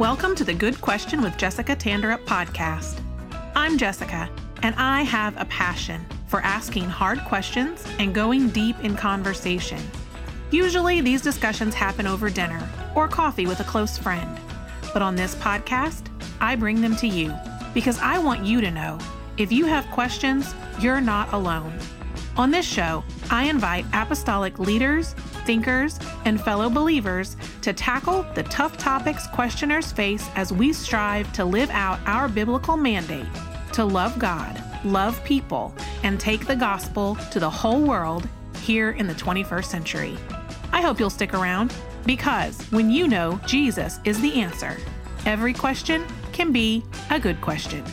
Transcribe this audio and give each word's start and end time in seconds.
Welcome 0.00 0.34
to 0.36 0.44
the 0.44 0.54
Good 0.54 0.80
Question 0.80 1.20
with 1.20 1.36
Jessica 1.36 1.76
Tanderup 1.76 2.24
podcast. 2.24 3.02
I'm 3.54 3.76
Jessica, 3.76 4.30
and 4.62 4.74
I 4.76 5.02
have 5.02 5.38
a 5.38 5.44
passion 5.44 6.06
for 6.26 6.40
asking 6.40 6.84
hard 6.84 7.22
questions 7.26 7.84
and 7.98 8.14
going 8.14 8.48
deep 8.48 8.80
in 8.82 8.96
conversation. 8.96 9.78
Usually, 10.50 11.02
these 11.02 11.20
discussions 11.20 11.74
happen 11.74 12.06
over 12.06 12.30
dinner 12.30 12.66
or 12.96 13.08
coffee 13.08 13.46
with 13.46 13.60
a 13.60 13.64
close 13.64 13.98
friend. 13.98 14.40
But 14.94 15.02
on 15.02 15.16
this 15.16 15.34
podcast, 15.34 16.06
I 16.40 16.56
bring 16.56 16.80
them 16.80 16.96
to 16.96 17.06
you 17.06 17.34
because 17.74 17.98
I 17.98 18.18
want 18.18 18.42
you 18.42 18.62
to 18.62 18.70
know 18.70 18.98
if 19.36 19.52
you 19.52 19.66
have 19.66 19.84
questions, 19.90 20.54
you're 20.80 21.02
not 21.02 21.30
alone. 21.34 21.78
On 22.38 22.50
this 22.50 22.64
show, 22.64 23.04
I 23.30 23.50
invite 23.50 23.84
apostolic 23.92 24.58
leaders, 24.58 25.14
thinkers, 25.50 25.98
and 26.26 26.40
fellow 26.40 26.70
believers 26.70 27.36
to 27.60 27.72
tackle 27.72 28.24
the 28.36 28.42
tough 28.44 28.76
topics 28.76 29.26
questioners 29.26 29.90
face 29.90 30.28
as 30.36 30.52
we 30.52 30.72
strive 30.72 31.32
to 31.32 31.44
live 31.44 31.68
out 31.70 31.98
our 32.06 32.28
biblical 32.28 32.76
mandate 32.76 33.26
to 33.72 33.84
love 33.84 34.16
God, 34.16 34.62
love 34.84 35.24
people, 35.24 35.74
and 36.04 36.20
take 36.20 36.46
the 36.46 36.54
gospel 36.54 37.16
to 37.32 37.40
the 37.40 37.50
whole 37.50 37.82
world 37.82 38.28
here 38.60 38.92
in 38.92 39.08
the 39.08 39.14
21st 39.14 39.64
century. 39.64 40.16
I 40.70 40.82
hope 40.82 41.00
you'll 41.00 41.10
stick 41.10 41.34
around 41.34 41.74
because 42.06 42.62
when 42.70 42.88
you 42.88 43.08
know 43.08 43.40
Jesus 43.44 43.98
is 44.04 44.20
the 44.20 44.40
answer, 44.40 44.76
every 45.26 45.52
question 45.52 46.06
can 46.30 46.52
be 46.52 46.84
a 47.10 47.18
good 47.18 47.40
question. 47.40 47.84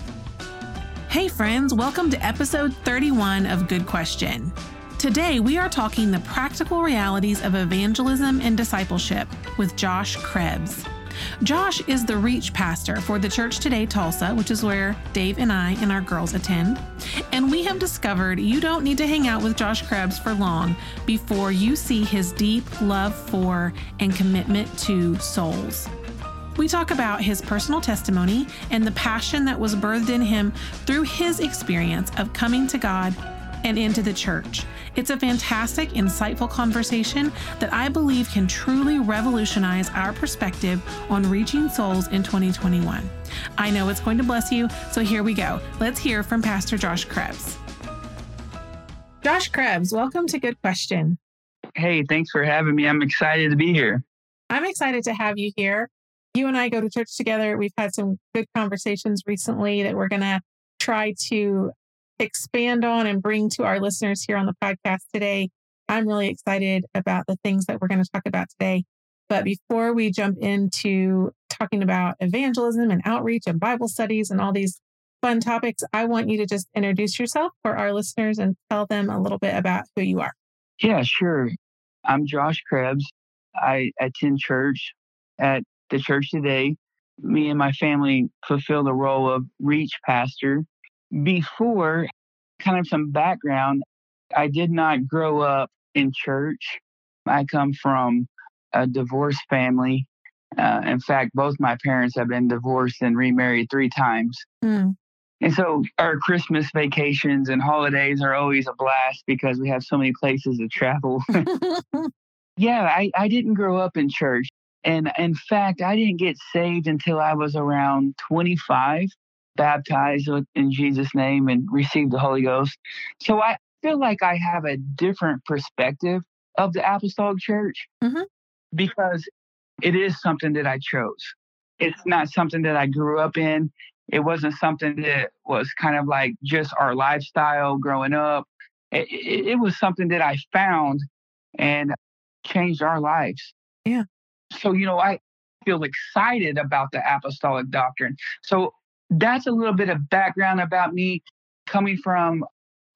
Hey, 1.10 1.28
friends, 1.28 1.74
welcome 1.74 2.12
to 2.12 2.24
episode 2.24 2.76
31 2.86 3.48
of 3.48 3.68
Good 3.68 3.88
Question. 3.88 4.54
Today, 5.00 5.40
we 5.40 5.60
are 5.60 5.70
talking 5.70 6.10
the 6.10 6.20
practical 6.22 6.82
realities 6.82 7.44
of 7.44 7.54
evangelism 7.54 8.42
and 8.42 8.58
discipleship 8.58 9.28
with 9.60 9.76
Josh 9.76 10.16
Krebs. 10.16 10.84
Josh 11.44 11.88
is 11.88 12.04
the 12.04 12.18
Reach 12.18 12.52
pastor 12.52 13.00
for 13.02 13.20
the 13.20 13.30
Church 13.30 13.60
Today 13.60 13.86
Tulsa, 13.86 14.34
which 14.34 14.50
is 14.50 14.64
where 14.64 14.96
Dave 15.14 15.38
and 15.38 15.52
I 15.52 15.74
and 15.82 15.92
our 15.92 16.02
girls 16.02 16.34
attend. 16.34 16.80
And 17.32 17.52
we 17.52 17.64
have 17.64 17.78
discovered 17.78 18.40
you 18.40 18.60
don't 18.60 18.84
need 18.84 18.98
to 18.98 19.06
hang 19.06 19.28
out 19.28 19.44
with 19.44 19.56
Josh 19.56 19.84
Krebs 19.84 20.18
for 20.18 20.34
long 20.34 20.76
before 21.06 21.52
you 21.52 21.76
see 21.76 22.04
his 22.04 22.32
deep 22.32 22.64
love 22.82 23.14
for 23.14 23.74
and 24.00 24.16
commitment 24.16 24.80
to 24.80 25.16
souls. 25.20 25.88
We 26.58 26.68
talk 26.68 26.90
about 26.90 27.22
his 27.22 27.40
personal 27.40 27.82
testimony 27.82 28.48
and 28.72 28.84
the 28.84 28.92
passion 28.94 29.46
that 29.46 29.60
was 29.60 29.76
birthed 29.76 30.10
in 30.10 30.22
him 30.22 30.54
through 30.88 31.04
his 31.04 31.40
experience 31.40 32.12
of 32.18 32.34
coming 32.34 32.66
to 32.66 32.80
God 32.80 33.16
and 33.68 33.78
into 33.78 34.02
the 34.02 34.14
church. 34.14 34.64
It's 34.96 35.10
a 35.10 35.18
fantastic, 35.18 35.90
insightful 35.90 36.50
conversation 36.50 37.34
that 37.60 37.72
I 37.74 37.90
believe 37.90 38.30
can 38.30 38.48
truly 38.48 39.00
revolutionize 39.00 39.90
our 39.90 40.14
perspective 40.14 40.82
on 41.10 41.30
reaching 41.30 41.68
souls 41.68 42.08
in 42.08 42.24
2021. 42.24 43.08
I 43.58 43.70
know 43.70 43.90
it's 43.90 44.00
going 44.00 44.18
to 44.18 44.24
bless 44.24 44.52
you, 44.52 44.70
so 44.92 45.02
here 45.02 45.22
we 45.22 45.34
go. 45.34 45.60
Let's 45.82 46.00
hear 46.00 46.24
from 46.24 46.42
Pastor 46.42 46.78
Josh 46.78 47.04
Krebs. 47.06 47.58
Josh 49.22 49.50
Krebs, 49.50 49.92
welcome 49.92 50.28
to 50.28 50.40
Good 50.40 50.60
Question. 50.62 51.18
Hey, 51.76 52.04
thanks 52.04 52.32
for 52.32 52.44
having 52.44 52.74
me. 52.74 52.88
I'm 52.88 53.02
excited 53.02 53.50
to 53.50 53.58
be 53.58 53.74
here. 53.74 54.02
I'm 54.50 54.64
excited 54.64 55.04
to 55.04 55.14
have 55.14 55.38
you 55.38 55.52
here. 55.58 55.90
You 56.34 56.48
and 56.48 56.58
I 56.58 56.70
go 56.70 56.80
to 56.80 56.90
church 56.90 57.18
together. 57.18 57.58
We've 57.58 57.74
had 57.78 57.94
some 57.94 58.18
good 58.34 58.46
conversations 58.56 59.24
recently 59.28 59.84
that 59.84 59.96
we're 59.96 60.08
going 60.08 60.22
to 60.22 60.40
try 60.80 61.14
to 61.28 61.72
expand 62.20 62.84
on 62.84 63.08
and 63.08 63.22
bring 63.22 63.50
to 63.52 63.64
our 63.64 63.80
listeners 63.80 64.24
here 64.24 64.38
on 64.38 64.46
the 64.46 64.56
podcast 64.64 65.02
today. 65.14 65.50
I'm 65.90 66.08
really 66.08 66.30
excited 66.30 66.86
about 66.94 67.26
the 67.28 67.38
things 67.44 67.66
that 67.66 67.80
we're 67.80 67.88
going 67.88 68.04
to 68.04 68.10
talk 68.12 68.24
about 68.26 68.50
today. 68.50 68.84
But 69.30 69.44
before 69.44 69.94
we 69.94 70.12
jump 70.12 70.38
into 70.40 71.32
talking 71.50 71.84
about 71.84 72.16
evangelism 72.20 72.92
and 72.92 73.02
outreach 73.06 73.44
and 73.48 73.60
Bible 73.60 73.88
studies 73.88 74.32
and 74.32 74.40
all 74.40 74.54
these 74.54 74.80
fun 75.22 75.40
topics, 75.40 75.84
I 75.94 76.06
want 76.06 76.30
you 76.30 76.38
to 76.38 76.46
just 76.46 76.68
introduce 76.76 77.20
yourself 77.20 77.52
for 77.62 77.76
our 77.76 77.94
listeners 77.94 78.40
and 78.40 78.56
tell 78.70 78.86
them 78.86 79.10
a 79.10 79.20
little 79.20 79.38
bit 79.38 79.56
about 79.56 79.86
who 79.96 80.02
you 80.02 80.20
are. 80.22 80.34
Yeah, 80.82 81.04
sure. 81.04 81.50
I'm 82.06 82.26
Josh 82.26 82.62
Krebs. 82.68 83.06
I 83.56 83.92
attend 84.00 84.40
church 84.40 84.94
at 85.40 85.64
the 85.90 86.00
church 86.00 86.30
today. 86.32 86.76
Me 87.20 87.50
and 87.50 87.58
my 87.58 87.72
family 87.72 88.30
fulfill 88.48 88.84
the 88.84 88.94
role 88.94 89.30
of 89.30 89.46
reach 89.60 89.92
pastor 90.06 90.64
before, 91.24 92.08
kind 92.60 92.80
of 92.80 92.88
some 92.88 93.12
background, 93.12 93.84
I 94.36 94.48
did 94.48 94.72
not 94.72 95.08
grow 95.08 95.42
up 95.42 95.70
in 95.96 96.12
church. 96.14 96.80
I 97.26 97.46
come 97.46 97.74
from 97.74 98.28
a 98.74 98.88
divorced 98.88 99.44
family. 99.50 100.06
Uh, 100.58 100.82
in 100.86 101.00
fact, 101.00 101.32
both 101.34 101.56
my 101.60 101.78
parents 101.84 102.16
have 102.16 102.30
been 102.30 102.48
divorced 102.48 103.02
and 103.02 103.18
remarried 103.18 103.68
three 103.70 103.90
times. 103.90 104.38
Mm. 104.64 104.96
And 105.40 105.54
so 105.54 105.84
our 106.00 106.18
Christmas 106.18 106.70
vacations 106.74 107.50
and 107.50 107.62
holidays 107.62 108.22
are 108.22 108.34
always 108.34 108.68
a 108.68 108.74
blast 108.78 109.24
because 109.28 109.60
we 109.60 109.70
have 109.70 109.84
so 109.84 109.98
many 109.98 110.14
places 110.20 110.58
to 110.58 110.68
travel. 110.68 111.22
yeah, 112.58 112.84
I, 112.84 113.12
I 113.16 113.28
didn't 113.28 113.54
grow 113.54 113.78
up 113.78 113.98
in 113.98 114.10
church. 114.10 114.48
And 114.84 115.12
in 115.18 115.36
fact, 115.36 115.82
I 115.82 115.96
didn't 115.96 116.18
get 116.18 116.38
saved 116.54 116.88
until 116.88 117.20
I 117.20 117.34
was 117.34 117.56
around 117.56 118.16
25 118.30 119.10
baptized 119.58 120.30
in 120.56 120.72
Jesus' 120.72 121.14
name 121.14 121.50
and 121.50 121.68
received 121.72 122.12
the 122.12 122.20
Holy 122.20 122.44
Ghost. 122.44 122.78
So 123.22 123.42
I 123.42 123.58
feel 123.82 124.00
like 124.00 124.24
I 124.24 124.38
have 124.38 124.66
a 124.66 124.78
different 124.78 125.44
perspective 125.46 126.22
of 126.58 126.74
the 126.74 126.96
Apostolic 126.96 127.40
Church 127.40 127.88
mm-hmm. 128.04 128.24
because 128.74 129.28
it 129.82 129.96
is 129.96 130.20
something 130.22 130.54
that 130.54 130.66
I 130.66 130.80
chose. 130.82 131.24
It's 131.80 132.02
not 132.06 132.30
something 132.30 132.64
that 132.64 132.76
I 132.76 132.88
grew 132.88 133.20
up 133.20 133.38
in. 133.38 133.72
It 134.10 134.20
wasn't 134.20 134.56
something 134.56 135.02
that 135.02 135.32
was 135.46 135.70
kind 135.80 135.96
of 135.96 136.08
like 136.08 136.36
just 136.44 136.74
our 136.80 136.96
lifestyle 136.96 137.78
growing 137.78 138.14
up. 138.14 138.46
It, 138.92 139.08
it, 139.12 139.48
it 139.48 139.56
was 139.56 139.78
something 139.78 140.08
that 140.08 140.22
I 140.22 140.38
found 140.54 141.02
and 141.60 141.94
changed 142.46 142.82
our 142.82 143.00
lives. 143.00 143.54
Yeah. 143.86 144.04
So, 144.54 144.72
you 144.72 144.86
know, 144.86 144.98
I 144.98 145.20
feel 145.66 145.84
excited 145.84 146.58
about 146.58 146.92
the 146.94 147.02
apostolic 147.06 147.70
doctrine. 147.70 148.16
So 148.44 148.74
that's 149.10 149.48
a 149.48 149.52
little 149.52 149.74
bit 149.74 149.90
of 149.90 150.10
background 150.10 150.62
about 150.62 150.94
me 150.94 151.24
coming 151.66 151.98
from 151.98 152.44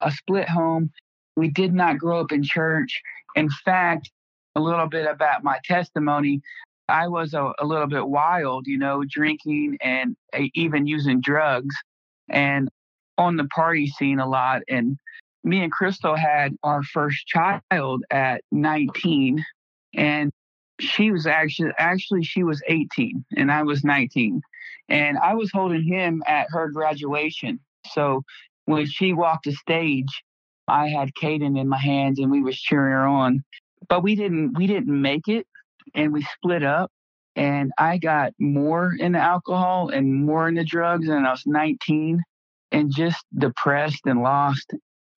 a 0.00 0.10
split 0.10 0.48
home. 0.48 0.90
We 1.36 1.48
did 1.48 1.72
not 1.72 1.98
grow 1.98 2.20
up 2.20 2.32
in 2.32 2.42
church. 2.42 3.00
In 3.34 3.48
fact, 3.64 4.10
a 4.54 4.60
little 4.60 4.88
bit 4.88 5.06
about 5.06 5.44
my 5.44 5.58
testimony. 5.64 6.42
I 6.88 7.08
was 7.08 7.32
a, 7.32 7.52
a 7.58 7.64
little 7.64 7.86
bit 7.86 8.06
wild, 8.06 8.66
you 8.66 8.78
know, 8.78 9.04
drinking 9.08 9.78
and 9.80 10.16
even 10.54 10.86
using 10.86 11.20
drugs 11.20 11.74
and 12.28 12.68
on 13.16 13.36
the 13.36 13.44
party 13.44 13.86
scene 13.86 14.18
a 14.18 14.28
lot. 14.28 14.62
And 14.68 14.98
me 15.44 15.62
and 15.62 15.72
Crystal 15.72 16.16
had 16.16 16.54
our 16.62 16.82
first 16.82 17.26
child 17.26 18.04
at 18.10 18.42
19 18.50 19.44
and 19.94 20.30
she 20.80 21.10
was 21.10 21.26
actually 21.26 21.70
actually 21.78 22.24
she 22.24 22.42
was 22.42 22.62
18 22.66 23.24
and 23.36 23.52
I 23.52 23.62
was 23.62 23.84
19 23.84 24.42
and 24.88 25.18
I 25.18 25.34
was 25.34 25.50
holding 25.52 25.82
him 25.82 26.22
at 26.26 26.46
her 26.50 26.68
graduation. 26.70 27.60
So 27.92 28.22
when 28.66 28.86
she 28.86 29.12
walked 29.12 29.44
the 29.44 29.52
stage, 29.52 30.22
I 30.68 30.88
had 30.88 31.10
Caden 31.20 31.58
in 31.58 31.68
my 31.68 31.78
hands 31.78 32.18
and 32.18 32.30
we 32.30 32.42
was 32.42 32.60
cheering 32.60 32.92
her 32.92 33.06
on. 33.06 33.44
But 33.88 34.02
we 34.02 34.14
didn't 34.14 34.56
we 34.56 34.66
didn't 34.66 35.00
make 35.00 35.28
it 35.28 35.46
and 35.94 36.12
we 36.12 36.22
split 36.22 36.62
up 36.62 36.90
and 37.34 37.72
I 37.78 37.98
got 37.98 38.32
more 38.38 38.94
in 38.98 39.12
the 39.12 39.18
alcohol 39.18 39.88
and 39.88 40.24
more 40.26 40.48
in 40.48 40.54
the 40.54 40.64
drugs 40.64 41.08
and 41.08 41.26
I 41.26 41.30
was 41.30 41.42
19 41.46 42.22
and 42.70 42.94
just 42.94 43.24
depressed 43.36 44.02
and 44.06 44.22
lost. 44.22 44.72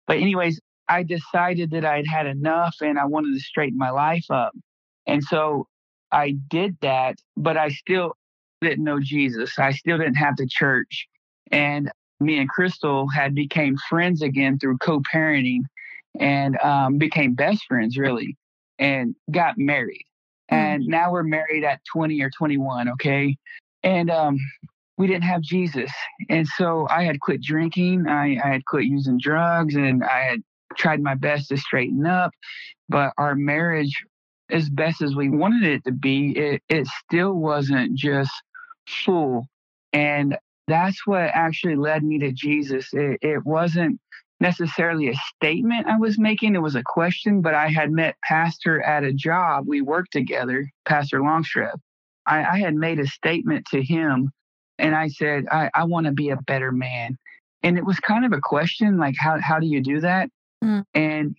But 0.06 0.18
anyways, 0.18 0.60
I 0.88 1.02
decided 1.02 1.70
that 1.70 1.84
I'd 1.84 2.06
had 2.06 2.26
enough 2.26 2.76
and 2.80 2.98
I 2.98 3.06
wanted 3.06 3.34
to 3.34 3.40
straighten 3.40 3.78
my 3.78 3.90
life 3.90 4.26
up. 4.30 4.52
And 5.06 5.22
so 5.22 5.66
I 6.10 6.32
did 6.48 6.76
that, 6.82 7.16
but 7.36 7.56
I 7.56 7.70
still 7.70 8.14
didn't 8.64 8.84
know 8.84 9.00
Jesus. 9.00 9.58
I 9.58 9.72
still 9.72 9.98
didn't 9.98 10.16
have 10.16 10.36
the 10.36 10.46
church. 10.46 11.06
And 11.50 11.90
me 12.20 12.38
and 12.38 12.48
Crystal 12.48 13.08
had 13.08 13.34
became 13.34 13.76
friends 13.88 14.22
again 14.22 14.58
through 14.58 14.78
co-parenting 14.78 15.62
and 16.18 16.56
um, 16.60 16.98
became 16.98 17.34
best 17.34 17.64
friends 17.68 17.96
really 17.96 18.36
and 18.78 19.14
got 19.30 19.58
married. 19.58 20.04
Mm-hmm. 20.50 20.56
And 20.56 20.86
now 20.86 21.12
we're 21.12 21.22
married 21.22 21.64
at 21.64 21.80
20 21.92 22.20
or 22.22 22.30
21, 22.30 22.88
okay? 22.90 23.36
And 23.82 24.10
um, 24.10 24.38
we 24.96 25.06
didn't 25.06 25.24
have 25.24 25.42
Jesus. 25.42 25.90
And 26.28 26.46
so 26.46 26.86
I 26.88 27.04
had 27.04 27.20
quit 27.20 27.42
drinking, 27.42 28.06
I, 28.08 28.38
I 28.42 28.48
had 28.48 28.64
quit 28.64 28.84
using 28.84 29.18
drugs, 29.18 29.74
and 29.74 30.04
I 30.04 30.20
had 30.20 30.42
tried 30.76 31.00
my 31.00 31.14
best 31.14 31.48
to 31.48 31.56
straighten 31.56 32.06
up. 32.06 32.32
But 32.88 33.12
our 33.18 33.34
marriage, 33.34 34.04
as 34.50 34.68
best 34.68 35.02
as 35.02 35.14
we 35.14 35.30
wanted 35.30 35.64
it 35.64 35.84
to 35.84 35.92
be, 35.92 36.36
it, 36.36 36.62
it 36.68 36.86
still 36.86 37.34
wasn't 37.34 37.96
just 37.96 38.30
full. 38.86 39.46
And 39.92 40.36
that's 40.66 41.06
what 41.06 41.22
actually 41.22 41.76
led 41.76 42.02
me 42.02 42.18
to 42.18 42.32
Jesus. 42.32 42.88
It, 42.92 43.18
it 43.22 43.44
wasn't 43.44 44.00
necessarily 44.40 45.08
a 45.08 45.14
statement 45.36 45.86
I 45.86 45.96
was 45.96 46.18
making, 46.18 46.54
it 46.54 46.62
was 46.62 46.74
a 46.74 46.82
question, 46.84 47.40
but 47.40 47.54
I 47.54 47.68
had 47.68 47.90
met 47.90 48.16
Pastor 48.28 48.82
at 48.82 49.04
a 49.04 49.12
job. 49.12 49.64
We 49.66 49.80
worked 49.80 50.12
together, 50.12 50.68
Pastor 50.86 51.20
Longstreth. 51.20 51.80
I, 52.26 52.44
I 52.44 52.58
had 52.58 52.74
made 52.74 52.98
a 52.98 53.06
statement 53.06 53.66
to 53.70 53.82
him 53.82 54.30
and 54.78 54.94
I 54.94 55.08
said, 55.08 55.46
I, 55.50 55.70
I 55.74 55.84
want 55.84 56.06
to 56.06 56.12
be 56.12 56.30
a 56.30 56.36
better 56.36 56.72
man. 56.72 57.16
And 57.62 57.78
it 57.78 57.86
was 57.86 57.98
kind 58.00 58.24
of 58.24 58.32
a 58.32 58.40
question 58.42 58.98
like, 58.98 59.14
how, 59.18 59.38
how 59.40 59.58
do 59.58 59.66
you 59.66 59.80
do 59.80 60.00
that? 60.00 60.28
Mm. 60.62 60.84
And 60.94 61.36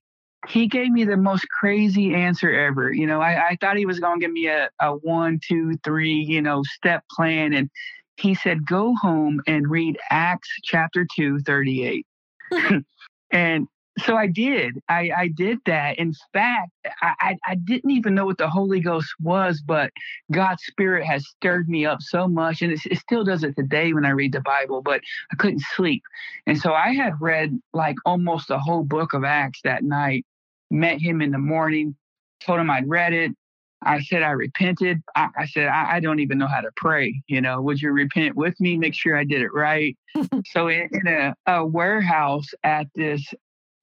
he 0.48 0.68
gave 0.68 0.92
me 0.92 1.04
the 1.06 1.18
most 1.18 1.48
crazy 1.50 2.14
answer 2.14 2.52
ever. 2.52 2.92
You 2.92 3.08
know, 3.08 3.22
I, 3.22 3.50
I 3.50 3.58
thought 3.60 3.78
he 3.78 3.86
was 3.86 4.00
going 4.00 4.20
to 4.20 4.26
give 4.26 4.34
me 4.34 4.48
a, 4.48 4.70
a 4.80 4.92
one, 4.92 5.40
two, 5.46 5.74
three, 5.84 6.14
you 6.14 6.42
know, 6.42 6.64
step 6.64 7.04
plan. 7.12 7.54
And 7.54 7.70
he 8.18 8.36
said, 8.36 8.66
go 8.66 8.94
home 8.96 9.42
and 9.48 9.70
read 9.70 9.98
Acts 10.10 10.50
chapter 10.64 11.06
2, 11.16 11.40
38. 11.40 12.06
and 13.32 13.68
so 14.00 14.18
I 14.18 14.28
did. 14.28 14.78
I, 14.90 15.10
I 15.18 15.28
did 15.30 15.60
that. 15.66 15.98
In 15.98 16.14
fact, 16.34 16.72
I, 17.02 17.38
I, 17.46 17.56
didn't 17.56 17.92
even 17.92 18.14
know 18.14 18.26
what 18.26 18.38
the 18.38 18.50
Holy 18.50 18.82
Ghost 18.82 19.14
was, 19.22 19.64
but 19.66 19.90
God's 20.32 20.64
Spirit 20.64 21.06
has 21.06 21.26
stirred 21.28 21.70
me 21.70 21.86
up 21.86 22.02
so 22.02 22.28
much, 22.28 22.62
and 22.62 22.74
it, 22.74 22.82
it 22.86 23.00
still 23.00 23.24
does 23.24 23.44
it 23.44 23.56
today 23.56 23.94
when 23.94 24.06
I 24.06 24.10
read 24.10 24.34
the 24.34 24.42
Bible. 24.42 24.82
But 24.82 25.02
I 25.32 25.36
couldn't 25.38 25.64
sleep, 25.76 26.04
and 26.46 26.60
so 26.60 26.74
I 26.74 26.94
had 26.94 27.14
read 27.22 27.58
like 27.74 27.96
almost 28.06 28.50
the 28.50 28.60
whole 28.60 28.84
book 28.84 29.14
of 29.14 29.24
Acts 29.24 29.62
that 29.64 29.84
night. 29.84 30.26
Met 30.72 31.00
him 31.00 31.22
in 31.22 31.32
the 31.32 31.38
morning, 31.38 31.96
told 32.42 32.60
him 32.60 32.70
I'd 32.70 32.90
read 32.90 33.14
it. 33.14 33.32
I 33.84 34.02
said 34.02 34.24
I 34.24 34.32
repented. 34.32 35.02
I, 35.16 35.30
I 35.38 35.46
said 35.46 35.68
I, 35.68 35.98
I, 35.98 36.00
don't 36.00 36.20
even 36.20 36.40
know 36.40 36.48
how 36.48 36.62
to 36.62 36.72
pray. 36.76 37.22
You 37.28 37.40
know, 37.40 37.62
would 37.62 37.82
you 37.82 37.92
repent 37.92 38.36
with 38.36 38.60
me? 38.60 38.78
Make 38.78 38.96
sure 38.96 39.16
I 39.16 39.26
did 39.26 39.42
it 39.42 39.54
right. 39.54 39.96
so 40.48 40.70
in, 40.70 40.90
in 40.92 41.08
a, 41.08 41.36
a 41.46 41.64
warehouse 41.64 42.48
at 42.64 42.88
this 42.96 43.32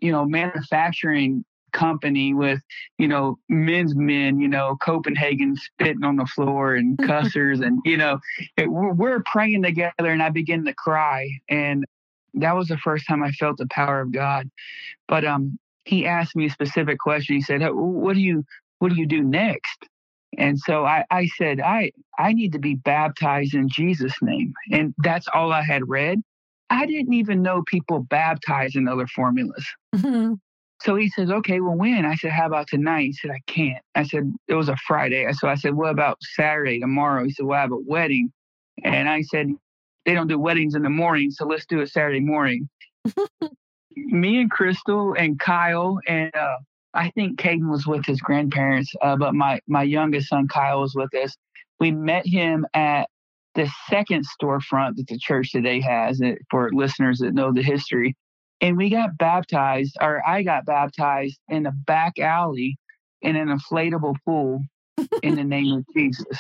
you 0.03 0.11
know, 0.11 0.27
manufacturing 0.27 1.45
company 1.73 2.35
with, 2.35 2.61
you 2.99 3.09
know, 3.09 3.39
men's 3.49 3.95
men, 3.95 4.41
you 4.41 4.49
know, 4.49 4.77
Copenhagen 4.83 5.57
spitting 5.57 6.05
on 6.05 6.17
the 6.17 6.27
floor 6.27 6.75
and 6.75 6.99
cussers. 7.07 7.61
and, 7.61 7.81
you 7.85 7.97
know, 7.97 8.19
it, 8.57 8.71
we're, 8.71 8.93
we're 8.93 9.23
praying 9.25 9.63
together 9.63 9.93
and 9.99 10.23
I 10.23 10.29
begin 10.29 10.65
to 10.67 10.75
cry. 10.75 11.31
And 11.49 11.87
that 12.35 12.57
was 12.57 12.67
the 12.69 12.77
first 12.79 13.07
time 13.07 13.23
I 13.23 13.31
felt 13.31 13.59
the 13.59 13.69
power 13.71 14.01
of 14.01 14.13
God. 14.13 14.51
But 15.07 15.25
um, 15.25 15.59
he 15.85 16.07
asked 16.07 16.37
me 16.37 16.47
a 16.47 16.51
specific 16.51 16.99
question. 16.99 17.37
He 17.37 17.43
said, 17.43 17.63
what 17.73 18.15
do 18.15 18.21
you, 18.21 18.45
what 18.79 18.91
do 18.91 18.97
you 18.97 19.07
do 19.07 19.23
next? 19.23 19.87
And 20.39 20.59
so 20.59 20.85
I, 20.85 21.05
I 21.11 21.27
said, 21.37 21.61
I, 21.61 21.93
I 22.19 22.33
need 22.33 22.53
to 22.53 22.59
be 22.59 22.75
baptized 22.75 23.55
in 23.55 23.69
Jesus' 23.69 24.15
name. 24.23 24.53
And 24.71 24.95
that's 24.99 25.27
all 25.33 25.53
I 25.53 25.63
had 25.63 25.89
read. 25.89 26.23
I 26.71 26.87
didn't 26.87 27.13
even 27.13 27.43
know 27.43 27.63
people 27.67 28.01
baptize 28.01 28.77
in 28.77 28.89
other 28.89 29.07
formulas. 29.07 29.67
Mm-hmm. 29.95 30.35
So 30.81 30.97
he 30.97 31.11
says, 31.11 31.31
okay, 31.31 31.61
well, 31.61 31.77
when? 31.77 32.07
I 32.07 32.15
said, 32.17 32.33
how 32.33 32.47
about 32.47 32.67
tonight? 32.67 33.03
He 33.03 33.13
said, 33.13 33.31
I 33.31 33.41
can't. 33.47 33.83
I 33.95 34.05
said, 34.05 34.33
it 34.49 34.55
was 34.55 34.69
a 34.69 34.77
Friday. 34.87 35.31
So 35.33 35.49
I 35.49 35.55
said, 35.55 35.75
what 35.75 35.91
about 35.91 36.19
Saturday, 36.23 36.81
tomorrow? 36.81 37.25
He 37.25 37.31
said, 37.31 37.47
well, 37.47 37.59
I 37.59 37.63
have 37.63 37.73
a 37.73 37.77
wedding. 37.77 38.33
And 38.83 39.09
I 39.09 39.23
said, 39.23 39.49
they 40.07 40.15
don't 40.15 40.27
do 40.27 40.39
weddings 40.39 40.75
in 40.75 40.83
the 40.83 40.91
morning, 40.91 41.31
so 41.31 41.47
let's 41.47 41.67
do 41.67 41.81
it 41.81 41.91
Saturday 41.91 42.21
morning. 42.21 42.69
Me 43.97 44.41
and 44.41 44.51
Crystal 44.51 45.15
and 45.15 45.39
Kyle 45.39 45.99
and 46.07 46.35
uh, 46.35 46.57
I 46.95 47.11
think 47.11 47.39
Caden 47.39 47.71
was 47.71 47.87
with 47.87 48.05
his 48.05 48.21
grandparents, 48.21 48.93
uh, 49.01 49.17
but 49.17 49.35
my 49.35 49.61
my 49.67 49.83
youngest 49.83 50.29
son 50.29 50.49
Kyle 50.49 50.81
was 50.81 50.95
with 50.95 51.15
us. 51.15 51.37
We 51.81 51.91
met 51.91 52.27
him 52.27 52.67
at 52.75 53.09
the 53.55 53.71
second 53.89 54.25
storefront 54.27 54.97
that 54.97 55.07
the 55.09 55.19
church 55.19 55.53
today 55.53 55.81
has 55.81 56.21
eh, 56.21 56.35
for 56.51 56.71
listeners 56.73 57.19
that 57.19 57.35
know 57.35 57.53
the 57.53 57.63
history. 57.63 58.17
And 58.61 58.77
we 58.77 58.91
got 58.91 59.19
baptized, 59.19 59.97
or 60.01 60.27
I 60.27 60.43
got 60.43 60.65
baptized 60.65 61.39
in 61.49 61.67
a 61.67 61.73
back 61.73 62.19
alley 62.19 62.77
in 63.21 63.37
an 63.37 63.49
inflatable 63.49 64.17
pool 64.25 64.61
in 65.23 65.35
the 65.35 65.45
name 65.45 65.73
of 65.73 65.85
Jesus. 65.97 66.39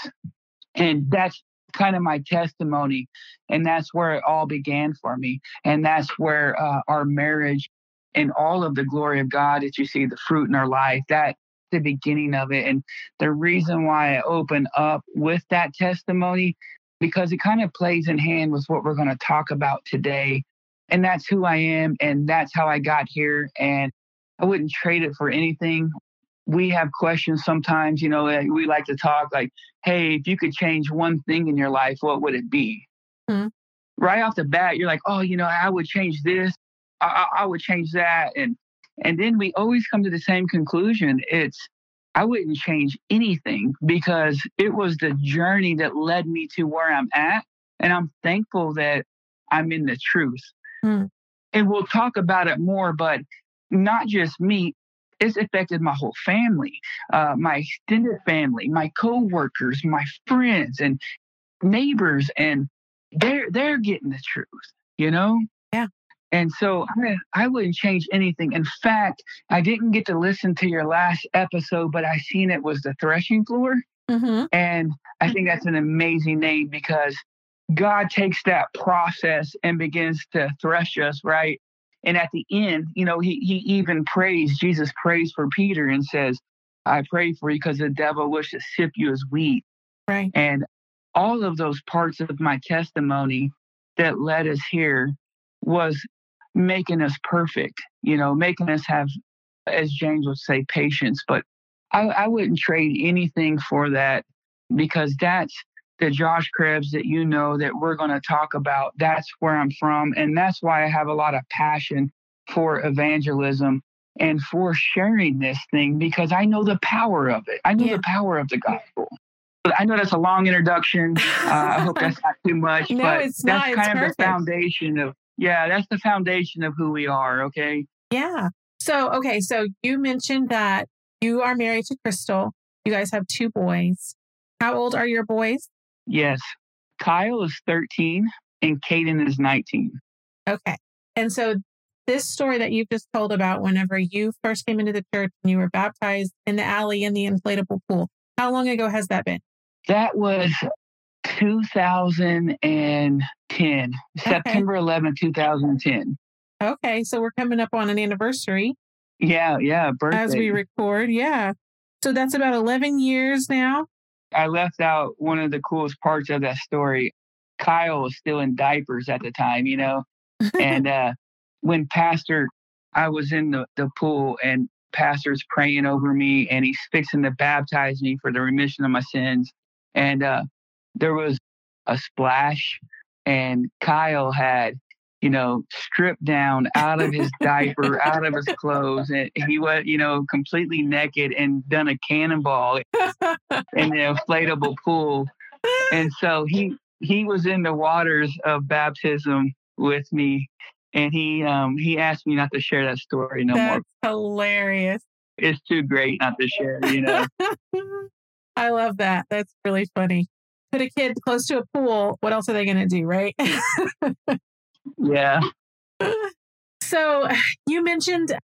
And 0.74 1.10
that's 1.10 1.42
kind 1.72 1.96
of 1.96 2.02
my 2.02 2.22
testimony. 2.26 3.08
And 3.48 3.66
that's 3.66 3.92
where 3.92 4.14
it 4.14 4.24
all 4.26 4.46
began 4.46 4.94
for 4.94 5.16
me. 5.16 5.40
And 5.64 5.84
that's 5.84 6.18
where 6.18 6.60
uh, 6.60 6.80
our 6.88 7.04
marriage 7.04 7.70
and 8.14 8.32
all 8.32 8.64
of 8.64 8.74
the 8.74 8.84
glory 8.84 9.20
of 9.20 9.30
God 9.30 9.62
that 9.62 9.78
you 9.78 9.86
see, 9.86 10.06
the 10.06 10.16
fruit 10.16 10.48
in 10.48 10.54
our 10.54 10.68
life, 10.68 11.02
that 11.08 11.36
the 11.70 11.78
beginning 11.78 12.34
of 12.34 12.52
it. 12.52 12.66
And 12.66 12.82
the 13.18 13.32
reason 13.32 13.86
why 13.86 14.16
I 14.16 14.22
open 14.22 14.66
up 14.76 15.02
with 15.14 15.42
that 15.50 15.74
testimony 15.74 16.56
because 17.00 17.32
it 17.32 17.38
kind 17.38 17.60
of 17.60 17.72
plays 17.74 18.06
in 18.06 18.16
hand 18.16 18.52
with 18.52 18.64
what 18.68 18.84
we're 18.84 18.94
going 18.94 19.08
to 19.08 19.18
talk 19.26 19.50
about 19.50 19.84
today. 19.84 20.44
And 20.88 21.04
that's 21.04 21.26
who 21.26 21.44
I 21.44 21.56
am, 21.56 21.96
and 22.00 22.28
that's 22.28 22.52
how 22.54 22.68
I 22.68 22.78
got 22.78 23.06
here. 23.08 23.50
And 23.58 23.90
I 24.38 24.44
wouldn't 24.44 24.70
trade 24.70 25.02
it 25.02 25.14
for 25.16 25.28
anything. 25.28 25.90
We 26.46 26.70
have 26.70 26.90
questions 26.92 27.44
sometimes, 27.44 28.02
you 28.02 28.08
know, 28.08 28.24
we 28.24 28.66
like 28.66 28.84
to 28.86 28.96
talk 28.96 29.28
like, 29.32 29.50
hey, 29.84 30.16
if 30.16 30.26
you 30.26 30.36
could 30.36 30.52
change 30.52 30.90
one 30.90 31.20
thing 31.20 31.48
in 31.48 31.56
your 31.56 31.70
life, 31.70 31.98
what 32.00 32.22
would 32.22 32.34
it 32.34 32.50
be? 32.50 32.86
Mm-hmm. 33.30 33.48
Right 33.98 34.22
off 34.22 34.34
the 34.34 34.44
bat, 34.44 34.76
you're 34.76 34.88
like, 34.88 35.00
oh, 35.06 35.20
you 35.20 35.36
know, 35.36 35.46
I 35.46 35.68
would 35.68 35.86
change 35.86 36.22
this, 36.22 36.52
I, 37.00 37.26
I 37.38 37.46
would 37.46 37.60
change 37.60 37.92
that. 37.92 38.32
And 38.36 38.56
and 39.04 39.18
then 39.18 39.38
we 39.38 39.52
always 39.54 39.86
come 39.86 40.02
to 40.02 40.10
the 40.10 40.18
same 40.18 40.46
conclusion. 40.46 41.20
It's 41.30 41.58
I 42.14 42.24
wouldn't 42.24 42.56
change 42.56 42.98
anything 43.08 43.74
because 43.84 44.40
it 44.58 44.74
was 44.74 44.96
the 44.96 45.16
journey 45.22 45.76
that 45.76 45.96
led 45.96 46.26
me 46.26 46.48
to 46.56 46.64
where 46.64 46.92
I'm 46.92 47.08
at. 47.14 47.44
And 47.80 47.92
I'm 47.92 48.10
thankful 48.22 48.74
that 48.74 49.06
I'm 49.50 49.72
in 49.72 49.86
the 49.86 49.96
truth. 49.96 50.42
Mm. 50.84 51.08
And 51.52 51.68
we'll 51.68 51.86
talk 51.86 52.16
about 52.16 52.48
it 52.48 52.58
more, 52.58 52.92
but 52.92 53.20
not 53.70 54.06
just 54.06 54.38
me. 54.40 54.74
It's 55.22 55.36
affected 55.36 55.80
my 55.80 55.94
whole 55.94 56.14
family, 56.26 56.80
uh, 57.12 57.34
my 57.38 57.58
extended 57.58 58.18
family, 58.26 58.68
my 58.68 58.90
coworkers, 58.98 59.82
my 59.84 60.04
friends, 60.26 60.80
and 60.80 61.00
neighbors, 61.62 62.28
and 62.36 62.68
they're 63.12 63.50
they're 63.50 63.78
getting 63.78 64.10
the 64.10 64.20
truth. 64.24 64.46
You 64.98 65.10
know. 65.10 65.40
Yeah. 65.72 65.86
And 66.32 66.50
so 66.50 66.86
I, 66.88 67.16
I 67.34 67.46
wouldn't 67.46 67.74
change 67.74 68.08
anything. 68.10 68.52
In 68.52 68.64
fact, 68.82 69.22
I 69.50 69.60
didn't 69.60 69.92
get 69.92 70.06
to 70.06 70.18
listen 70.18 70.54
to 70.56 70.68
your 70.68 70.86
last 70.86 71.26
episode, 71.34 71.92
but 71.92 72.04
I 72.04 72.16
seen 72.18 72.50
it 72.50 72.62
was 72.62 72.80
the 72.80 72.94
threshing 73.00 73.44
floor. 73.44 73.76
Mm-hmm. 74.10 74.46
And 74.50 74.92
I 75.20 75.30
think 75.30 75.46
that's 75.46 75.66
an 75.66 75.76
amazing 75.76 76.40
name 76.40 76.68
because 76.68 77.16
God 77.74 78.10
takes 78.10 78.42
that 78.44 78.66
process 78.74 79.52
and 79.62 79.78
begins 79.78 80.24
to 80.32 80.50
thresh 80.60 80.98
us, 80.98 81.20
right? 81.22 81.60
And 82.04 82.16
at 82.16 82.30
the 82.32 82.44
end, 82.50 82.88
you 82.94 83.04
know, 83.04 83.20
he, 83.20 83.36
he 83.40 83.56
even 83.74 84.04
prays, 84.04 84.58
Jesus 84.58 84.90
prays 85.02 85.32
for 85.34 85.48
Peter 85.48 85.88
and 85.88 86.04
says, 86.04 86.38
I 86.84 87.04
pray 87.08 87.32
for 87.32 87.50
you 87.50 87.56
because 87.56 87.78
the 87.78 87.88
devil 87.88 88.30
wishes 88.30 88.62
to 88.62 88.82
sift 88.82 88.94
you 88.96 89.12
as 89.12 89.22
wheat. 89.30 89.64
Right. 90.08 90.30
And 90.34 90.64
all 91.14 91.44
of 91.44 91.56
those 91.56 91.80
parts 91.82 92.20
of 92.20 92.40
my 92.40 92.58
testimony 92.64 93.50
that 93.96 94.20
led 94.20 94.48
us 94.48 94.60
here 94.70 95.12
was 95.62 96.04
making 96.54 97.02
us 97.02 97.16
perfect, 97.22 97.80
you 98.02 98.16
know, 98.16 98.34
making 98.34 98.68
us 98.68 98.84
have, 98.86 99.08
as 99.66 99.90
James 99.92 100.26
would 100.26 100.38
say, 100.38 100.64
patience. 100.68 101.22
But 101.26 101.44
I, 101.92 102.08
I 102.08 102.28
wouldn't 102.28 102.58
trade 102.58 102.98
anything 103.00 103.58
for 103.58 103.90
that 103.90 104.24
because 104.74 105.14
that's 105.20 105.54
the 106.02 106.10
Josh 106.10 106.48
Krebs 106.50 106.90
that 106.92 107.04
you 107.04 107.24
know 107.24 107.56
that 107.58 107.72
we're 107.74 107.94
going 107.94 108.10
to 108.10 108.20
talk 108.20 108.54
about. 108.54 108.92
That's 108.98 109.30
where 109.38 109.56
I'm 109.56 109.70
from. 109.70 110.14
And 110.16 110.36
that's 110.36 110.62
why 110.62 110.84
I 110.84 110.88
have 110.88 111.06
a 111.06 111.14
lot 111.14 111.34
of 111.34 111.42
passion 111.50 112.10
for 112.50 112.84
evangelism 112.84 113.82
and 114.18 114.40
for 114.40 114.74
sharing 114.74 115.38
this 115.38 115.58
thing 115.70 115.98
because 115.98 116.32
I 116.32 116.44
know 116.44 116.64
the 116.64 116.78
power 116.82 117.30
of 117.30 117.44
it. 117.46 117.60
I 117.64 117.74
know 117.74 117.86
yeah. 117.86 117.96
the 117.96 118.02
power 118.04 118.38
of 118.38 118.48
the 118.48 118.58
gospel. 118.58 119.08
I 119.78 119.84
know 119.84 119.96
that's 119.96 120.12
a 120.12 120.18
long 120.18 120.46
introduction. 120.46 121.16
Uh, 121.16 121.74
I 121.76 121.80
hope 121.80 121.98
that's 121.98 122.20
not 122.22 122.34
too 122.46 122.56
much, 122.56 122.90
no, 122.90 123.02
but 123.02 123.22
it's 123.22 123.42
that's 123.42 123.76
not. 123.76 123.84
kind 123.84 123.98
it's 124.00 124.10
of 124.10 124.16
the 124.16 124.22
foundation 124.24 124.98
of 124.98 125.14
yeah, 125.38 125.68
that's 125.68 125.86
the 125.88 125.98
foundation 125.98 126.62
of 126.64 126.74
who 126.76 126.90
we 126.90 127.06
are. 127.06 127.44
Okay. 127.44 127.86
Yeah. 128.10 128.48
So, 128.80 129.10
okay. 129.12 129.40
So 129.40 129.68
you 129.82 129.98
mentioned 129.98 130.48
that 130.48 130.88
you 131.20 131.42
are 131.42 131.54
married 131.54 131.84
to 131.86 131.96
Crystal. 132.04 132.52
You 132.84 132.92
guys 132.92 133.12
have 133.12 133.26
two 133.28 133.48
boys. 133.48 134.16
How 134.60 134.74
old 134.74 134.94
are 134.94 135.06
your 135.06 135.24
boys? 135.24 135.68
Yes. 136.06 136.40
Kyle 137.00 137.42
is 137.42 137.60
13 137.66 138.28
and 138.62 138.80
Caden 138.82 139.26
is 139.26 139.38
19. 139.38 139.92
Okay. 140.48 140.76
And 141.16 141.32
so 141.32 141.56
this 142.06 142.28
story 142.28 142.58
that 142.58 142.72
you've 142.72 142.88
just 142.90 143.06
told 143.12 143.32
about 143.32 143.62
whenever 143.62 143.98
you 143.98 144.32
first 144.42 144.66
came 144.66 144.80
into 144.80 144.92
the 144.92 145.04
church 145.14 145.30
and 145.42 145.50
you 145.50 145.58
were 145.58 145.70
baptized 145.70 146.32
in 146.46 146.56
the 146.56 146.64
alley 146.64 147.04
in 147.04 147.14
the 147.14 147.26
inflatable 147.26 147.80
pool, 147.88 148.08
how 148.38 148.50
long 148.50 148.68
ago 148.68 148.88
has 148.88 149.06
that 149.08 149.24
been? 149.24 149.40
That 149.88 150.16
was 150.16 150.50
2010, 151.24 153.22
okay. 153.52 153.88
September 154.18 154.74
11, 154.74 155.14
2010. 155.18 156.16
Okay, 156.62 157.04
so 157.04 157.20
we're 157.20 157.32
coming 157.32 157.60
up 157.60 157.70
on 157.72 157.90
an 157.90 157.98
anniversary. 157.98 158.74
Yeah, 159.18 159.58
yeah, 159.58 159.90
birthday. 159.92 160.18
As 160.18 160.34
we 160.34 160.50
record, 160.50 161.10
yeah. 161.10 161.52
So 162.02 162.12
that's 162.12 162.34
about 162.34 162.54
11 162.54 162.98
years 162.98 163.48
now. 163.48 163.86
I 164.34 164.46
left 164.46 164.80
out 164.80 165.14
one 165.18 165.38
of 165.38 165.50
the 165.50 165.60
coolest 165.60 166.00
parts 166.00 166.30
of 166.30 166.42
that 166.42 166.56
story. 166.56 167.14
Kyle 167.58 168.02
was 168.02 168.16
still 168.16 168.40
in 168.40 168.56
diapers 168.56 169.08
at 169.08 169.22
the 169.22 169.32
time, 169.32 169.66
you 169.66 169.76
know. 169.76 170.04
and 170.58 170.86
uh, 170.88 171.12
when 171.60 171.86
Pastor, 171.86 172.48
I 172.94 173.08
was 173.08 173.32
in 173.32 173.50
the, 173.52 173.66
the 173.76 173.88
pool 173.98 174.38
and 174.42 174.68
Pastor's 174.92 175.42
praying 175.48 175.86
over 175.86 176.12
me 176.12 176.48
and 176.48 176.64
he's 176.64 176.78
fixing 176.90 177.22
to 177.22 177.30
baptize 177.30 178.02
me 178.02 178.18
for 178.20 178.32
the 178.32 178.40
remission 178.40 178.84
of 178.84 178.90
my 178.90 179.00
sins. 179.00 179.50
And 179.94 180.22
uh, 180.22 180.42
there 180.94 181.14
was 181.14 181.38
a 181.86 181.98
splash, 181.98 182.78
and 183.26 183.70
Kyle 183.80 184.32
had, 184.32 184.74
you 185.22 185.30
know, 185.30 185.62
stripped 185.72 186.24
down 186.24 186.68
out 186.74 187.00
of 187.00 187.12
his 187.12 187.30
diaper, 187.42 188.02
out 188.02 188.26
of 188.26 188.34
his 188.34 188.46
clothes, 188.58 189.08
and 189.10 189.30
he 189.46 189.58
was, 189.58 189.84
you 189.86 189.96
know, 189.96 190.26
completely 190.28 190.82
naked 190.82 191.32
and 191.32 191.66
done 191.68 191.88
a 191.88 191.96
cannonball 191.98 192.76
in 192.76 193.90
the 193.90 194.16
inflatable 194.28 194.74
pool. 194.84 195.26
And 195.92 196.12
so 196.18 196.44
he 196.44 196.76
he 197.00 197.24
was 197.24 197.46
in 197.46 197.62
the 197.62 197.72
waters 197.72 198.36
of 198.44 198.66
baptism 198.68 199.54
with 199.78 200.12
me, 200.12 200.48
and 200.92 201.12
he 201.12 201.44
um 201.44 201.78
he 201.78 201.98
asked 201.98 202.26
me 202.26 202.34
not 202.34 202.50
to 202.52 202.60
share 202.60 202.84
that 202.84 202.98
story 202.98 203.44
no 203.44 203.54
That's 203.54 203.84
more. 204.02 204.10
hilarious. 204.10 205.02
It's 205.38 205.60
too 205.62 205.82
great 205.82 206.20
not 206.20 206.34
to 206.40 206.48
share, 206.48 206.80
you 206.84 207.00
know. 207.00 207.26
I 208.56 208.70
love 208.70 208.98
that. 208.98 209.26
That's 209.30 209.52
really 209.64 209.88
funny. 209.94 210.26
Put 210.72 210.82
a 210.82 210.90
kid 210.90 211.16
close 211.24 211.46
to 211.46 211.58
a 211.58 211.62
pool. 211.72 212.18
What 212.20 212.32
else 212.32 212.48
are 212.48 212.52
they 212.52 212.64
going 212.64 212.76
to 212.76 212.86
do, 212.86 213.06
right? 213.06 213.34
yeah. 214.98 215.40
So 216.82 217.26
you 217.66 217.82
mentioned 217.82 218.36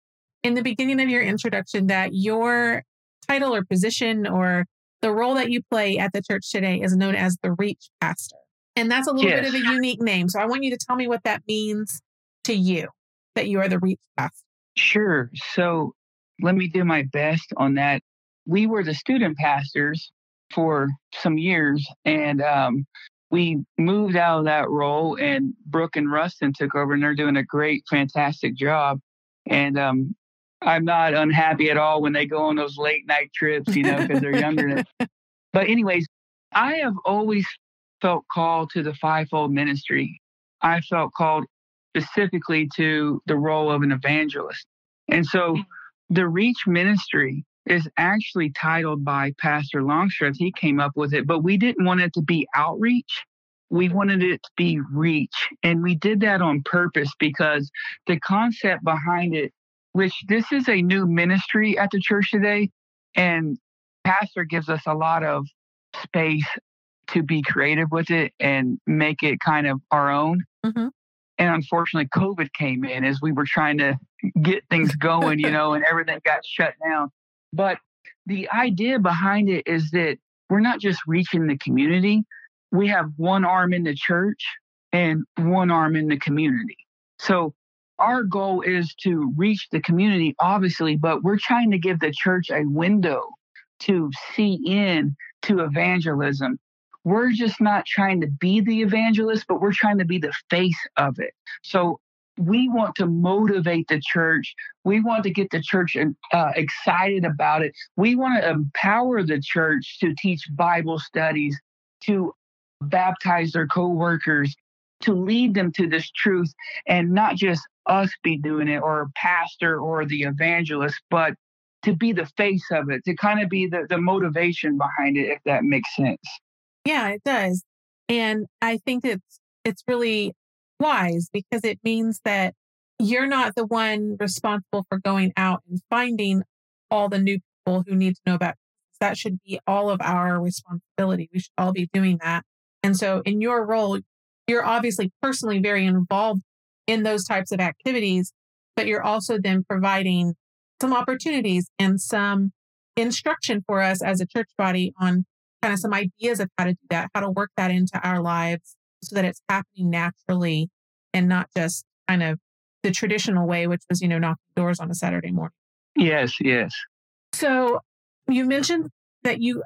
in 0.42 0.54
the 0.54 0.62
beginning 0.62 1.00
of 1.00 1.09
your 1.09 1.23
introduction 1.23 1.88
that 1.88 2.11
your 2.12 2.83
title 3.28 3.54
or 3.54 3.64
position 3.64 4.26
or 4.26 4.64
the 5.02 5.12
role 5.12 5.35
that 5.35 5.50
you 5.50 5.61
play 5.71 5.99
at 5.99 6.12
the 6.12 6.23
church 6.23 6.50
today 6.50 6.80
is 6.80 6.97
known 6.97 7.14
as 7.14 7.37
the 7.42 7.52
Reach 7.52 7.90
Pastor. 8.00 8.37
And 8.75 8.90
that's 8.90 9.07
a 9.07 9.12
little 9.12 9.28
Yes. 9.28 9.40
bit 9.40 9.49
of 9.49 9.54
a 9.54 9.75
unique 9.75 10.00
name. 10.00 10.28
So 10.28 10.40
I 10.40 10.47
want 10.47 10.62
you 10.64 10.71
to 10.71 10.78
tell 10.78 10.97
me 10.97 11.09
what 11.09 11.25
that 11.25 11.42
means 11.47 12.00
to 12.45 12.54
you 12.54 12.88
that 13.35 13.49
you 13.49 13.61
are 13.61 13.68
the 13.68 13.80
Reach 13.80 14.00
Pastor. 14.16 14.45
Sure. 14.76 15.30
So 15.52 15.92
let 16.40 16.54
me 16.54 16.68
do 16.68 16.85
my 16.85 17.02
best 17.12 17.52
on 17.57 17.75
that. 17.75 18.00
We 18.47 18.66
were 18.66 18.83
the 18.83 18.95
student 18.95 19.37
pastors 19.37 20.11
for 20.54 20.88
some 21.12 21.37
years, 21.37 21.87
and 22.07 22.40
um, 22.40 22.87
we 23.30 23.62
moved 23.76 24.16
out 24.16 24.40
of 24.40 24.44
that 24.47 24.70
role, 24.70 25.16
and 25.20 25.54
Brooke 25.66 25.97
and 25.97 26.11
Rustin 26.11 26.52
took 26.52 26.75
over, 26.75 26.94
and 26.94 27.02
they're 27.02 27.14
doing 27.14 27.37
a 27.37 27.42
great, 27.42 27.85
fantastic 27.88 28.54
job. 28.56 29.00
And 29.47 29.78
um, 29.78 30.14
I'm 30.62 30.85
not 30.85 31.14
unhappy 31.14 31.70
at 31.70 31.76
all 31.76 32.00
when 32.00 32.12
they 32.12 32.26
go 32.26 32.44
on 32.44 32.56
those 32.56 32.78
late 32.78 33.06
night 33.06 33.30
trips, 33.35 33.75
you 33.76 33.82
know, 33.82 33.99
because 33.99 34.20
they're 34.20 34.38
younger. 34.38 34.85
But, 35.50 35.70
anyways, 35.70 36.06
I 36.52 36.75
have 36.75 36.92
always 37.06 37.47
felt 38.02 38.25
called 38.30 38.70
to 38.75 38.82
the 38.82 38.92
fivefold 38.92 39.50
ministry. 39.50 40.20
I 40.61 40.82
felt 40.82 41.12
called 41.14 41.47
specifically 41.97 42.68
to 42.76 43.23
the 43.26 43.37
role 43.37 43.70
of 43.70 43.80
an 43.80 43.90
evangelist. 43.90 44.66
And 45.08 45.25
so 45.25 45.56
the 46.11 46.28
Reach 46.28 46.66
Ministry 46.66 47.44
is 47.68 47.88
actually 47.96 48.50
titled 48.50 49.04
by 49.04 49.32
Pastor 49.38 49.82
Longstreth. 49.82 50.37
He 50.37 50.52
came 50.52 50.80
up 50.80 50.92
with 50.96 51.12
it, 51.12 51.26
but 51.26 51.40
we 51.40 51.56
didn't 51.56 51.84
want 51.84 52.00
it 52.00 52.12
to 52.14 52.22
be 52.22 52.46
outreach. 52.54 53.25
We 53.70 53.88
wanted 53.88 54.22
it 54.22 54.42
to 54.42 54.50
be 54.56 54.80
reach. 54.92 55.48
And 55.62 55.82
we 55.82 55.94
did 55.94 56.20
that 56.20 56.40
on 56.40 56.62
purpose 56.64 57.10
because 57.18 57.70
the 58.06 58.18
concept 58.20 58.82
behind 58.84 59.34
it, 59.34 59.52
which 59.92 60.14
this 60.28 60.50
is 60.52 60.68
a 60.68 60.80
new 60.80 61.06
ministry 61.06 61.78
at 61.78 61.90
the 61.90 62.00
church 62.00 62.30
today, 62.30 62.70
and 63.14 63.58
Pastor 64.04 64.44
gives 64.44 64.68
us 64.68 64.82
a 64.87 64.94
lot 64.94 65.22
of 65.22 65.46
space 66.02 66.46
to 67.08 67.22
be 67.22 67.42
creative 67.42 67.90
with 67.90 68.10
it 68.10 68.32
and 68.40 68.78
make 68.87 69.22
it 69.22 69.40
kind 69.40 69.66
of 69.66 69.80
our 69.90 70.10
own. 70.10 70.44
Mhm. 70.64 70.90
And 71.38 71.54
unfortunately, 71.54 72.08
COVID 72.08 72.52
came 72.52 72.84
in 72.84 73.04
as 73.04 73.20
we 73.22 73.32
were 73.32 73.46
trying 73.46 73.78
to 73.78 73.98
get 74.42 74.64
things 74.70 74.94
going, 74.96 75.38
you 75.38 75.50
know, 75.50 75.75
and 75.75 75.84
everything 75.84 76.20
got 76.25 76.44
shut 76.44 76.75
down. 76.84 77.10
But 77.52 77.78
the 78.26 78.49
idea 78.50 78.99
behind 78.99 79.49
it 79.49 79.67
is 79.67 79.90
that 79.93 80.19
we're 80.50 80.61
not 80.61 80.81
just 80.81 81.00
reaching 81.07 81.47
the 81.47 81.59
community, 81.59 82.25
we 82.71 82.88
have 82.88 83.11
one 83.17 83.45
arm 83.45 83.73
in 83.73 83.85
the 83.85 83.95
church 83.95 84.45
and 84.93 85.25
one 85.37 85.71
arm 85.71 85.97
in 85.97 86.09
the 86.09 86.19
community. 86.19 86.76
So 87.19 87.55
our 87.99 88.23
goal 88.23 88.62
is 88.62 88.95
to 89.02 89.33
reach 89.37 89.69
the 89.71 89.81
community, 89.81 90.35
obviously, 90.38 90.97
but 90.97 91.23
we're 91.23 91.38
trying 91.38 91.71
to 91.73 91.78
give 91.78 92.00
the 92.00 92.12
church 92.12 92.50
a 92.50 92.64
window 92.64 93.23
to 93.81 94.11
see 94.35 94.61
in 94.67 95.17
to 95.43 95.61
evangelism. 95.61 96.59
We're 97.05 97.31
just 97.33 97.61
not 97.61 97.87
trying 97.87 98.21
to 98.21 98.26
be 98.26 98.61
the 98.61 98.83
evangelist, 98.83 99.47
but 99.49 99.61
we're 99.61 99.73
trying 99.73 99.99
to 99.99 100.05
be 100.05 100.19
the 100.19 100.33
face 100.50 100.78
of 100.97 101.19
it. 101.19 101.33
So 101.62 102.00
we 102.38 102.68
want 102.68 102.95
to 102.97 103.07
motivate 103.07 103.88
the 103.88 104.00
church. 104.00 104.54
We 104.85 105.00
want 105.00 105.25
to 105.25 105.30
get 105.30 105.50
the 105.50 105.62
church 105.62 105.97
uh, 106.33 106.52
excited 106.54 107.25
about 107.25 107.62
it. 107.62 107.73
We 107.97 108.16
want 108.16 108.42
to 108.42 108.49
empower 108.49 109.23
the 109.23 109.40
church 109.40 109.99
to 110.00 110.14
teach 110.14 110.42
Bible 110.54 110.99
studies, 110.99 111.59
to 112.04 112.33
baptize 112.80 113.52
their 113.52 113.66
co-workers, 113.66 114.54
to 115.00 115.14
lead 115.14 115.54
them 115.54 115.73
to 115.73 115.88
this 115.88 116.11
truth, 116.11 116.52
and 116.87 117.11
not 117.12 117.37
just 117.37 117.62
us 117.87 118.11
be 118.23 118.37
doing 118.37 118.68
it 118.68 118.78
or 118.78 119.02
a 119.02 119.09
pastor 119.16 119.80
or 119.80 120.04
the 120.04 120.23
evangelist, 120.23 121.00
but 121.11 121.35
to 121.85 121.95
be 121.95 122.12
the 122.12 122.26
face 122.37 122.64
of 122.73 122.90
it, 122.90 123.04
to 123.04 123.14
kind 123.14 123.40
of 123.42 123.49
be 123.49 123.66
the, 123.66 123.87
the 123.88 123.99
motivation 123.99 124.76
behind 124.76 125.16
it, 125.16 125.28
if 125.30 125.38
that 125.45 125.64
makes 125.64 125.95
sense. 125.95 126.21
Yeah, 126.85 127.09
it 127.11 127.23
does. 127.25 127.64
And 128.09 128.47
I 128.62 128.78
think 128.78 129.04
it's 129.04 129.40
it's 129.64 129.83
really 129.87 130.33
wise 130.80 131.28
because 131.32 131.64
it 131.64 131.78
means 131.82 132.20
that 132.25 132.54
you're 132.99 133.26
not 133.26 133.54
the 133.54 133.66
one 133.66 134.16
responsible 134.18 134.85
for 134.88 134.99
going 134.99 135.32
out 135.37 135.62
and 135.68 135.80
finding 135.88 136.42
all 136.90 137.08
the 137.08 137.18
new 137.18 137.38
people 137.38 137.85
who 137.87 137.94
need 137.94 138.14
to 138.14 138.20
know 138.26 138.35
about 138.35 138.54
that 139.00 139.16
should 139.16 139.38
be 139.47 139.61
all 139.66 139.90
of 139.90 140.00
our 140.02 140.40
responsibility. 140.40 141.28
We 141.32 141.40
should 141.40 141.52
all 141.56 141.73
be 141.73 141.88
doing 141.92 142.18
that. 142.23 142.44
And 142.82 142.97
so 142.97 143.23
in 143.25 143.40
your 143.40 143.64
role, 143.64 143.99
you're 144.47 144.64
obviously 144.64 145.12
personally 145.23 145.61
very 145.61 145.87
involved 145.87 146.42
in 146.87 147.02
those 147.02 147.25
types 147.25 147.52
of 147.52 147.61
activities, 147.61 148.32
but 148.75 148.87
you're 148.87 149.02
also 149.02 149.38
then 149.38 149.64
providing 149.68 150.35
some 150.80 150.92
opportunities 150.92 151.68
and 151.78 152.00
some 152.00 152.52
instruction 152.97 153.62
for 153.66 153.80
us 153.82 154.02
as 154.02 154.20
a 154.20 154.26
church 154.26 154.49
body 154.56 154.92
on 155.00 155.25
kind 155.62 155.75
of 155.75 155.80
some 155.80 155.92
ideas 155.92 156.40
of 156.40 156.49
how 156.56 156.64
to 156.64 156.73
do 156.73 156.87
that, 156.90 157.11
how 157.14 157.20
to 157.20 157.30
work 157.30 157.50
that 157.56 157.70
into 157.70 158.00
our 158.02 158.20
lives 158.20 158.77
so 159.02 159.14
that 159.14 159.25
it's 159.25 159.40
happening 159.49 159.90
naturally 159.90 160.69
and 161.14 161.28
not 161.28 161.49
just 161.57 161.85
kind 162.09 162.23
of 162.23 162.38
the 162.83 162.90
traditional 162.90 163.47
way, 163.47 163.67
which 163.67 163.83
was, 163.88 164.00
you 164.00 164.09
know, 164.09 164.19
knocking 164.19 164.38
doors 164.57 164.81
on 164.81 164.90
a 164.90 164.95
Saturday 164.95 165.31
morning. 165.31 165.52
Yes, 165.97 166.35
yes. 166.40 166.73
So 167.33 167.81
you 168.28 168.45
mentioned 168.45 168.90
that 169.25 169.40
you 169.40 169.62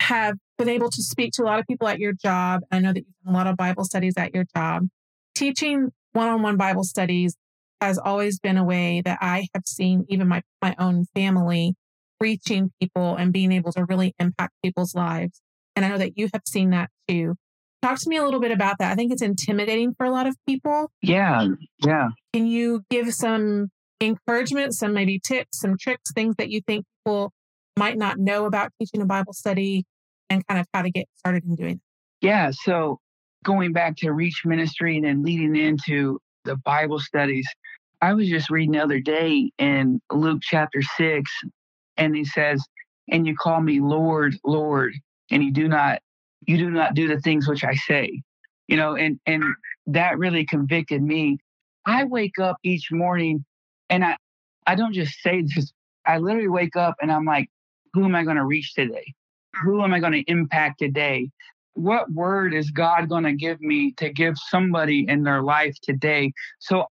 have 0.00 0.36
been 0.58 0.68
able 0.68 0.90
to 0.90 1.02
speak 1.02 1.32
to 1.34 1.42
a 1.42 1.46
lot 1.46 1.58
of 1.58 1.66
people 1.66 1.88
at 1.88 1.98
your 1.98 2.12
job. 2.12 2.62
I 2.70 2.80
know 2.80 2.92
that 2.92 3.00
you've 3.00 3.24
done 3.24 3.34
a 3.34 3.36
lot 3.36 3.46
of 3.46 3.56
Bible 3.56 3.84
studies 3.84 4.14
at 4.16 4.34
your 4.34 4.44
job. 4.54 4.88
Teaching 5.34 5.92
one 6.12 6.28
on 6.28 6.42
one 6.42 6.56
Bible 6.56 6.84
studies 6.84 7.36
has 7.80 7.98
always 7.98 8.38
been 8.38 8.56
a 8.56 8.64
way 8.64 9.02
that 9.04 9.18
I 9.20 9.48
have 9.54 9.64
seen, 9.66 10.06
even 10.08 10.28
my, 10.28 10.42
my 10.62 10.74
own 10.78 11.04
family, 11.14 11.74
reaching 12.20 12.72
people 12.80 13.16
and 13.16 13.32
being 13.32 13.52
able 13.52 13.72
to 13.72 13.84
really 13.84 14.14
impact 14.18 14.54
people's 14.64 14.94
lives. 14.94 15.42
And 15.74 15.84
I 15.84 15.88
know 15.88 15.98
that 15.98 16.16
you 16.16 16.28
have 16.32 16.42
seen 16.46 16.70
that 16.70 16.90
too. 17.06 17.36
Talk 17.82 17.98
to 18.00 18.08
me 18.08 18.16
a 18.16 18.24
little 18.24 18.40
bit 18.40 18.50
about 18.50 18.78
that. 18.78 18.90
I 18.90 18.94
think 18.94 19.12
it's 19.12 19.22
intimidating 19.22 19.94
for 19.94 20.06
a 20.06 20.10
lot 20.10 20.26
of 20.26 20.36
people. 20.46 20.90
Yeah, 21.02 21.46
yeah. 21.84 22.08
Can 22.32 22.46
you 22.46 22.82
give 22.90 23.12
some 23.12 23.68
encouragement, 24.00 24.74
some 24.74 24.92
maybe 24.92 25.20
tips, 25.20 25.60
some 25.60 25.76
tricks, 25.78 26.12
things 26.12 26.34
that 26.38 26.50
you 26.50 26.60
think 26.66 26.84
people 27.04 27.32
might 27.76 27.96
not 27.96 28.18
know 28.18 28.46
about 28.46 28.72
teaching 28.78 29.02
a 29.02 29.06
Bible 29.06 29.32
study 29.32 29.84
and 30.30 30.46
kind 30.46 30.60
of 30.60 30.66
how 30.74 30.82
to 30.82 30.90
get 30.90 31.06
started 31.16 31.44
in 31.44 31.54
doing 31.54 31.74
that? 31.74 32.26
Yeah. 32.26 32.50
So 32.50 32.98
going 33.44 33.72
back 33.72 33.96
to 33.98 34.12
Reach 34.12 34.42
Ministry 34.44 34.96
and 34.96 35.04
then 35.04 35.22
leading 35.22 35.54
into 35.56 36.18
the 36.44 36.56
Bible 36.56 36.98
studies, 36.98 37.46
I 38.02 38.14
was 38.14 38.28
just 38.28 38.50
reading 38.50 38.72
the 38.72 38.82
other 38.82 39.00
day 39.00 39.50
in 39.58 40.00
Luke 40.12 40.40
chapter 40.42 40.82
six, 40.96 41.30
and 41.96 42.14
he 42.14 42.24
says, 42.24 42.62
And 43.08 43.26
you 43.26 43.34
call 43.34 43.60
me 43.60 43.80
Lord, 43.80 44.36
Lord, 44.44 44.94
and 45.30 45.42
you 45.42 45.52
do 45.52 45.68
not 45.68 46.00
you 46.46 46.58
do 46.58 46.70
not 46.70 46.94
do 46.94 47.08
the 47.08 47.20
things 47.20 47.48
which 47.48 47.64
I 47.64 47.74
say. 47.74 48.22
You 48.68 48.76
know, 48.76 48.96
and 48.96 49.20
and 49.26 49.44
that 49.86 50.18
really 50.18 50.44
convicted 50.44 51.02
me. 51.02 51.38
I 51.84 52.04
wake 52.04 52.38
up 52.40 52.56
each 52.62 52.90
morning 52.90 53.44
and 53.90 54.04
I 54.04 54.16
I 54.66 54.74
don't 54.74 54.92
just 54.92 55.20
say 55.20 55.42
this, 55.42 55.72
I 56.06 56.18
literally 56.18 56.48
wake 56.48 56.76
up 56.76 56.96
and 57.00 57.12
I'm 57.12 57.24
like, 57.24 57.48
who 57.92 58.04
am 58.04 58.14
I 58.14 58.24
going 58.24 58.36
to 58.36 58.44
reach 58.44 58.74
today? 58.74 59.14
Who 59.62 59.82
am 59.82 59.94
I 59.94 60.00
going 60.00 60.12
to 60.12 60.30
impact 60.30 60.80
today? 60.80 61.30
What 61.74 62.10
word 62.10 62.54
is 62.54 62.70
God 62.70 63.08
going 63.08 63.24
to 63.24 63.32
give 63.32 63.60
me 63.60 63.92
to 63.98 64.10
give 64.10 64.34
somebody 64.50 65.06
in 65.08 65.22
their 65.22 65.42
life 65.42 65.76
today? 65.82 66.32
So 66.58 66.86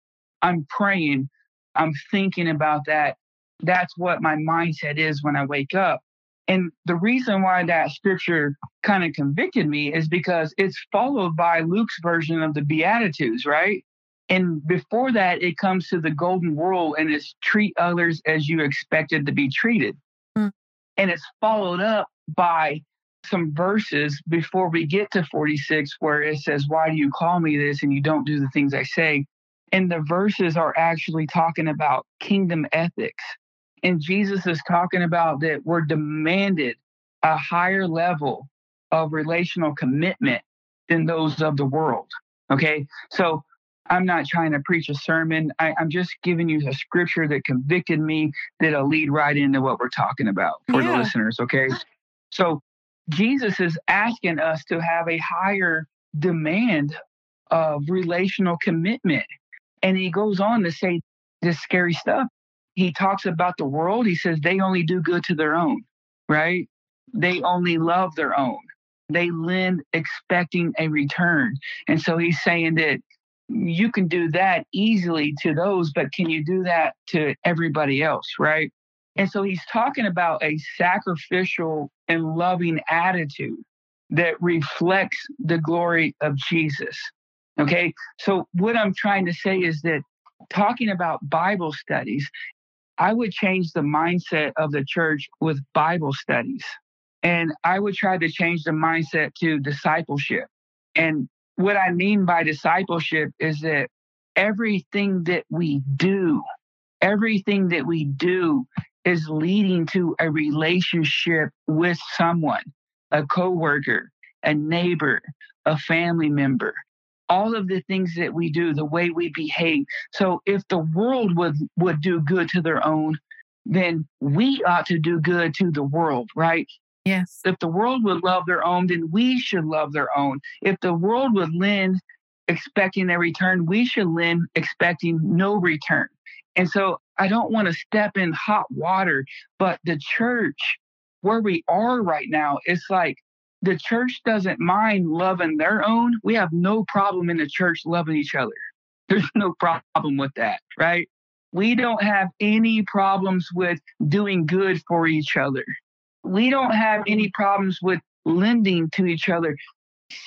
I'm 0.41 0.65
praying, 0.69 1.29
I'm 1.75 1.93
thinking 2.11 2.49
about 2.49 2.81
that. 2.87 3.15
That's 3.61 3.97
what 3.97 4.21
my 4.21 4.35
mindset 4.35 4.97
is 4.97 5.23
when 5.23 5.35
I 5.35 5.45
wake 5.45 5.73
up. 5.75 6.01
And 6.51 6.69
the 6.83 6.95
reason 6.95 7.43
why 7.43 7.63
that 7.63 7.91
scripture 7.91 8.57
kind 8.83 9.05
of 9.05 9.13
convicted 9.13 9.69
me 9.69 9.93
is 9.93 10.09
because 10.09 10.53
it's 10.57 10.77
followed 10.91 11.33
by 11.37 11.61
Luke's 11.61 11.97
version 12.03 12.41
of 12.41 12.53
the 12.53 12.61
Beatitudes, 12.61 13.45
right? 13.45 13.85
And 14.27 14.61
before 14.67 15.13
that, 15.13 15.41
it 15.41 15.55
comes 15.55 15.87
to 15.87 16.01
the 16.01 16.11
golden 16.11 16.57
rule 16.57 16.93
and 16.95 17.09
it's 17.09 17.35
treat 17.41 17.73
others 17.79 18.21
as 18.27 18.49
you 18.49 18.59
expected 18.59 19.25
to 19.27 19.31
be 19.31 19.49
treated. 19.49 19.95
Mm. 20.37 20.51
And 20.97 21.09
it's 21.09 21.25
followed 21.39 21.79
up 21.79 22.09
by 22.27 22.81
some 23.25 23.53
verses 23.55 24.21
before 24.27 24.69
we 24.69 24.85
get 24.85 25.09
to 25.11 25.23
46 25.23 25.95
where 26.01 26.21
it 26.21 26.39
says, 26.39 26.65
Why 26.67 26.89
do 26.89 26.97
you 26.97 27.11
call 27.11 27.39
me 27.39 27.55
this 27.55 27.81
and 27.81 27.93
you 27.93 28.01
don't 28.01 28.25
do 28.25 28.41
the 28.41 28.49
things 28.49 28.73
I 28.73 28.83
say? 28.83 29.25
And 29.71 29.89
the 29.89 30.03
verses 30.05 30.57
are 30.57 30.73
actually 30.77 31.27
talking 31.27 31.69
about 31.69 32.05
kingdom 32.19 32.65
ethics. 32.73 33.23
And 33.83 33.99
Jesus 33.99 34.45
is 34.45 34.61
talking 34.67 35.03
about 35.03 35.41
that 35.41 35.65
we're 35.65 35.81
demanded 35.81 36.77
a 37.23 37.37
higher 37.37 37.87
level 37.87 38.47
of 38.91 39.13
relational 39.13 39.73
commitment 39.73 40.41
than 40.89 41.05
those 41.05 41.41
of 41.41 41.57
the 41.57 41.65
world. 41.65 42.09
Okay. 42.51 42.85
So 43.09 43.43
I'm 43.89 44.05
not 44.05 44.25
trying 44.25 44.51
to 44.51 44.59
preach 44.59 44.89
a 44.89 44.95
sermon. 44.95 45.51
I, 45.59 45.73
am 45.79 45.89
just 45.89 46.15
giving 46.23 46.49
you 46.49 46.67
a 46.67 46.73
scripture 46.73 47.27
that 47.27 47.43
convicted 47.45 47.99
me 47.99 48.31
that'll 48.59 48.87
lead 48.87 49.09
right 49.09 49.35
into 49.35 49.61
what 49.61 49.79
we're 49.79 49.89
talking 49.89 50.27
about 50.27 50.61
for 50.69 50.81
yeah. 50.81 50.91
the 50.91 50.97
listeners. 50.97 51.37
Okay. 51.39 51.67
So 52.31 52.61
Jesus 53.09 53.59
is 53.59 53.77
asking 53.87 54.39
us 54.39 54.63
to 54.65 54.79
have 54.79 55.07
a 55.07 55.17
higher 55.17 55.87
demand 56.17 56.95
of 57.49 57.83
relational 57.89 58.57
commitment. 58.61 59.25
And 59.81 59.97
he 59.97 60.09
goes 60.09 60.39
on 60.39 60.63
to 60.63 60.71
say 60.71 61.01
this 61.41 61.59
scary 61.59 61.93
stuff. 61.93 62.27
He 62.75 62.93
talks 62.93 63.25
about 63.25 63.55
the 63.57 63.65
world. 63.65 64.05
He 64.05 64.15
says 64.15 64.39
they 64.41 64.59
only 64.59 64.83
do 64.83 65.01
good 65.01 65.23
to 65.25 65.35
their 65.35 65.55
own, 65.55 65.83
right? 66.29 66.67
They 67.13 67.41
only 67.41 67.77
love 67.77 68.15
their 68.15 68.37
own. 68.37 68.59
They 69.09 69.29
lend 69.29 69.81
expecting 69.93 70.73
a 70.79 70.87
return. 70.87 71.55
And 71.87 72.01
so 72.01 72.17
he's 72.17 72.41
saying 72.41 72.75
that 72.75 72.99
you 73.49 73.91
can 73.91 74.07
do 74.07 74.31
that 74.31 74.65
easily 74.71 75.33
to 75.41 75.53
those, 75.53 75.91
but 75.91 76.13
can 76.13 76.29
you 76.29 76.45
do 76.45 76.63
that 76.63 76.93
to 77.09 77.35
everybody 77.43 78.01
else, 78.01 78.27
right? 78.39 78.71
And 79.17 79.29
so 79.29 79.43
he's 79.43 79.61
talking 79.71 80.05
about 80.05 80.41
a 80.41 80.57
sacrificial 80.77 81.91
and 82.07 82.35
loving 82.35 82.79
attitude 82.89 83.59
that 84.11 84.41
reflects 84.41 85.17
the 85.39 85.57
glory 85.57 86.15
of 86.21 86.35
Jesus. 86.35 86.97
Okay. 87.59 87.93
So, 88.19 88.47
what 88.53 88.77
I'm 88.77 88.93
trying 88.93 89.25
to 89.25 89.33
say 89.33 89.57
is 89.57 89.81
that 89.81 90.01
talking 90.49 90.89
about 90.89 91.19
Bible 91.29 91.73
studies, 91.73 92.29
I 93.01 93.13
would 93.13 93.31
change 93.31 93.71
the 93.71 93.81
mindset 93.81 94.51
of 94.57 94.71
the 94.71 94.85
church 94.87 95.27
with 95.39 95.59
Bible 95.73 96.13
studies. 96.13 96.63
And 97.23 97.51
I 97.63 97.79
would 97.79 97.95
try 97.95 98.19
to 98.19 98.29
change 98.29 98.61
the 98.63 98.71
mindset 98.71 99.33
to 99.39 99.57
discipleship. 99.57 100.45
And 100.95 101.27
what 101.55 101.77
I 101.77 101.93
mean 101.93 102.25
by 102.25 102.43
discipleship 102.43 103.31
is 103.39 103.61
that 103.61 103.87
everything 104.35 105.23
that 105.23 105.45
we 105.49 105.81
do, 105.95 106.43
everything 107.01 107.69
that 107.69 107.87
we 107.87 108.05
do 108.05 108.65
is 109.03 109.27
leading 109.27 109.87
to 109.87 110.15
a 110.19 110.29
relationship 110.29 111.49
with 111.65 111.97
someone, 112.15 112.63
a 113.09 113.25
coworker, 113.25 114.11
a 114.43 114.53
neighbor, 114.53 115.23
a 115.65 115.75
family 115.75 116.29
member. 116.29 116.75
All 117.31 117.55
of 117.55 117.67
the 117.67 117.81
things 117.89 118.13
that 118.15 118.33
we 118.33 118.51
do, 118.51 118.73
the 118.73 118.91
way 118.95 119.09
we 119.09 119.29
behave. 119.29 119.85
So 120.11 120.41
if 120.45 120.61
the 120.67 120.83
world 120.97 121.37
would 121.37 121.55
would 121.77 122.01
do 122.01 122.19
good 122.33 122.47
to 122.49 122.61
their 122.61 122.85
own, 122.85 123.17
then 123.65 124.05
we 124.19 124.61
ought 124.67 124.85
to 124.87 124.99
do 124.99 125.19
good 125.19 125.53
to 125.55 125.71
the 125.71 125.83
world, 125.97 126.29
right? 126.35 126.67
Yes. 127.05 127.39
If 127.45 127.57
the 127.59 127.67
world 127.67 128.03
would 128.03 128.23
love 128.23 128.43
their 128.45 128.63
own, 128.65 128.87
then 128.87 129.09
we 129.11 129.39
should 129.39 129.65
love 129.65 129.93
their 129.93 130.09
own. 130.17 130.39
If 130.61 130.79
the 130.81 130.93
world 130.93 131.33
would 131.35 131.53
lend 131.55 131.99
expecting 132.47 133.09
a 133.09 133.17
return, 133.17 133.65
we 133.65 133.85
should 133.85 134.07
lend 134.07 134.41
expecting 134.55 135.19
no 135.23 135.55
return. 135.55 136.09
And 136.55 136.69
so 136.69 136.99
I 137.17 137.27
don't 137.27 137.51
want 137.51 137.67
to 137.67 137.73
step 137.73 138.17
in 138.17 138.33
hot 138.33 138.65
water, 138.69 139.25
but 139.57 139.79
the 139.85 139.97
church, 139.97 140.77
where 141.21 141.39
we 141.39 141.63
are 141.67 142.01
right 142.01 142.27
now, 142.29 142.59
it's 142.65 142.87
like 142.89 143.15
the 143.61 143.77
church 143.77 144.21
doesn't 144.25 144.59
mind 144.59 145.07
loving 145.07 145.57
their 145.57 145.87
own. 145.87 146.19
We 146.23 146.35
have 146.35 146.51
no 146.51 146.83
problem 146.87 147.29
in 147.29 147.37
the 147.37 147.47
church 147.47 147.81
loving 147.85 148.15
each 148.15 148.35
other. 148.35 148.51
There's 149.09 149.29
no 149.35 149.53
problem 149.59 150.17
with 150.17 150.31
that, 150.35 150.61
right? 150.79 151.07
We 151.51 151.75
don't 151.75 152.01
have 152.01 152.29
any 152.39 152.83
problems 152.83 153.49
with 153.53 153.79
doing 154.07 154.45
good 154.45 154.81
for 154.87 155.05
each 155.05 155.35
other 155.35 155.65
we 156.23 156.49
don't 156.49 156.71
have 156.71 157.03
any 157.07 157.29
problems 157.33 157.79
with 157.81 157.99
lending 158.25 158.89
to 158.91 159.05
each 159.05 159.29
other. 159.29 159.55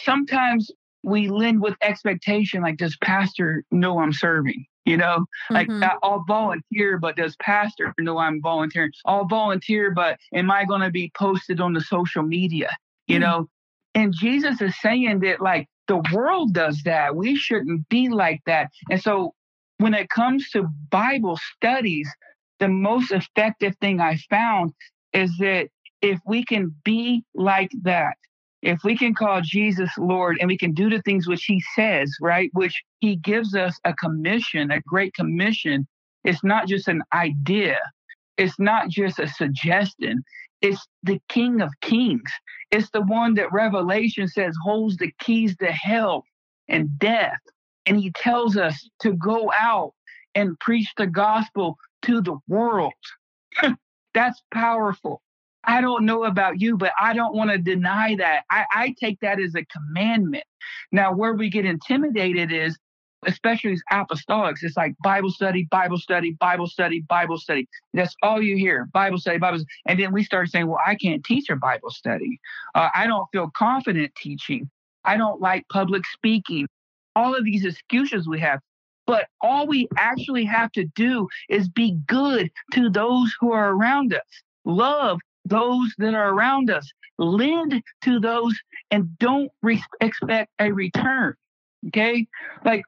Sometimes 0.02 0.70
we 1.02 1.28
lend 1.28 1.60
with 1.60 1.74
expectation, 1.82 2.62
like, 2.62 2.78
does 2.78 2.96
pastor 3.02 3.64
know 3.70 4.00
I'm 4.00 4.12
serving? 4.12 4.66
You 4.86 4.98
know, 4.98 5.24
like 5.48 5.68
mm-hmm. 5.68 5.82
I'll 6.02 6.24
volunteer, 6.28 6.98
but 6.98 7.16
does 7.16 7.36
pastor 7.40 7.94
know 7.98 8.18
I'm 8.18 8.42
volunteering? 8.42 8.90
I'll 9.06 9.24
volunteer, 9.24 9.90
but 9.92 10.18
am 10.34 10.50
I 10.50 10.66
going 10.66 10.82
to 10.82 10.90
be 10.90 11.10
posted 11.16 11.58
on 11.58 11.72
the 11.72 11.80
social 11.80 12.22
media? 12.22 12.68
You 13.06 13.18
mm-hmm. 13.18 13.22
know, 13.22 13.48
and 13.94 14.14
Jesus 14.16 14.60
is 14.60 14.74
saying 14.80 15.20
that 15.20 15.40
like 15.40 15.68
the 15.88 16.02
world 16.12 16.54
does 16.54 16.82
that. 16.84 17.14
We 17.14 17.36
shouldn't 17.36 17.88
be 17.88 18.08
like 18.08 18.40
that. 18.46 18.70
And 18.90 19.00
so 19.00 19.34
when 19.78 19.94
it 19.94 20.08
comes 20.08 20.50
to 20.50 20.68
Bible 20.90 21.38
studies, 21.56 22.08
the 22.60 22.68
most 22.68 23.12
effective 23.12 23.74
thing 23.80 24.00
I 24.00 24.16
found 24.30 24.72
is 25.12 25.36
that 25.38 25.68
if 26.00 26.18
we 26.26 26.44
can 26.44 26.74
be 26.84 27.24
like 27.34 27.70
that, 27.82 28.14
if 28.62 28.82
we 28.82 28.96
can 28.96 29.14
call 29.14 29.40
Jesus 29.42 29.90
Lord 29.98 30.38
and 30.40 30.48
we 30.48 30.56
can 30.56 30.72
do 30.72 30.88
the 30.88 31.02
things 31.02 31.26
which 31.26 31.44
he 31.44 31.62
says, 31.74 32.10
right, 32.20 32.50
which 32.54 32.82
he 33.00 33.16
gives 33.16 33.54
us 33.54 33.78
a 33.84 33.92
commission, 33.94 34.70
a 34.70 34.80
great 34.80 35.12
commission, 35.14 35.86
it's 36.24 36.42
not 36.42 36.66
just 36.66 36.88
an 36.88 37.02
idea, 37.12 37.78
it's 38.38 38.58
not 38.58 38.88
just 38.88 39.18
a 39.18 39.28
suggestion, 39.28 40.24
it's 40.64 40.86
the 41.04 41.20
King 41.30 41.62
of 41.62 41.70
Kings. 41.82 42.30
It's 42.72 42.90
the 42.92 43.02
one 43.02 43.36
that 43.36 43.52
Revelation 43.52 44.28
says 44.28 44.56
holds 44.64 44.98
the 44.98 45.12
keys 45.20 45.56
to 45.58 45.68
hell 45.72 46.24
and 46.68 46.98
death. 46.98 47.38
And 47.86 47.98
he 48.00 48.12
tells 48.12 48.58
us 48.58 48.88
to 49.02 49.14
go 49.14 49.52
out 49.58 49.94
and 50.34 50.60
preach 50.60 50.88
the 50.98 51.08
gospel 51.08 51.76
to 52.04 52.22
the 52.22 52.38
world. 52.48 52.94
That's 54.14 54.42
powerful. 54.54 55.22
I 55.64 55.82
don't 55.82 56.06
know 56.06 56.24
about 56.24 56.60
you, 56.60 56.78
but 56.78 56.92
I 57.00 57.14
don't 57.14 57.36
want 57.36 57.50
to 57.52 57.58
deny 57.58 58.16
that. 58.18 58.44
I, 58.50 58.64
I 58.72 58.94
take 59.00 59.20
that 59.22 59.40
as 59.40 59.54
a 59.56 59.66
commandment. 59.66 60.44
Now, 60.92 61.14
where 61.14 61.34
we 61.34 61.50
get 61.50 61.66
intimidated 61.66 62.52
is, 62.52 62.78
especially 63.26 63.72
as 63.72 63.82
apostolics, 63.92 64.62
it's 64.62 64.76
like 64.76 64.94
Bible 65.02 65.30
study, 65.30 65.66
Bible 65.70 65.98
study, 65.98 66.32
Bible 66.32 66.66
study, 66.66 67.00
Bible 67.08 67.38
study. 67.38 67.68
That's 67.92 68.14
all 68.22 68.42
you 68.42 68.56
hear 68.56 68.88
Bible 68.92 69.18
study, 69.18 69.38
Bible 69.38 69.58
study. 69.58 69.70
And 69.86 69.98
then 69.98 70.12
we 70.12 70.24
start 70.24 70.50
saying, 70.50 70.66
well, 70.66 70.80
I 70.86 70.94
can't 70.94 71.24
teach 71.24 71.48
a 71.50 71.56
Bible 71.56 71.90
study. 71.90 72.40
Uh, 72.74 72.88
I 72.94 73.06
don't 73.06 73.26
feel 73.32 73.50
confident 73.56 74.14
teaching. 74.16 74.70
I 75.04 75.16
don't 75.16 75.40
like 75.40 75.68
public 75.68 76.04
speaking. 76.06 76.66
All 77.16 77.34
of 77.34 77.44
these 77.44 77.64
excuses 77.64 78.26
we 78.26 78.40
have. 78.40 78.60
But 79.06 79.26
all 79.42 79.66
we 79.66 79.88
actually 79.98 80.44
have 80.46 80.72
to 80.72 80.84
do 80.96 81.28
is 81.50 81.68
be 81.68 81.98
good 82.06 82.50
to 82.72 82.88
those 82.88 83.34
who 83.38 83.52
are 83.52 83.72
around 83.72 84.14
us. 84.14 84.22
Love 84.64 85.20
those 85.44 85.92
that 85.98 86.14
are 86.14 86.30
around 86.30 86.70
us. 86.70 86.90
Lend 87.18 87.82
to 88.02 88.18
those 88.18 88.58
and 88.90 89.16
don't 89.18 89.50
re- 89.62 89.84
expect 90.00 90.50
a 90.58 90.72
return. 90.72 91.34
Okay. 91.88 92.26
Like 92.64 92.84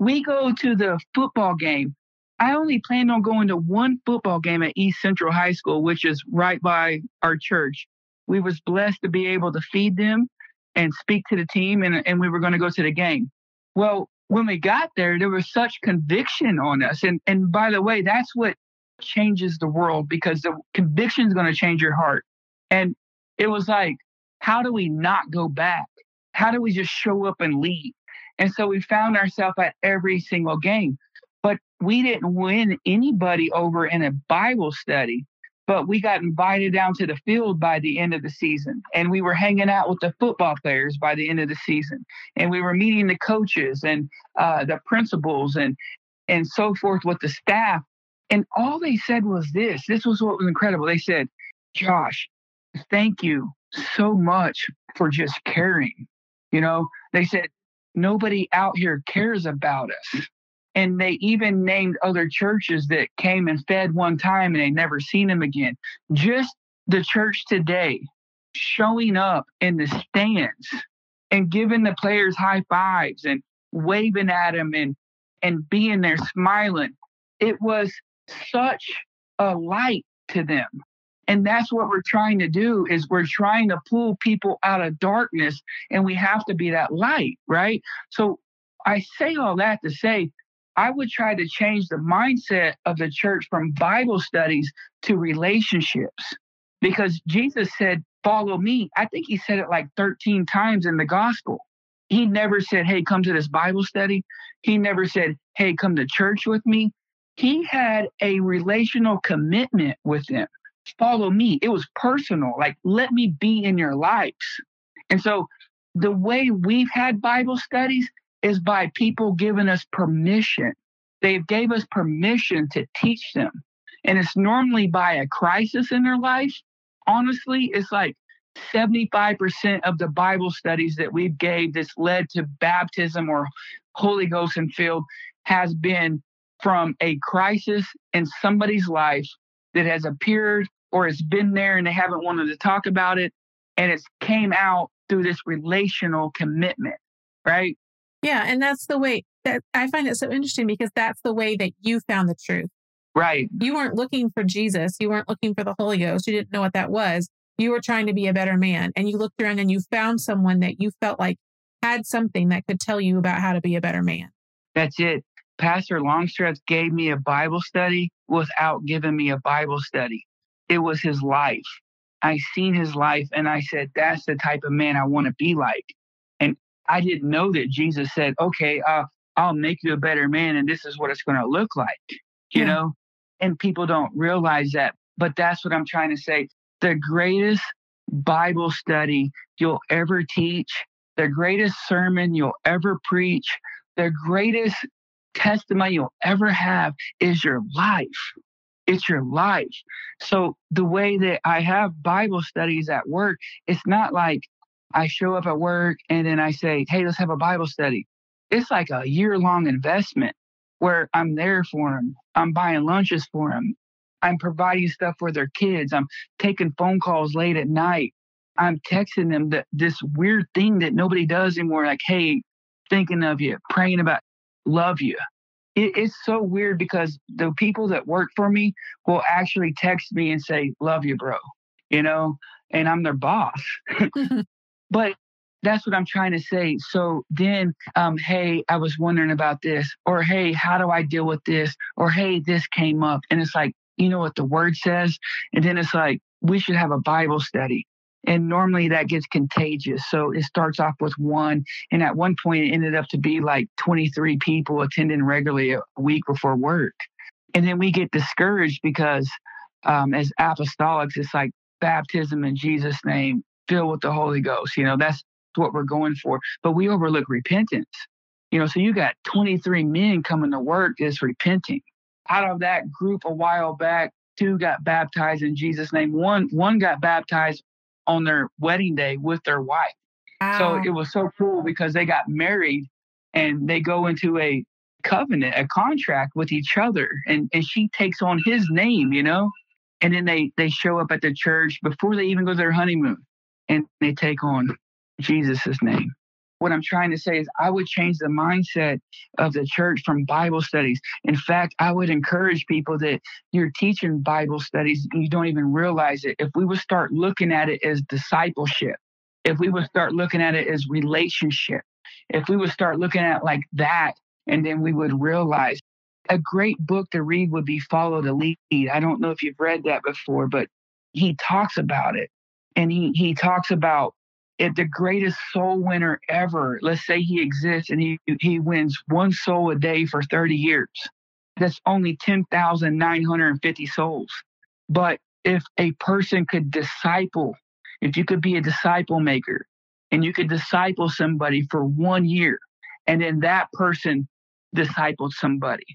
we 0.00 0.22
go 0.22 0.52
to 0.52 0.74
the 0.74 0.98
football 1.14 1.54
game. 1.54 1.94
I 2.40 2.54
only 2.56 2.80
planned 2.80 3.12
on 3.12 3.20
going 3.20 3.48
to 3.48 3.56
one 3.56 4.00
football 4.06 4.40
game 4.40 4.62
at 4.62 4.72
East 4.74 5.00
Central 5.02 5.30
High 5.30 5.52
School, 5.52 5.82
which 5.82 6.06
is 6.06 6.24
right 6.32 6.60
by 6.60 7.02
our 7.22 7.36
church. 7.36 7.86
We 8.26 8.40
was 8.40 8.60
blessed 8.60 9.02
to 9.02 9.10
be 9.10 9.26
able 9.26 9.52
to 9.52 9.60
feed 9.60 9.98
them 9.98 10.26
and 10.74 10.94
speak 10.94 11.24
to 11.28 11.36
the 11.36 11.46
team 11.46 11.82
and, 11.82 12.04
and 12.06 12.18
we 12.18 12.30
were 12.30 12.40
going 12.40 12.54
to 12.54 12.58
go 12.58 12.70
to 12.70 12.82
the 12.82 12.90
game. 12.90 13.30
Well, 13.74 14.08
when 14.28 14.46
we 14.46 14.58
got 14.58 14.90
there, 14.96 15.18
there 15.18 15.28
was 15.28 15.52
such 15.52 15.78
conviction 15.82 16.58
on 16.58 16.82
us. 16.82 17.02
And 17.02 17.20
and 17.26 17.52
by 17.52 17.70
the 17.70 17.82
way, 17.82 18.00
that's 18.00 18.34
what 18.34 18.54
changes 19.02 19.58
the 19.58 19.68
world 19.68 20.08
because 20.08 20.40
the 20.40 20.56
conviction 20.72 21.26
is 21.26 21.34
going 21.34 21.46
to 21.46 21.52
change 21.52 21.82
your 21.82 21.94
heart. 21.94 22.24
And 22.70 22.94
it 23.36 23.48
was 23.48 23.68
like, 23.68 23.96
how 24.38 24.62
do 24.62 24.72
we 24.72 24.88
not 24.88 25.30
go 25.30 25.48
back? 25.48 25.86
How 26.32 26.52
do 26.52 26.62
we 26.62 26.72
just 26.72 26.90
show 26.90 27.26
up 27.26 27.40
and 27.40 27.60
leave? 27.60 27.92
And 28.38 28.52
so 28.52 28.66
we 28.66 28.80
found 28.80 29.16
ourselves 29.16 29.54
at 29.58 29.74
every 29.82 30.20
single 30.20 30.56
game. 30.56 30.98
But 31.42 31.58
we 31.80 32.02
didn't 32.02 32.34
win 32.34 32.78
anybody 32.84 33.50
over 33.52 33.86
in 33.86 34.02
a 34.02 34.10
Bible 34.10 34.72
study, 34.72 35.24
but 35.66 35.88
we 35.88 36.00
got 36.00 36.20
invited 36.20 36.72
down 36.72 36.94
to 36.94 37.06
the 37.06 37.16
field 37.24 37.58
by 37.58 37.78
the 37.78 37.98
end 37.98 38.12
of 38.12 38.22
the 38.22 38.30
season. 38.30 38.82
And 38.94 39.10
we 39.10 39.22
were 39.22 39.34
hanging 39.34 39.70
out 39.70 39.88
with 39.88 40.00
the 40.00 40.14
football 40.20 40.54
players 40.62 40.98
by 40.98 41.14
the 41.14 41.28
end 41.28 41.40
of 41.40 41.48
the 41.48 41.56
season. 41.56 42.04
And 42.36 42.50
we 42.50 42.60
were 42.60 42.74
meeting 42.74 43.06
the 43.06 43.18
coaches 43.18 43.82
and 43.84 44.08
uh, 44.38 44.64
the 44.64 44.80
principals 44.86 45.56
and 45.56 45.76
and 46.28 46.46
so 46.46 46.74
forth 46.76 47.02
with 47.04 47.18
the 47.20 47.28
staff 47.28 47.82
and 48.30 48.46
all 48.56 48.78
they 48.78 48.96
said 48.96 49.24
was 49.24 49.50
this 49.52 49.82
this 49.88 50.06
was 50.06 50.22
what 50.22 50.38
was 50.38 50.46
incredible. 50.46 50.86
They 50.86 50.98
said, 50.98 51.28
Josh, 51.74 52.28
thank 52.90 53.22
you 53.22 53.50
so 53.72 54.14
much 54.14 54.66
for 54.96 55.08
just 55.08 55.34
caring. 55.44 56.06
You 56.52 56.60
know, 56.60 56.88
they 57.12 57.24
said, 57.24 57.48
nobody 57.94 58.48
out 58.52 58.76
here 58.76 59.02
cares 59.06 59.46
about 59.46 59.90
us. 59.90 60.26
And 60.74 61.00
they 61.00 61.12
even 61.20 61.64
named 61.64 61.96
other 62.02 62.28
churches 62.30 62.86
that 62.88 63.08
came 63.16 63.48
and 63.48 63.64
fed 63.66 63.92
one 63.94 64.16
time 64.16 64.54
and 64.54 64.62
they 64.62 64.70
never 64.70 65.00
seen 65.00 65.28
them 65.28 65.42
again. 65.42 65.76
Just 66.12 66.54
the 66.86 67.02
church 67.02 67.44
today 67.48 68.00
showing 68.54 69.16
up 69.16 69.46
in 69.60 69.76
the 69.76 69.86
stands 69.86 70.68
and 71.30 71.50
giving 71.50 71.82
the 71.82 71.94
players 72.00 72.36
high 72.36 72.62
fives 72.68 73.24
and 73.24 73.42
waving 73.72 74.30
at 74.30 74.52
them 74.52 74.72
and 74.74 74.96
and 75.42 75.68
being 75.70 76.00
there 76.02 76.18
smiling. 76.18 76.92
It 77.38 77.56
was 77.60 77.92
such 78.50 78.84
a 79.38 79.56
light 79.56 80.04
to 80.28 80.44
them. 80.44 80.68
And 81.30 81.46
that's 81.46 81.72
what 81.72 81.88
we're 81.88 82.02
trying 82.04 82.40
to 82.40 82.48
do 82.48 82.86
is 82.90 83.08
we're 83.08 83.24
trying 83.24 83.68
to 83.68 83.78
pull 83.88 84.16
people 84.16 84.58
out 84.64 84.82
of 84.82 84.98
darkness 84.98 85.62
and 85.88 86.04
we 86.04 86.16
have 86.16 86.44
to 86.46 86.54
be 86.54 86.72
that 86.72 86.92
light, 86.92 87.38
right? 87.46 87.80
So 88.10 88.40
I 88.84 89.04
say 89.16 89.36
all 89.36 89.56
that 89.58 89.78
to 89.84 89.90
say 89.92 90.32
I 90.76 90.90
would 90.90 91.08
try 91.08 91.36
to 91.36 91.46
change 91.48 91.86
the 91.88 91.98
mindset 91.98 92.74
of 92.84 92.96
the 92.96 93.10
church 93.12 93.46
from 93.48 93.70
Bible 93.72 94.18
studies 94.18 94.72
to 95.04 95.16
relationships 95.16 96.34
because 96.82 97.22
Jesus 97.28 97.70
said, 97.78 98.04
Follow 98.24 98.58
me. 98.58 98.90
I 98.96 99.06
think 99.06 99.26
he 99.28 99.38
said 99.38 99.60
it 99.60 99.70
like 99.70 99.88
13 99.96 100.46
times 100.46 100.86
in 100.86 100.98
the 100.98 101.06
gospel. 101.06 101.60
He 102.08 102.26
never 102.26 102.60
said, 102.60 102.86
Hey, 102.86 103.04
come 103.04 103.22
to 103.22 103.32
this 103.32 103.48
Bible 103.48 103.84
study. 103.84 104.24
He 104.62 104.78
never 104.78 105.06
said, 105.06 105.36
Hey, 105.56 105.74
come 105.74 105.96
to 105.96 106.06
church 106.08 106.46
with 106.46 106.66
me. 106.66 106.92
He 107.36 107.64
had 107.64 108.08
a 108.20 108.40
relational 108.40 109.20
commitment 109.20 109.98
with 110.04 110.26
them. 110.26 110.48
Follow 110.98 111.30
me. 111.30 111.58
It 111.62 111.68
was 111.68 111.86
personal. 111.94 112.54
Like, 112.58 112.76
let 112.84 113.12
me 113.12 113.28
be 113.28 113.64
in 113.64 113.78
your 113.78 113.94
lives. 113.94 114.60
And 115.08 115.20
so 115.20 115.48
the 115.94 116.10
way 116.10 116.50
we've 116.50 116.90
had 116.92 117.20
Bible 117.20 117.56
studies 117.56 118.08
is 118.42 118.58
by 118.58 118.90
people 118.94 119.32
giving 119.32 119.68
us 119.68 119.84
permission. 119.92 120.72
They 121.22 121.34
have 121.34 121.46
gave 121.46 121.72
us 121.72 121.86
permission 121.90 122.68
to 122.72 122.86
teach 122.96 123.32
them. 123.34 123.50
And 124.04 124.18
it's 124.18 124.36
normally 124.36 124.86
by 124.86 125.14
a 125.14 125.26
crisis 125.26 125.92
in 125.92 126.04
their 126.04 126.18
life. 126.18 126.54
Honestly, 127.06 127.70
it's 127.74 127.92
like 127.92 128.16
75% 128.72 129.80
of 129.84 129.98
the 129.98 130.08
Bible 130.08 130.50
studies 130.50 130.96
that 130.96 131.12
we've 131.12 131.36
gave 131.36 131.74
that's 131.74 131.92
led 131.96 132.30
to 132.30 132.44
baptism 132.44 133.28
or 133.28 133.46
Holy 133.94 134.26
Ghost 134.26 134.56
and 134.56 134.72
filled 134.72 135.04
has 135.44 135.74
been 135.74 136.22
from 136.62 136.94
a 137.00 137.18
crisis 137.22 137.86
in 138.12 138.26
somebody's 138.26 138.88
life 138.88 139.28
that 139.74 139.86
has 139.86 140.04
appeared 140.04 140.68
or 140.92 141.06
has 141.06 141.22
been 141.22 141.52
there 141.52 141.76
and 141.76 141.86
they 141.86 141.92
haven't 141.92 142.24
wanted 142.24 142.46
to 142.46 142.56
talk 142.56 142.86
about 142.86 143.18
it. 143.18 143.32
And 143.76 143.90
it's 143.90 144.04
came 144.20 144.52
out 144.52 144.90
through 145.08 145.22
this 145.22 145.38
relational 145.46 146.30
commitment 146.30 146.96
right? 147.44 147.76
Yeah 148.22 148.44
and 148.46 148.60
that's 148.60 148.86
the 148.86 148.98
way 148.98 149.24
that 149.44 149.62
i 149.72 149.88
find 149.88 150.06
it 150.06 150.16
so 150.16 150.30
interesting 150.30 150.66
because 150.66 150.90
that's 150.94 151.20
the 151.22 151.32
way 151.32 151.56
that 151.56 151.72
you 151.80 152.00
found 152.00 152.28
the 152.28 152.34
truth. 152.34 152.68
Right. 153.14 153.48
You 153.58 153.74
weren't 153.74 153.94
looking 153.94 154.30
for 154.30 154.44
jesus. 154.44 154.96
You 155.00 155.10
weren't 155.10 155.28
looking 155.28 155.54
for 155.54 155.64
the 155.64 155.74
holy 155.78 155.98
ghost. 155.98 156.26
You 156.26 156.34
didn't 156.34 156.52
know 156.52 156.60
what 156.60 156.74
that 156.74 156.90
was. 156.90 157.28
You 157.58 157.70
were 157.70 157.80
trying 157.80 158.06
to 158.06 158.12
be 158.12 158.26
a 158.26 158.32
better 158.32 158.56
man. 158.56 158.92
And 158.96 159.08
you 159.08 159.18
looked 159.18 159.40
around 159.40 159.58
and 159.58 159.70
you 159.70 159.80
found 159.90 160.20
someone 160.20 160.60
that 160.60 160.80
you 160.80 160.92
felt 161.00 161.18
like 161.18 161.36
had 161.82 162.06
something 162.06 162.50
that 162.50 162.66
could 162.66 162.78
tell 162.78 163.00
you 163.00 163.18
about 163.18 163.40
how 163.40 163.52
to 163.52 163.60
be 163.60 163.74
a 163.74 163.80
better 163.80 164.02
man. 164.02 164.30
That's 164.74 165.00
it. 165.00 165.24
Pastor 165.58 166.00
longstreth 166.00 166.64
gave 166.66 166.92
me 166.92 167.10
a 167.10 167.16
bible 167.16 167.60
study 167.60 168.10
without 168.30 168.84
giving 168.86 169.16
me 169.16 169.30
a 169.30 169.38
bible 169.38 169.80
study 169.80 170.24
it 170.70 170.78
was 170.78 171.02
his 171.02 171.20
life. 171.20 171.66
I 172.22 172.38
seen 172.54 172.72
his 172.74 172.94
life 172.94 173.28
and 173.32 173.48
I 173.48 173.60
said, 173.60 173.90
that's 173.94 174.24
the 174.24 174.36
type 174.36 174.60
of 174.64 174.72
man 174.72 174.96
I 174.96 175.04
want 175.04 175.26
to 175.26 175.34
be 175.36 175.54
like. 175.54 175.84
And 176.38 176.56
I 176.88 177.00
didn't 177.00 177.28
know 177.28 177.52
that 177.52 177.68
Jesus 177.68 178.14
said, 178.14 178.34
okay, 178.40 178.80
uh, 178.80 179.04
I'll 179.36 179.54
make 179.54 179.78
you 179.82 179.92
a 179.92 179.98
better 179.98 180.28
man 180.28 180.56
and 180.56 180.68
this 180.68 180.84
is 180.84 180.98
what 180.98 181.10
it's 181.10 181.22
going 181.22 181.38
to 181.38 181.46
look 181.46 181.76
like, 181.76 181.88
you 182.52 182.62
yeah. 182.62 182.66
know? 182.66 182.92
And 183.40 183.58
people 183.58 183.86
don't 183.86 184.12
realize 184.14 184.70
that. 184.72 184.94
But 185.18 185.34
that's 185.36 185.64
what 185.64 185.74
I'm 185.74 185.86
trying 185.86 186.10
to 186.10 186.16
say. 186.16 186.48
The 186.80 186.94
greatest 186.94 187.62
Bible 188.10 188.70
study 188.70 189.30
you'll 189.58 189.80
ever 189.90 190.22
teach, 190.22 190.70
the 191.16 191.26
greatest 191.26 191.74
sermon 191.86 192.34
you'll 192.34 192.52
ever 192.64 192.98
preach, 193.04 193.48
the 193.96 194.10
greatest 194.24 194.76
testimony 195.34 195.94
you'll 195.94 196.12
ever 196.22 196.48
have 196.48 196.94
is 197.20 197.44
your 197.44 197.60
life. 197.74 198.06
It's 198.86 199.08
your 199.08 199.22
life. 199.22 199.68
So 200.20 200.56
the 200.70 200.84
way 200.84 201.16
that 201.18 201.40
I 201.44 201.60
have 201.60 202.02
Bible 202.02 202.42
studies 202.42 202.88
at 202.88 203.08
work, 203.08 203.38
it's 203.66 203.86
not 203.86 204.12
like 204.12 204.40
I 204.92 205.06
show 205.06 205.34
up 205.34 205.46
at 205.46 205.58
work 205.58 205.98
and 206.08 206.26
then 206.26 206.40
I 206.40 206.50
say, 206.50 206.84
hey, 206.88 207.04
let's 207.04 207.18
have 207.18 207.30
a 207.30 207.36
Bible 207.36 207.66
study. 207.66 208.06
It's 208.50 208.70
like 208.70 208.88
a 208.90 209.08
year 209.08 209.38
long 209.38 209.68
investment 209.68 210.34
where 210.80 211.08
I'm 211.14 211.36
there 211.36 211.62
for 211.62 211.90
them. 211.90 212.16
I'm 212.34 212.52
buying 212.52 212.84
lunches 212.84 213.26
for 213.30 213.50
them. 213.50 213.74
I'm 214.22 214.38
providing 214.38 214.88
stuff 214.88 215.14
for 215.18 215.30
their 215.30 215.48
kids. 215.54 215.92
I'm 215.92 216.08
taking 216.38 216.74
phone 216.76 217.00
calls 217.00 217.34
late 217.34 217.56
at 217.56 217.68
night. 217.68 218.12
I'm 218.58 218.78
texting 218.80 219.30
them 219.30 219.50
that 219.50 219.66
this 219.72 220.02
weird 220.02 220.46
thing 220.54 220.80
that 220.80 220.92
nobody 220.92 221.26
does 221.26 221.56
anymore, 221.56 221.86
like, 221.86 222.00
hey, 222.04 222.42
thinking 222.90 223.22
of 223.22 223.40
you, 223.40 223.58
praying 223.70 224.00
about, 224.00 224.20
love 224.66 225.00
you 225.00 225.16
it, 225.76 225.92
it's 225.96 226.16
so 226.24 226.42
weird 226.42 226.78
because 226.78 227.18
the 227.28 227.52
people 227.56 227.88
that 227.88 228.06
work 228.06 228.30
for 228.36 228.50
me 228.50 228.74
will 229.06 229.22
actually 229.28 229.72
text 229.76 230.12
me 230.12 230.30
and 230.30 230.42
say, 230.42 230.72
Love 230.80 231.04
you, 231.04 231.16
bro, 231.16 231.36
you 231.90 232.02
know, 232.02 232.38
and 232.70 232.88
I'm 232.88 233.02
their 233.02 233.14
boss. 233.14 233.62
but 234.90 235.14
that's 235.62 235.86
what 235.86 235.94
I'm 235.94 236.06
trying 236.06 236.32
to 236.32 236.40
say. 236.40 236.78
So 236.90 237.22
then, 237.30 237.74
um, 237.94 238.16
hey, 238.16 238.64
I 238.68 238.76
was 238.78 238.96
wondering 238.98 239.30
about 239.30 239.60
this, 239.62 239.94
or 240.06 240.22
hey, 240.22 240.52
how 240.52 240.78
do 240.78 240.90
I 240.90 241.02
deal 241.02 241.26
with 241.26 241.44
this, 241.44 241.74
or 241.96 242.10
hey, 242.10 242.40
this 242.40 242.66
came 242.68 243.02
up. 243.02 243.20
And 243.30 243.40
it's 243.42 243.54
like, 243.54 243.74
you 243.96 244.08
know 244.08 244.20
what 244.20 244.36
the 244.36 244.44
word 244.44 244.76
says? 244.76 245.18
And 245.52 245.62
then 245.62 245.76
it's 245.76 245.92
like, 245.92 246.20
we 246.40 246.58
should 246.58 246.76
have 246.76 246.90
a 246.90 246.98
Bible 246.98 247.40
study. 247.40 247.86
And 248.26 248.48
normally 248.48 248.88
that 248.88 249.08
gets 249.08 249.26
contagious. 249.26 250.02
So 250.10 250.30
it 250.32 250.44
starts 250.44 250.78
off 250.78 250.94
with 251.00 251.14
one. 251.16 251.64
And 251.90 252.02
at 252.02 252.16
one 252.16 252.36
point, 252.42 252.64
it 252.64 252.72
ended 252.72 252.94
up 252.94 253.06
to 253.08 253.18
be 253.18 253.40
like 253.40 253.68
23 253.78 254.38
people 254.38 254.82
attending 254.82 255.24
regularly 255.24 255.72
a 255.72 255.80
week 255.98 256.24
before 256.26 256.56
work. 256.56 256.94
And 257.54 257.66
then 257.66 257.78
we 257.78 257.90
get 257.90 258.10
discouraged 258.10 258.80
because 258.82 259.28
um, 259.84 260.14
as 260.14 260.30
apostolics, 260.38 261.16
it's 261.16 261.32
like 261.32 261.50
baptism 261.80 262.44
in 262.44 262.56
Jesus' 262.56 262.98
name, 263.04 263.42
filled 263.68 263.90
with 263.90 264.00
the 264.00 264.12
Holy 264.12 264.40
Ghost. 264.40 264.76
You 264.76 264.84
know, 264.84 264.96
that's 264.96 265.22
what 265.56 265.72
we're 265.72 265.82
going 265.82 266.14
for. 266.14 266.40
But 266.62 266.72
we 266.72 266.88
overlook 266.88 267.28
repentance. 267.28 267.88
You 268.50 268.58
know, 268.58 268.66
so 268.66 268.80
you 268.80 268.92
got 268.92 269.14
23 269.24 269.84
men 269.84 270.22
coming 270.22 270.50
to 270.50 270.60
work 270.60 270.96
is 270.98 271.22
repenting. 271.22 271.80
Out 272.28 272.50
of 272.50 272.60
that 272.60 272.90
group 272.90 273.22
a 273.24 273.32
while 273.32 273.74
back, 273.74 274.12
two 274.38 274.58
got 274.58 274.84
baptized 274.84 275.42
in 275.42 275.56
Jesus' 275.56 275.92
name. 275.92 276.12
One 276.12 276.48
one 276.50 276.78
got 276.78 277.00
baptized 277.00 277.62
on 278.06 278.24
their 278.24 278.48
wedding 278.58 278.94
day 278.94 279.16
with 279.16 279.42
their 279.44 279.60
wife. 279.60 279.94
Wow. 280.40 280.58
So 280.58 280.64
ah. 280.64 280.82
it 280.84 280.90
was 280.90 281.12
so 281.12 281.30
cool 281.36 281.62
because 281.62 281.92
they 281.92 282.04
got 282.04 282.28
married 282.28 282.84
and 283.34 283.68
they 283.68 283.80
go 283.80 284.06
into 284.06 284.38
a 284.38 284.64
covenant, 285.04 285.54
a 285.56 285.66
contract 285.68 286.32
with 286.34 286.52
each 286.52 286.76
other. 286.76 287.10
And, 287.26 287.48
and 287.52 287.64
she 287.64 287.88
takes 287.88 288.22
on 288.22 288.40
his 288.44 288.68
name, 288.70 289.12
you 289.12 289.22
know? 289.22 289.50
And 290.00 290.14
then 290.14 290.24
they, 290.24 290.52
they 290.56 290.68
show 290.70 290.98
up 290.98 291.10
at 291.10 291.20
the 291.20 291.34
church 291.34 291.78
before 291.82 292.16
they 292.16 292.24
even 292.24 292.44
go 292.44 292.52
to 292.52 292.56
their 292.56 292.72
honeymoon 292.72 293.18
and 293.68 293.84
they 294.00 294.14
take 294.14 294.42
on 294.42 294.74
Jesus's 295.20 295.78
name 295.82 296.12
what 296.60 296.72
I'm 296.72 296.82
trying 296.82 297.10
to 297.10 297.18
say 297.18 297.38
is 297.38 297.48
I 297.58 297.70
would 297.70 297.86
change 297.86 298.18
the 298.18 298.26
mindset 298.26 299.00
of 299.38 299.54
the 299.54 299.66
church 299.66 300.02
from 300.04 300.24
Bible 300.24 300.60
studies. 300.60 301.00
In 301.24 301.34
fact, 301.34 301.74
I 301.78 301.90
would 301.90 302.10
encourage 302.10 302.66
people 302.66 302.98
that 302.98 303.20
you're 303.50 303.72
teaching 303.76 304.20
Bible 304.20 304.60
studies 304.60 305.08
and 305.12 305.22
you 305.22 305.28
don't 305.28 305.46
even 305.46 305.72
realize 305.72 306.24
it. 306.24 306.36
If 306.38 306.50
we 306.54 306.66
would 306.66 306.78
start 306.78 307.12
looking 307.12 307.50
at 307.50 307.68
it 307.70 307.82
as 307.82 308.02
discipleship, 308.02 308.96
if 309.44 309.58
we 309.58 309.70
would 309.70 309.86
start 309.86 310.12
looking 310.12 310.42
at 310.42 310.54
it 310.54 310.68
as 310.68 310.86
relationship, 310.88 311.80
if 312.28 312.46
we 312.48 312.56
would 312.56 312.70
start 312.70 312.98
looking 312.98 313.22
at 313.22 313.42
like 313.42 313.62
that, 313.72 314.12
and 314.46 314.64
then 314.64 314.82
we 314.82 314.92
would 314.92 315.18
realize 315.20 315.80
a 316.28 316.38
great 316.38 316.78
book 316.78 317.10
to 317.10 317.22
read 317.22 317.50
would 317.50 317.64
be 317.64 317.80
Follow 317.80 318.20
the 318.20 318.34
Lead. 318.34 318.58
I 318.90 319.00
don't 319.00 319.20
know 319.20 319.30
if 319.30 319.42
you've 319.42 319.58
read 319.58 319.84
that 319.84 320.02
before, 320.02 320.46
but 320.46 320.68
he 321.12 321.36
talks 321.36 321.78
about 321.78 322.16
it. 322.16 322.30
And 322.76 322.92
he, 322.92 323.12
he 323.14 323.34
talks 323.34 323.70
about 323.70 324.14
if 324.60 324.74
the 324.74 324.84
greatest 324.84 325.38
soul 325.52 325.80
winner 325.82 326.20
ever, 326.28 326.78
let's 326.82 327.06
say 327.06 327.22
he 327.22 327.40
exists 327.40 327.88
and 327.88 327.98
he, 327.98 328.18
he 328.40 328.60
wins 328.60 328.96
one 329.08 329.32
soul 329.32 329.70
a 329.70 329.74
day 329.74 330.04
for 330.04 330.22
30 330.22 330.54
years, 330.54 330.90
that's 331.56 331.80
only 331.86 332.16
10,950 332.20 333.86
souls. 333.86 334.30
But 334.90 335.18
if 335.44 335.64
a 335.78 335.92
person 335.92 336.44
could 336.44 336.70
disciple, 336.70 337.56
if 338.02 338.18
you 338.18 338.26
could 338.26 338.42
be 338.42 338.56
a 338.56 338.60
disciple 338.60 339.18
maker 339.18 339.64
and 340.10 340.22
you 340.22 340.34
could 340.34 340.50
disciple 340.50 341.08
somebody 341.08 341.66
for 341.70 341.82
one 341.82 342.26
year, 342.26 342.58
and 343.06 343.22
then 343.22 343.40
that 343.40 343.68
person 343.72 344.28
discipled 344.76 345.32
somebody, 345.32 345.86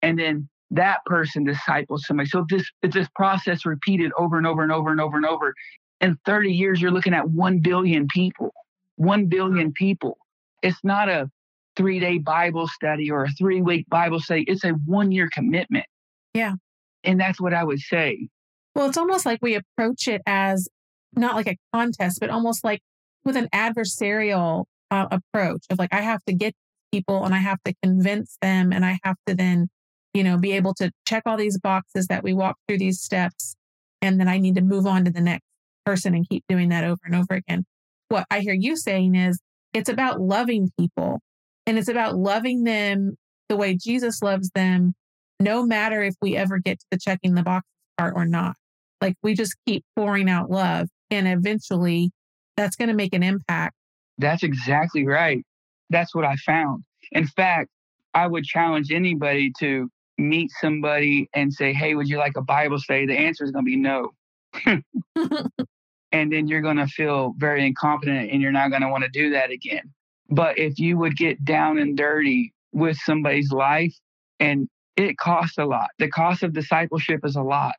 and 0.00 0.16
then 0.16 0.48
that 0.70 1.00
person 1.06 1.44
discipled 1.44 1.98
somebody. 1.98 2.28
So 2.28 2.46
this 2.48 2.70
this 2.82 3.08
process 3.16 3.66
repeated 3.66 4.12
over 4.16 4.38
and 4.38 4.46
over 4.46 4.62
and 4.62 4.70
over 4.70 4.90
and 4.90 5.00
over 5.00 5.16
and 5.16 5.26
over, 5.26 5.54
in 6.02 6.18
30 6.26 6.52
years, 6.52 6.80
you're 6.80 6.90
looking 6.90 7.14
at 7.14 7.30
1 7.30 7.60
billion 7.60 8.06
people. 8.08 8.52
1 8.96 9.26
billion 9.26 9.72
people. 9.72 10.18
It's 10.62 10.78
not 10.84 11.08
a 11.08 11.30
three 11.76 12.00
day 12.00 12.18
Bible 12.18 12.68
study 12.68 13.10
or 13.10 13.24
a 13.24 13.30
three 13.30 13.62
week 13.62 13.88
Bible 13.88 14.20
study, 14.20 14.44
it's 14.46 14.64
a 14.64 14.70
one 14.70 15.12
year 15.12 15.28
commitment. 15.32 15.86
Yeah. 16.34 16.54
And 17.04 17.20
that's 17.20 17.40
what 17.40 17.54
I 17.54 17.64
would 17.64 17.80
say. 17.80 18.28
Well, 18.74 18.88
it's 18.88 18.98
almost 18.98 19.26
like 19.26 19.40
we 19.42 19.54
approach 19.54 20.08
it 20.08 20.22
as 20.26 20.68
not 21.14 21.34
like 21.34 21.48
a 21.48 21.56
contest, 21.74 22.20
but 22.20 22.30
almost 22.30 22.64
like 22.64 22.80
with 23.24 23.36
an 23.36 23.48
adversarial 23.54 24.64
uh, 24.90 25.06
approach 25.10 25.64
of 25.70 25.78
like, 25.78 25.92
I 25.92 26.00
have 26.00 26.22
to 26.24 26.32
get 26.32 26.54
people 26.92 27.24
and 27.24 27.34
I 27.34 27.38
have 27.38 27.58
to 27.64 27.74
convince 27.82 28.36
them 28.40 28.72
and 28.72 28.84
I 28.84 28.98
have 29.02 29.16
to 29.26 29.34
then, 29.34 29.68
you 30.14 30.22
know, 30.22 30.38
be 30.38 30.52
able 30.52 30.74
to 30.74 30.90
check 31.06 31.22
all 31.26 31.36
these 31.36 31.58
boxes 31.58 32.06
that 32.06 32.22
we 32.22 32.32
walk 32.32 32.56
through 32.66 32.78
these 32.78 33.00
steps. 33.00 33.56
And 34.00 34.18
then 34.18 34.28
I 34.28 34.38
need 34.38 34.54
to 34.56 34.62
move 34.62 34.86
on 34.86 35.04
to 35.04 35.10
the 35.10 35.20
next 35.20 35.46
person 35.84 36.14
and 36.14 36.28
keep 36.28 36.44
doing 36.48 36.68
that 36.70 36.84
over 36.84 37.00
and 37.04 37.14
over 37.14 37.34
again. 37.34 37.64
What 38.08 38.26
I 38.30 38.40
hear 38.40 38.54
you 38.54 38.76
saying 38.76 39.14
is 39.14 39.40
it's 39.72 39.88
about 39.88 40.20
loving 40.20 40.70
people 40.78 41.20
and 41.66 41.78
it's 41.78 41.88
about 41.88 42.16
loving 42.16 42.64
them 42.64 43.16
the 43.48 43.56
way 43.56 43.74
Jesus 43.74 44.22
loves 44.22 44.50
them, 44.54 44.94
no 45.40 45.64
matter 45.64 46.02
if 46.02 46.14
we 46.20 46.36
ever 46.36 46.58
get 46.58 46.80
to 46.80 46.86
the 46.90 46.98
checking 46.98 47.34
the 47.34 47.42
box 47.42 47.66
part 47.98 48.14
or 48.16 48.24
not. 48.24 48.56
Like 49.00 49.14
we 49.22 49.34
just 49.34 49.56
keep 49.66 49.84
pouring 49.96 50.28
out 50.28 50.50
love 50.50 50.88
and 51.10 51.26
eventually 51.26 52.10
that's 52.56 52.76
going 52.76 52.88
to 52.88 52.94
make 52.94 53.14
an 53.14 53.22
impact. 53.22 53.74
That's 54.18 54.42
exactly 54.42 55.06
right. 55.06 55.44
That's 55.90 56.14
what 56.14 56.24
I 56.24 56.36
found. 56.36 56.84
In 57.12 57.26
fact, 57.26 57.68
I 58.14 58.26
would 58.26 58.44
challenge 58.44 58.92
anybody 58.92 59.52
to 59.58 59.88
meet 60.18 60.50
somebody 60.60 61.28
and 61.34 61.52
say, 61.52 61.72
Hey, 61.72 61.94
would 61.94 62.08
you 62.08 62.18
like 62.18 62.36
a 62.36 62.42
Bible 62.42 62.78
study? 62.78 63.06
The 63.06 63.18
answer 63.18 63.44
is 63.44 63.50
going 63.50 63.64
to 63.64 63.70
be 63.70 63.76
no. 63.76 64.10
and 66.12 66.32
then 66.32 66.46
you're 66.46 66.60
going 66.60 66.76
to 66.76 66.86
feel 66.86 67.34
very 67.36 67.66
incompetent 67.66 68.30
and 68.30 68.42
you're 68.42 68.52
not 68.52 68.70
going 68.70 68.82
to 68.82 68.88
want 68.88 69.04
to 69.04 69.10
do 69.10 69.30
that 69.30 69.50
again. 69.50 69.92
But 70.30 70.58
if 70.58 70.78
you 70.78 70.96
would 70.98 71.16
get 71.16 71.44
down 71.44 71.78
and 71.78 71.96
dirty 71.96 72.52
with 72.72 72.96
somebody's 72.98 73.52
life, 73.52 73.94
and 74.40 74.68
it 74.96 75.18
costs 75.18 75.58
a 75.58 75.64
lot, 75.64 75.88
the 75.98 76.08
cost 76.08 76.42
of 76.42 76.52
discipleship 76.52 77.20
is 77.24 77.36
a 77.36 77.42
lot. 77.42 77.74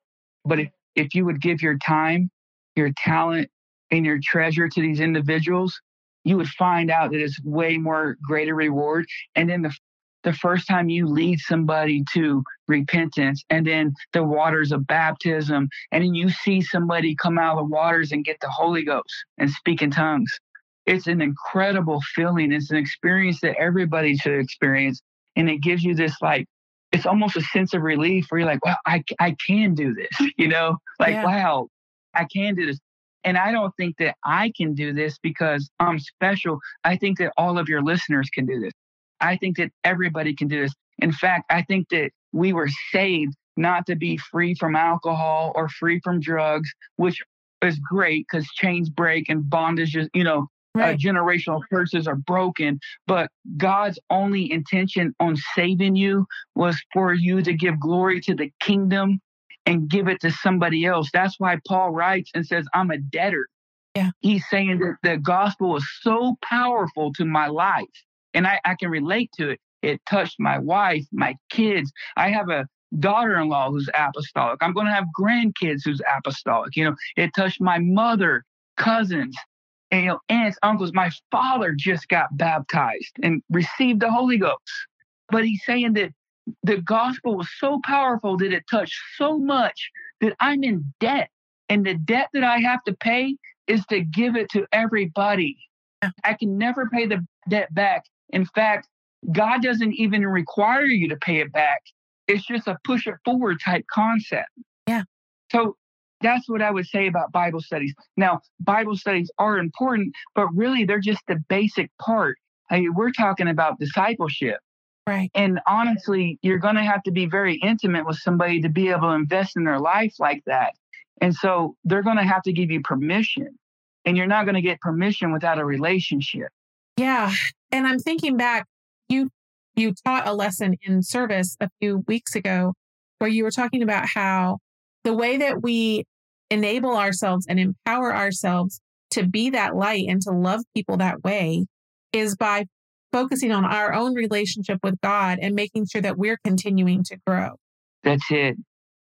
But 0.45 0.59
if, 0.59 0.69
if 0.95 1.15
you 1.15 1.25
would 1.25 1.41
give 1.41 1.61
your 1.61 1.77
time, 1.77 2.29
your 2.75 2.91
talent, 2.97 3.49
and 3.91 4.05
your 4.05 4.19
treasure 4.23 4.67
to 4.67 4.81
these 4.81 4.99
individuals, 4.99 5.79
you 6.23 6.37
would 6.37 6.47
find 6.47 6.89
out 6.89 7.11
that 7.11 7.19
it's 7.19 7.39
way 7.43 7.77
more 7.77 8.17
greater 8.23 8.55
reward. 8.55 9.05
And 9.35 9.49
then 9.49 9.61
the 9.61 9.75
the 10.23 10.33
first 10.33 10.67
time 10.67 10.89
you 10.89 11.07
lead 11.07 11.39
somebody 11.39 12.03
to 12.13 12.43
repentance 12.67 13.43
and 13.49 13.65
then 13.67 13.93
the 14.13 14.23
waters 14.23 14.71
of 14.71 14.87
baptism, 14.87 15.69
and 15.91 16.03
then 16.03 16.15
you 16.15 16.29
see 16.29 16.61
somebody 16.61 17.15
come 17.15 17.37
out 17.37 17.57
of 17.57 17.65
the 17.65 17.73
waters 17.73 18.11
and 18.11 18.25
get 18.25 18.37
the 18.41 18.49
Holy 18.49 18.83
Ghost 18.83 19.13
and 19.37 19.49
speak 19.49 19.81
in 19.81 19.91
tongues. 19.91 20.31
It's 20.85 21.07
an 21.07 21.21
incredible 21.21 22.01
feeling. 22.15 22.51
It's 22.51 22.71
an 22.71 22.77
experience 22.77 23.39
that 23.41 23.55
everybody 23.57 24.15
should 24.17 24.39
experience. 24.39 25.01
And 25.35 25.49
it 25.49 25.61
gives 25.61 25.83
you 25.83 25.95
this 25.95 26.15
like, 26.21 26.45
it's 26.91 27.05
almost 27.05 27.37
a 27.37 27.41
sense 27.41 27.73
of 27.73 27.81
relief 27.81 28.27
where 28.29 28.39
you're 28.39 28.49
like, 28.49 28.63
well, 28.63 28.77
I, 28.85 29.03
I 29.19 29.35
can 29.47 29.73
do 29.73 29.93
this, 29.93 30.29
you 30.37 30.47
know, 30.47 30.77
like, 30.99 31.13
yeah. 31.13 31.25
wow, 31.25 31.67
I 32.13 32.25
can 32.31 32.55
do 32.55 32.65
this. 32.65 32.79
And 33.25 33.37
I 33.37 33.51
don't 33.51 33.73
think 33.77 33.95
that 33.99 34.15
I 34.25 34.51
can 34.55 34.73
do 34.75 34.93
this 34.93 35.17
because 35.23 35.69
I'm 35.79 35.97
special. 35.97 36.59
I 36.83 36.97
think 36.97 37.19
that 37.19 37.31
all 37.37 37.57
of 37.57 37.69
your 37.69 37.81
listeners 37.81 38.29
can 38.33 38.45
do 38.45 38.59
this. 38.59 38.73
I 39.23 39.37
think 39.37 39.57
that 39.57 39.71
everybody 39.83 40.35
can 40.35 40.47
do 40.47 40.61
this. 40.61 40.73
In 40.99 41.11
fact, 41.11 41.45
I 41.49 41.63
think 41.63 41.89
that 41.89 42.11
we 42.31 42.53
were 42.53 42.69
saved 42.91 43.33
not 43.57 43.85
to 43.87 43.95
be 43.95 44.17
free 44.17 44.53
from 44.55 44.75
alcohol 44.75 45.53
or 45.55 45.69
free 45.69 45.99
from 46.03 46.19
drugs, 46.19 46.69
which 46.97 47.21
is 47.63 47.79
great 47.79 48.25
because 48.29 48.47
chains 48.55 48.89
break 48.89 49.29
and 49.29 49.43
bondages, 49.43 50.09
you 50.13 50.23
know, 50.23 50.47
uh, 50.75 50.79
right. 50.79 50.95
uh, 50.95 50.97
generational 50.97 51.61
curses 51.71 52.07
are 52.07 52.15
broken. 52.15 52.79
But 53.07 53.29
God's 53.57 53.99
only 54.09 54.51
intention 54.51 55.13
on 55.19 55.35
saving 55.55 55.95
you 55.95 56.25
was 56.55 56.81
for 56.91 57.13
you 57.13 57.41
to 57.41 57.53
give 57.53 57.79
glory 57.79 58.19
to 58.21 58.35
the 58.35 58.51
kingdom 58.59 59.19
and 59.65 59.87
give 59.89 60.07
it 60.07 60.19
to 60.21 60.31
somebody 60.31 60.85
else. 60.85 61.09
That's 61.13 61.39
why 61.39 61.57
Paul 61.67 61.91
writes 61.91 62.31
and 62.33 62.45
says, 62.45 62.65
I'm 62.73 62.91
a 62.91 62.97
debtor. 62.97 63.47
Yeah. 63.95 64.09
He's 64.21 64.43
saying 64.49 64.79
that 64.79 64.97
the 65.03 65.17
gospel 65.17 65.77
is 65.77 65.87
so 66.01 66.35
powerful 66.41 67.13
to 67.13 67.25
my 67.25 67.47
life, 67.47 67.85
and 68.33 68.47
I, 68.47 68.59
I 68.65 68.75
can 68.75 68.89
relate 68.89 69.31
to 69.37 69.51
it. 69.51 69.59
It 69.81 70.01
touched 70.09 70.35
my 70.39 70.59
wife, 70.59 71.05
my 71.11 71.35
kids. 71.49 71.91
I 72.15 72.29
have 72.29 72.49
a 72.49 72.65
daughter 72.99 73.37
in 73.39 73.49
law 73.49 73.71
who's 73.71 73.89
apostolic. 73.93 74.59
I'm 74.61 74.73
going 74.73 74.85
to 74.85 74.93
have 74.93 75.05
grandkids 75.17 75.81
who's 75.83 76.01
apostolic. 76.17 76.75
You 76.75 76.85
know, 76.85 76.95
it 77.17 77.31
touched 77.35 77.59
my 77.59 77.79
mother, 77.79 78.43
cousins, 78.77 79.35
and, 79.91 80.03
you 80.03 80.07
know, 80.07 80.19
aunts, 80.29 80.57
uncles. 80.63 80.91
My 80.93 81.11
father 81.31 81.73
just 81.77 82.07
got 82.07 82.35
baptized 82.37 83.13
and 83.21 83.41
received 83.49 83.99
the 83.99 84.11
Holy 84.11 84.37
Ghost. 84.37 84.61
But 85.29 85.45
he's 85.45 85.63
saying 85.65 85.93
that 85.93 86.11
the 86.63 86.77
gospel 86.77 87.37
was 87.37 87.49
so 87.57 87.79
powerful 87.83 88.37
that 88.37 88.53
it 88.53 88.63
touched 88.69 88.95
so 89.17 89.37
much 89.37 89.89
that 90.21 90.35
I'm 90.39 90.63
in 90.63 90.93
debt. 90.99 91.29
And 91.69 91.85
the 91.85 91.95
debt 91.95 92.29
that 92.33 92.43
I 92.43 92.59
have 92.59 92.83
to 92.85 92.93
pay 92.93 93.35
is 93.67 93.85
to 93.87 94.01
give 94.01 94.35
it 94.35 94.49
to 94.51 94.65
everybody. 94.71 95.57
I 96.23 96.33
can 96.33 96.57
never 96.57 96.89
pay 96.89 97.05
the 97.05 97.25
debt 97.49 97.73
back. 97.73 98.03
In 98.33 98.45
fact, 98.45 98.87
God 99.31 99.61
doesn't 99.61 99.93
even 99.93 100.25
require 100.25 100.85
you 100.85 101.07
to 101.07 101.15
pay 101.15 101.39
it 101.39 101.53
back. 101.53 101.81
It's 102.27 102.45
just 102.45 102.67
a 102.67 102.77
push 102.83 103.07
it 103.07 103.15
forward 103.23 103.59
type 103.63 103.85
concept. 103.91 104.49
Yeah. 104.87 105.03
So 105.51 105.77
that's 106.21 106.49
what 106.49 106.61
I 106.61 106.71
would 106.71 106.87
say 106.87 107.07
about 107.07 107.31
Bible 107.31 107.61
studies. 107.61 107.93
Now, 108.17 108.41
Bible 108.59 108.97
studies 108.97 109.29
are 109.37 109.57
important, 109.57 110.13
but 110.35 110.47
really 110.47 110.83
they're 110.83 110.99
just 110.99 111.21
the 111.27 111.37
basic 111.47 111.91
part. 112.01 112.37
I 112.71 112.79
mean, 112.79 112.95
we're 112.95 113.11
talking 113.11 113.47
about 113.47 113.79
discipleship. 113.79 114.57
Right. 115.05 115.29
And 115.35 115.59
honestly, 115.67 116.39
you're 116.41 116.59
going 116.59 116.75
to 116.75 116.83
have 116.83 117.03
to 117.03 117.11
be 117.11 117.25
very 117.25 117.55
intimate 117.55 118.05
with 118.05 118.17
somebody 118.17 118.61
to 118.61 118.69
be 118.69 118.89
able 118.89 119.01
to 119.01 119.09
invest 119.09 119.57
in 119.57 119.65
their 119.65 119.79
life 119.79 120.15
like 120.17 120.41
that. 120.45 120.73
And 121.21 121.35
so 121.35 121.75
they're 121.83 122.03
going 122.03 122.17
to 122.17 122.23
have 122.23 122.41
to 122.43 122.53
give 122.53 122.71
you 122.71 122.81
permission. 122.81 123.49
And 124.05 124.17
you're 124.17 124.27
not 124.27 124.45
going 124.45 124.55
to 124.55 124.61
get 124.61 124.81
permission 124.81 125.31
without 125.31 125.59
a 125.59 125.65
relationship. 125.65 126.49
Yeah. 126.97 127.31
And 127.71 127.87
I'm 127.87 127.99
thinking 127.99 128.37
back, 128.37 128.65
you 129.09 129.29
you 129.75 129.93
taught 130.05 130.27
a 130.27 130.33
lesson 130.33 130.75
in 130.83 131.01
service 131.01 131.57
a 131.59 131.69
few 131.79 132.03
weeks 132.07 132.35
ago 132.35 132.73
where 133.17 133.29
you 133.29 133.43
were 133.43 133.51
talking 133.51 133.81
about 133.81 134.05
how 134.13 134.59
the 135.03 135.13
way 135.13 135.37
that 135.37 135.63
we 135.63 136.03
enable 136.51 136.95
ourselves 136.95 137.47
and 137.47 137.59
empower 137.59 138.15
ourselves 138.15 138.79
to 139.11 139.25
be 139.25 139.49
that 139.51 139.75
light 139.75 140.05
and 140.07 140.21
to 140.21 140.31
love 140.31 140.61
people 140.75 140.97
that 140.97 141.23
way 141.23 141.65
is 142.11 142.35
by 142.35 142.65
focusing 143.11 143.51
on 143.51 143.65
our 143.65 143.93
own 143.93 144.13
relationship 144.13 144.79
with 144.83 144.99
God 145.01 145.39
and 145.41 145.55
making 145.55 145.87
sure 145.91 146.01
that 146.01 146.17
we're 146.17 146.39
continuing 146.43 147.03
to 147.05 147.17
grow. 147.25 147.51
That's 148.03 148.25
it. 148.29 148.57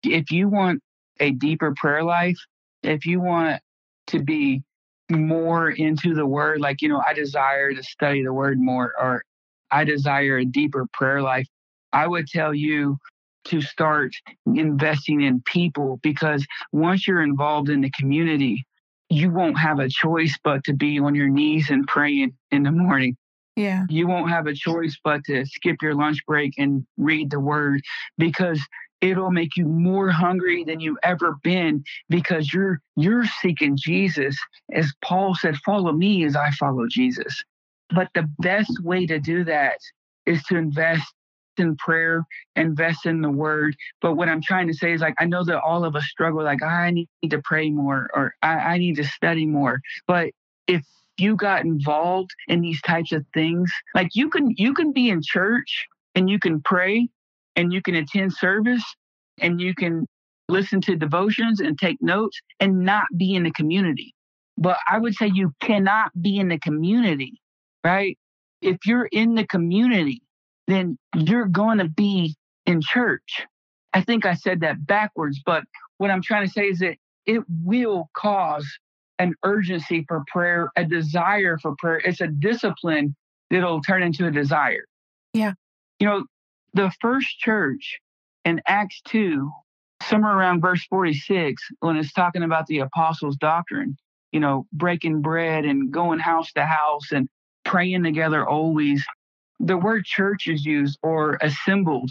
If 0.02 0.30
you 0.30 0.48
want 0.48 0.80
a 1.20 1.30
deeper 1.30 1.74
prayer 1.76 2.04
life, 2.04 2.38
if 2.82 3.06
you 3.06 3.20
want 3.20 3.60
to 4.08 4.22
be 4.22 4.62
more 5.10 5.70
into 5.70 6.14
the 6.14 6.26
word, 6.26 6.60
like, 6.60 6.82
you 6.82 6.88
know, 6.88 7.02
I 7.06 7.12
desire 7.12 7.72
to 7.72 7.82
study 7.82 8.22
the 8.22 8.32
word 8.32 8.58
more, 8.60 8.92
or 9.00 9.24
I 9.70 9.84
desire 9.84 10.38
a 10.38 10.44
deeper 10.44 10.86
prayer 10.92 11.22
life, 11.22 11.46
I 11.92 12.06
would 12.06 12.26
tell 12.26 12.54
you 12.54 12.98
to 13.46 13.60
start 13.60 14.12
investing 14.46 15.20
in 15.20 15.40
people 15.42 16.00
because 16.02 16.44
once 16.72 17.06
you're 17.06 17.22
involved 17.22 17.68
in 17.68 17.80
the 17.80 17.90
community, 17.90 18.64
you 19.08 19.30
won't 19.30 19.58
have 19.58 19.78
a 19.78 19.88
choice 19.88 20.36
but 20.42 20.64
to 20.64 20.72
be 20.72 20.98
on 20.98 21.14
your 21.14 21.28
knees 21.28 21.70
and 21.70 21.86
praying 21.86 22.32
in 22.50 22.64
the 22.64 22.72
morning. 22.72 23.16
Yeah. 23.54 23.84
You 23.88 24.08
won't 24.08 24.30
have 24.30 24.46
a 24.46 24.54
choice 24.54 24.98
but 25.02 25.24
to 25.26 25.46
skip 25.46 25.76
your 25.80 25.94
lunch 25.94 26.18
break 26.26 26.54
and 26.58 26.84
read 26.96 27.30
the 27.30 27.40
word 27.40 27.80
because 28.18 28.60
it'll 29.00 29.30
make 29.30 29.56
you 29.56 29.66
more 29.66 30.10
hungry 30.10 30.64
than 30.64 30.80
you've 30.80 30.98
ever 31.02 31.36
been 31.42 31.84
because 32.08 32.52
you're 32.52 32.80
you're 32.96 33.26
seeking 33.40 33.76
Jesus. 33.76 34.36
As 34.72 34.92
Paul 35.04 35.34
said, 35.34 35.56
follow 35.58 35.92
me 35.92 36.24
as 36.24 36.36
I 36.36 36.50
follow 36.52 36.86
Jesus. 36.88 37.42
But 37.94 38.08
the 38.14 38.28
best 38.38 38.82
way 38.82 39.06
to 39.06 39.18
do 39.18 39.44
that 39.44 39.78
is 40.24 40.42
to 40.44 40.56
invest 40.56 41.12
in 41.58 41.76
prayer, 41.76 42.24
invest 42.54 43.06
in 43.06 43.22
the 43.22 43.30
word. 43.30 43.76
But 44.02 44.14
what 44.14 44.28
I'm 44.28 44.42
trying 44.42 44.66
to 44.68 44.74
say 44.74 44.92
is 44.92 45.00
like 45.00 45.14
I 45.18 45.24
know 45.24 45.44
that 45.44 45.60
all 45.60 45.84
of 45.84 45.96
us 45.96 46.04
struggle, 46.04 46.42
like 46.42 46.60
ah, 46.62 46.66
I 46.66 46.90
need 46.90 47.08
to 47.30 47.40
pray 47.42 47.70
more 47.70 48.08
or 48.14 48.34
I, 48.42 48.54
I 48.54 48.78
need 48.78 48.96
to 48.96 49.04
study 49.04 49.46
more. 49.46 49.80
But 50.06 50.30
if 50.66 50.84
you 51.18 51.36
got 51.36 51.64
involved 51.64 52.30
in 52.48 52.60
these 52.60 52.80
types 52.82 53.12
of 53.12 53.24
things 53.32 53.70
like 53.94 54.10
you 54.14 54.28
can 54.28 54.52
you 54.56 54.74
can 54.74 54.92
be 54.92 55.08
in 55.08 55.22
church 55.22 55.86
and 56.14 56.28
you 56.28 56.38
can 56.38 56.60
pray 56.60 57.08
and 57.56 57.72
you 57.72 57.82
can 57.82 57.94
attend 57.94 58.32
service 58.32 58.84
and 59.40 59.60
you 59.60 59.74
can 59.74 60.06
listen 60.48 60.80
to 60.80 60.96
devotions 60.96 61.60
and 61.60 61.78
take 61.78 62.00
notes 62.00 62.40
and 62.60 62.80
not 62.80 63.04
be 63.16 63.34
in 63.34 63.42
the 63.42 63.50
community 63.52 64.14
but 64.56 64.78
i 64.88 64.98
would 64.98 65.14
say 65.14 65.30
you 65.32 65.52
cannot 65.60 66.10
be 66.20 66.38
in 66.38 66.48
the 66.48 66.58
community 66.58 67.40
right 67.84 68.16
if 68.62 68.76
you're 68.86 69.08
in 69.12 69.34
the 69.34 69.46
community 69.46 70.22
then 70.68 70.98
you're 71.14 71.46
going 71.46 71.78
to 71.78 71.88
be 71.88 72.34
in 72.66 72.80
church 72.80 73.46
i 73.92 74.00
think 74.00 74.24
i 74.24 74.34
said 74.34 74.60
that 74.60 74.86
backwards 74.86 75.40
but 75.44 75.64
what 75.98 76.10
i'm 76.10 76.22
trying 76.22 76.46
to 76.46 76.52
say 76.52 76.66
is 76.66 76.78
that 76.78 76.96
it 77.26 77.42
will 77.64 78.08
cause 78.14 78.66
an 79.18 79.34
urgency 79.44 80.04
for 80.08 80.22
prayer, 80.26 80.70
a 80.76 80.84
desire 80.84 81.58
for 81.58 81.74
prayer. 81.78 81.98
It's 82.04 82.20
a 82.20 82.28
discipline 82.28 83.14
that'll 83.50 83.80
turn 83.82 84.02
into 84.02 84.26
a 84.26 84.30
desire. 84.30 84.84
Yeah. 85.32 85.52
You 85.98 86.06
know, 86.06 86.24
the 86.76 86.92
first 87.00 87.38
church 87.38 87.98
in 88.44 88.60
Acts 88.66 89.00
2, 89.08 89.50
somewhere 90.02 90.36
around 90.36 90.60
verse 90.60 90.84
46, 90.88 91.62
when 91.80 91.96
it's 91.96 92.12
talking 92.12 92.42
about 92.42 92.66
the 92.66 92.80
apostles' 92.80 93.36
doctrine, 93.36 93.96
you 94.30 94.40
know, 94.40 94.66
breaking 94.74 95.22
bread 95.22 95.64
and 95.64 95.90
going 95.90 96.18
house 96.18 96.52
to 96.52 96.66
house 96.66 97.12
and 97.12 97.28
praying 97.64 98.04
together 98.04 98.46
always. 98.46 99.04
The 99.58 99.78
word 99.78 100.04
church 100.04 100.48
is 100.48 100.66
used 100.66 100.98
or 101.02 101.38
assembled, 101.40 102.10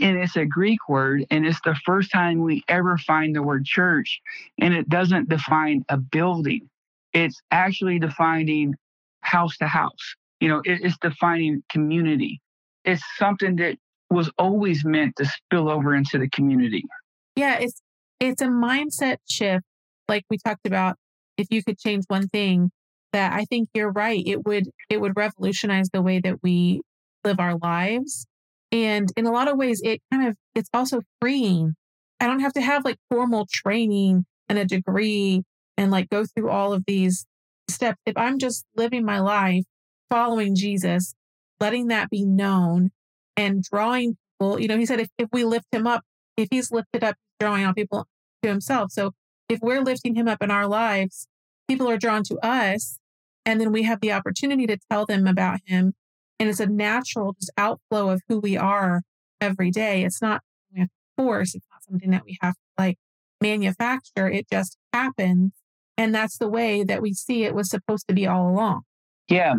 and 0.00 0.16
it's 0.16 0.36
a 0.36 0.46
Greek 0.46 0.88
word, 0.88 1.26
and 1.30 1.46
it's 1.46 1.60
the 1.62 1.76
first 1.84 2.10
time 2.10 2.40
we 2.40 2.64
ever 2.68 2.96
find 2.96 3.36
the 3.36 3.42
word 3.42 3.66
church, 3.66 4.22
and 4.58 4.72
it 4.72 4.88
doesn't 4.88 5.28
define 5.28 5.84
a 5.90 5.98
building. 5.98 6.70
It's 7.12 7.38
actually 7.50 7.98
defining 7.98 8.76
house 9.20 9.58
to 9.58 9.66
house. 9.66 10.16
You 10.40 10.48
know, 10.48 10.62
it, 10.64 10.80
it's 10.82 10.96
defining 10.98 11.62
community. 11.68 12.40
It's 12.86 13.02
something 13.18 13.56
that 13.56 13.76
was 14.10 14.30
always 14.38 14.84
meant 14.84 15.16
to 15.16 15.26
spill 15.26 15.68
over 15.68 15.94
into 15.94 16.18
the 16.18 16.28
community. 16.28 16.84
Yeah, 17.34 17.58
it's 17.58 17.80
it's 18.20 18.40
a 18.40 18.46
mindset 18.46 19.18
shift, 19.28 19.64
like 20.08 20.24
we 20.30 20.38
talked 20.38 20.66
about. 20.66 20.96
If 21.36 21.48
you 21.50 21.62
could 21.62 21.78
change 21.78 22.04
one 22.08 22.28
thing, 22.28 22.70
that 23.16 23.32
I 23.32 23.44
think 23.44 23.70
you're 23.74 23.90
right. 23.90 24.22
It 24.26 24.44
would 24.44 24.68
it 24.90 25.00
would 25.00 25.16
revolutionize 25.16 25.88
the 25.92 26.02
way 26.02 26.20
that 26.20 26.42
we 26.42 26.82
live 27.24 27.40
our 27.40 27.56
lives. 27.56 28.26
And 28.72 29.10
in 29.16 29.26
a 29.26 29.32
lot 29.32 29.48
of 29.48 29.56
ways, 29.56 29.80
it 29.82 30.00
kind 30.12 30.28
of 30.28 30.36
it's 30.54 30.68
also 30.74 31.00
freeing. 31.20 31.74
I 32.20 32.26
don't 32.26 32.40
have 32.40 32.52
to 32.54 32.60
have 32.60 32.84
like 32.84 32.98
formal 33.10 33.46
training 33.50 34.26
and 34.48 34.58
a 34.58 34.64
degree 34.64 35.42
and 35.76 35.90
like 35.90 36.10
go 36.10 36.24
through 36.24 36.50
all 36.50 36.72
of 36.72 36.84
these 36.86 37.26
steps. 37.68 37.98
If 38.06 38.16
I'm 38.16 38.38
just 38.38 38.64
living 38.76 39.04
my 39.04 39.20
life 39.20 39.64
following 40.10 40.54
Jesus, 40.54 41.14
letting 41.60 41.88
that 41.88 42.10
be 42.10 42.24
known 42.24 42.90
and 43.36 43.62
drawing 43.62 44.16
people, 44.38 44.60
you 44.60 44.68
know, 44.68 44.78
he 44.78 44.86
said 44.86 45.00
if, 45.00 45.08
if 45.18 45.28
we 45.32 45.44
lift 45.44 45.66
him 45.72 45.86
up, 45.86 46.02
if 46.36 46.48
he's 46.50 46.70
lifted 46.70 47.04
up, 47.04 47.16
drawing 47.40 47.64
on 47.64 47.74
people 47.74 48.06
to 48.42 48.48
himself. 48.48 48.92
So 48.92 49.12
if 49.48 49.60
we're 49.62 49.82
lifting 49.82 50.14
him 50.14 50.28
up 50.28 50.42
in 50.42 50.50
our 50.50 50.66
lives, 50.66 51.28
people 51.68 51.88
are 51.88 51.98
drawn 51.98 52.22
to 52.24 52.36
us. 52.42 52.98
And 53.44 53.60
then 53.60 53.72
we 53.72 53.84
have 53.84 54.00
the 54.00 54.12
opportunity 54.12 54.66
to 54.66 54.78
tell 54.90 55.06
them 55.06 55.26
about 55.26 55.60
him. 55.66 55.94
And 56.38 56.48
it's 56.48 56.60
a 56.60 56.66
natural 56.66 57.34
just 57.38 57.52
outflow 57.56 58.10
of 58.10 58.22
who 58.28 58.40
we 58.40 58.56
are 58.56 59.02
every 59.40 59.70
day. 59.70 60.04
It's 60.04 60.20
not 60.20 60.42
a 60.76 60.88
force. 61.16 61.54
It's 61.54 61.66
not 61.72 61.84
something 61.84 62.10
that 62.10 62.24
we 62.24 62.38
have 62.40 62.54
to 62.54 62.60
like 62.76 62.98
manufacture. 63.40 64.28
It 64.28 64.46
just 64.50 64.76
happens. 64.92 65.52
And 65.96 66.14
that's 66.14 66.38
the 66.38 66.48
way 66.48 66.82
that 66.82 67.00
we 67.00 67.14
see 67.14 67.44
it 67.44 67.54
was 67.54 67.70
supposed 67.70 68.06
to 68.08 68.14
be 68.14 68.26
all 68.26 68.50
along. 68.50 68.82
Yeah. 69.28 69.54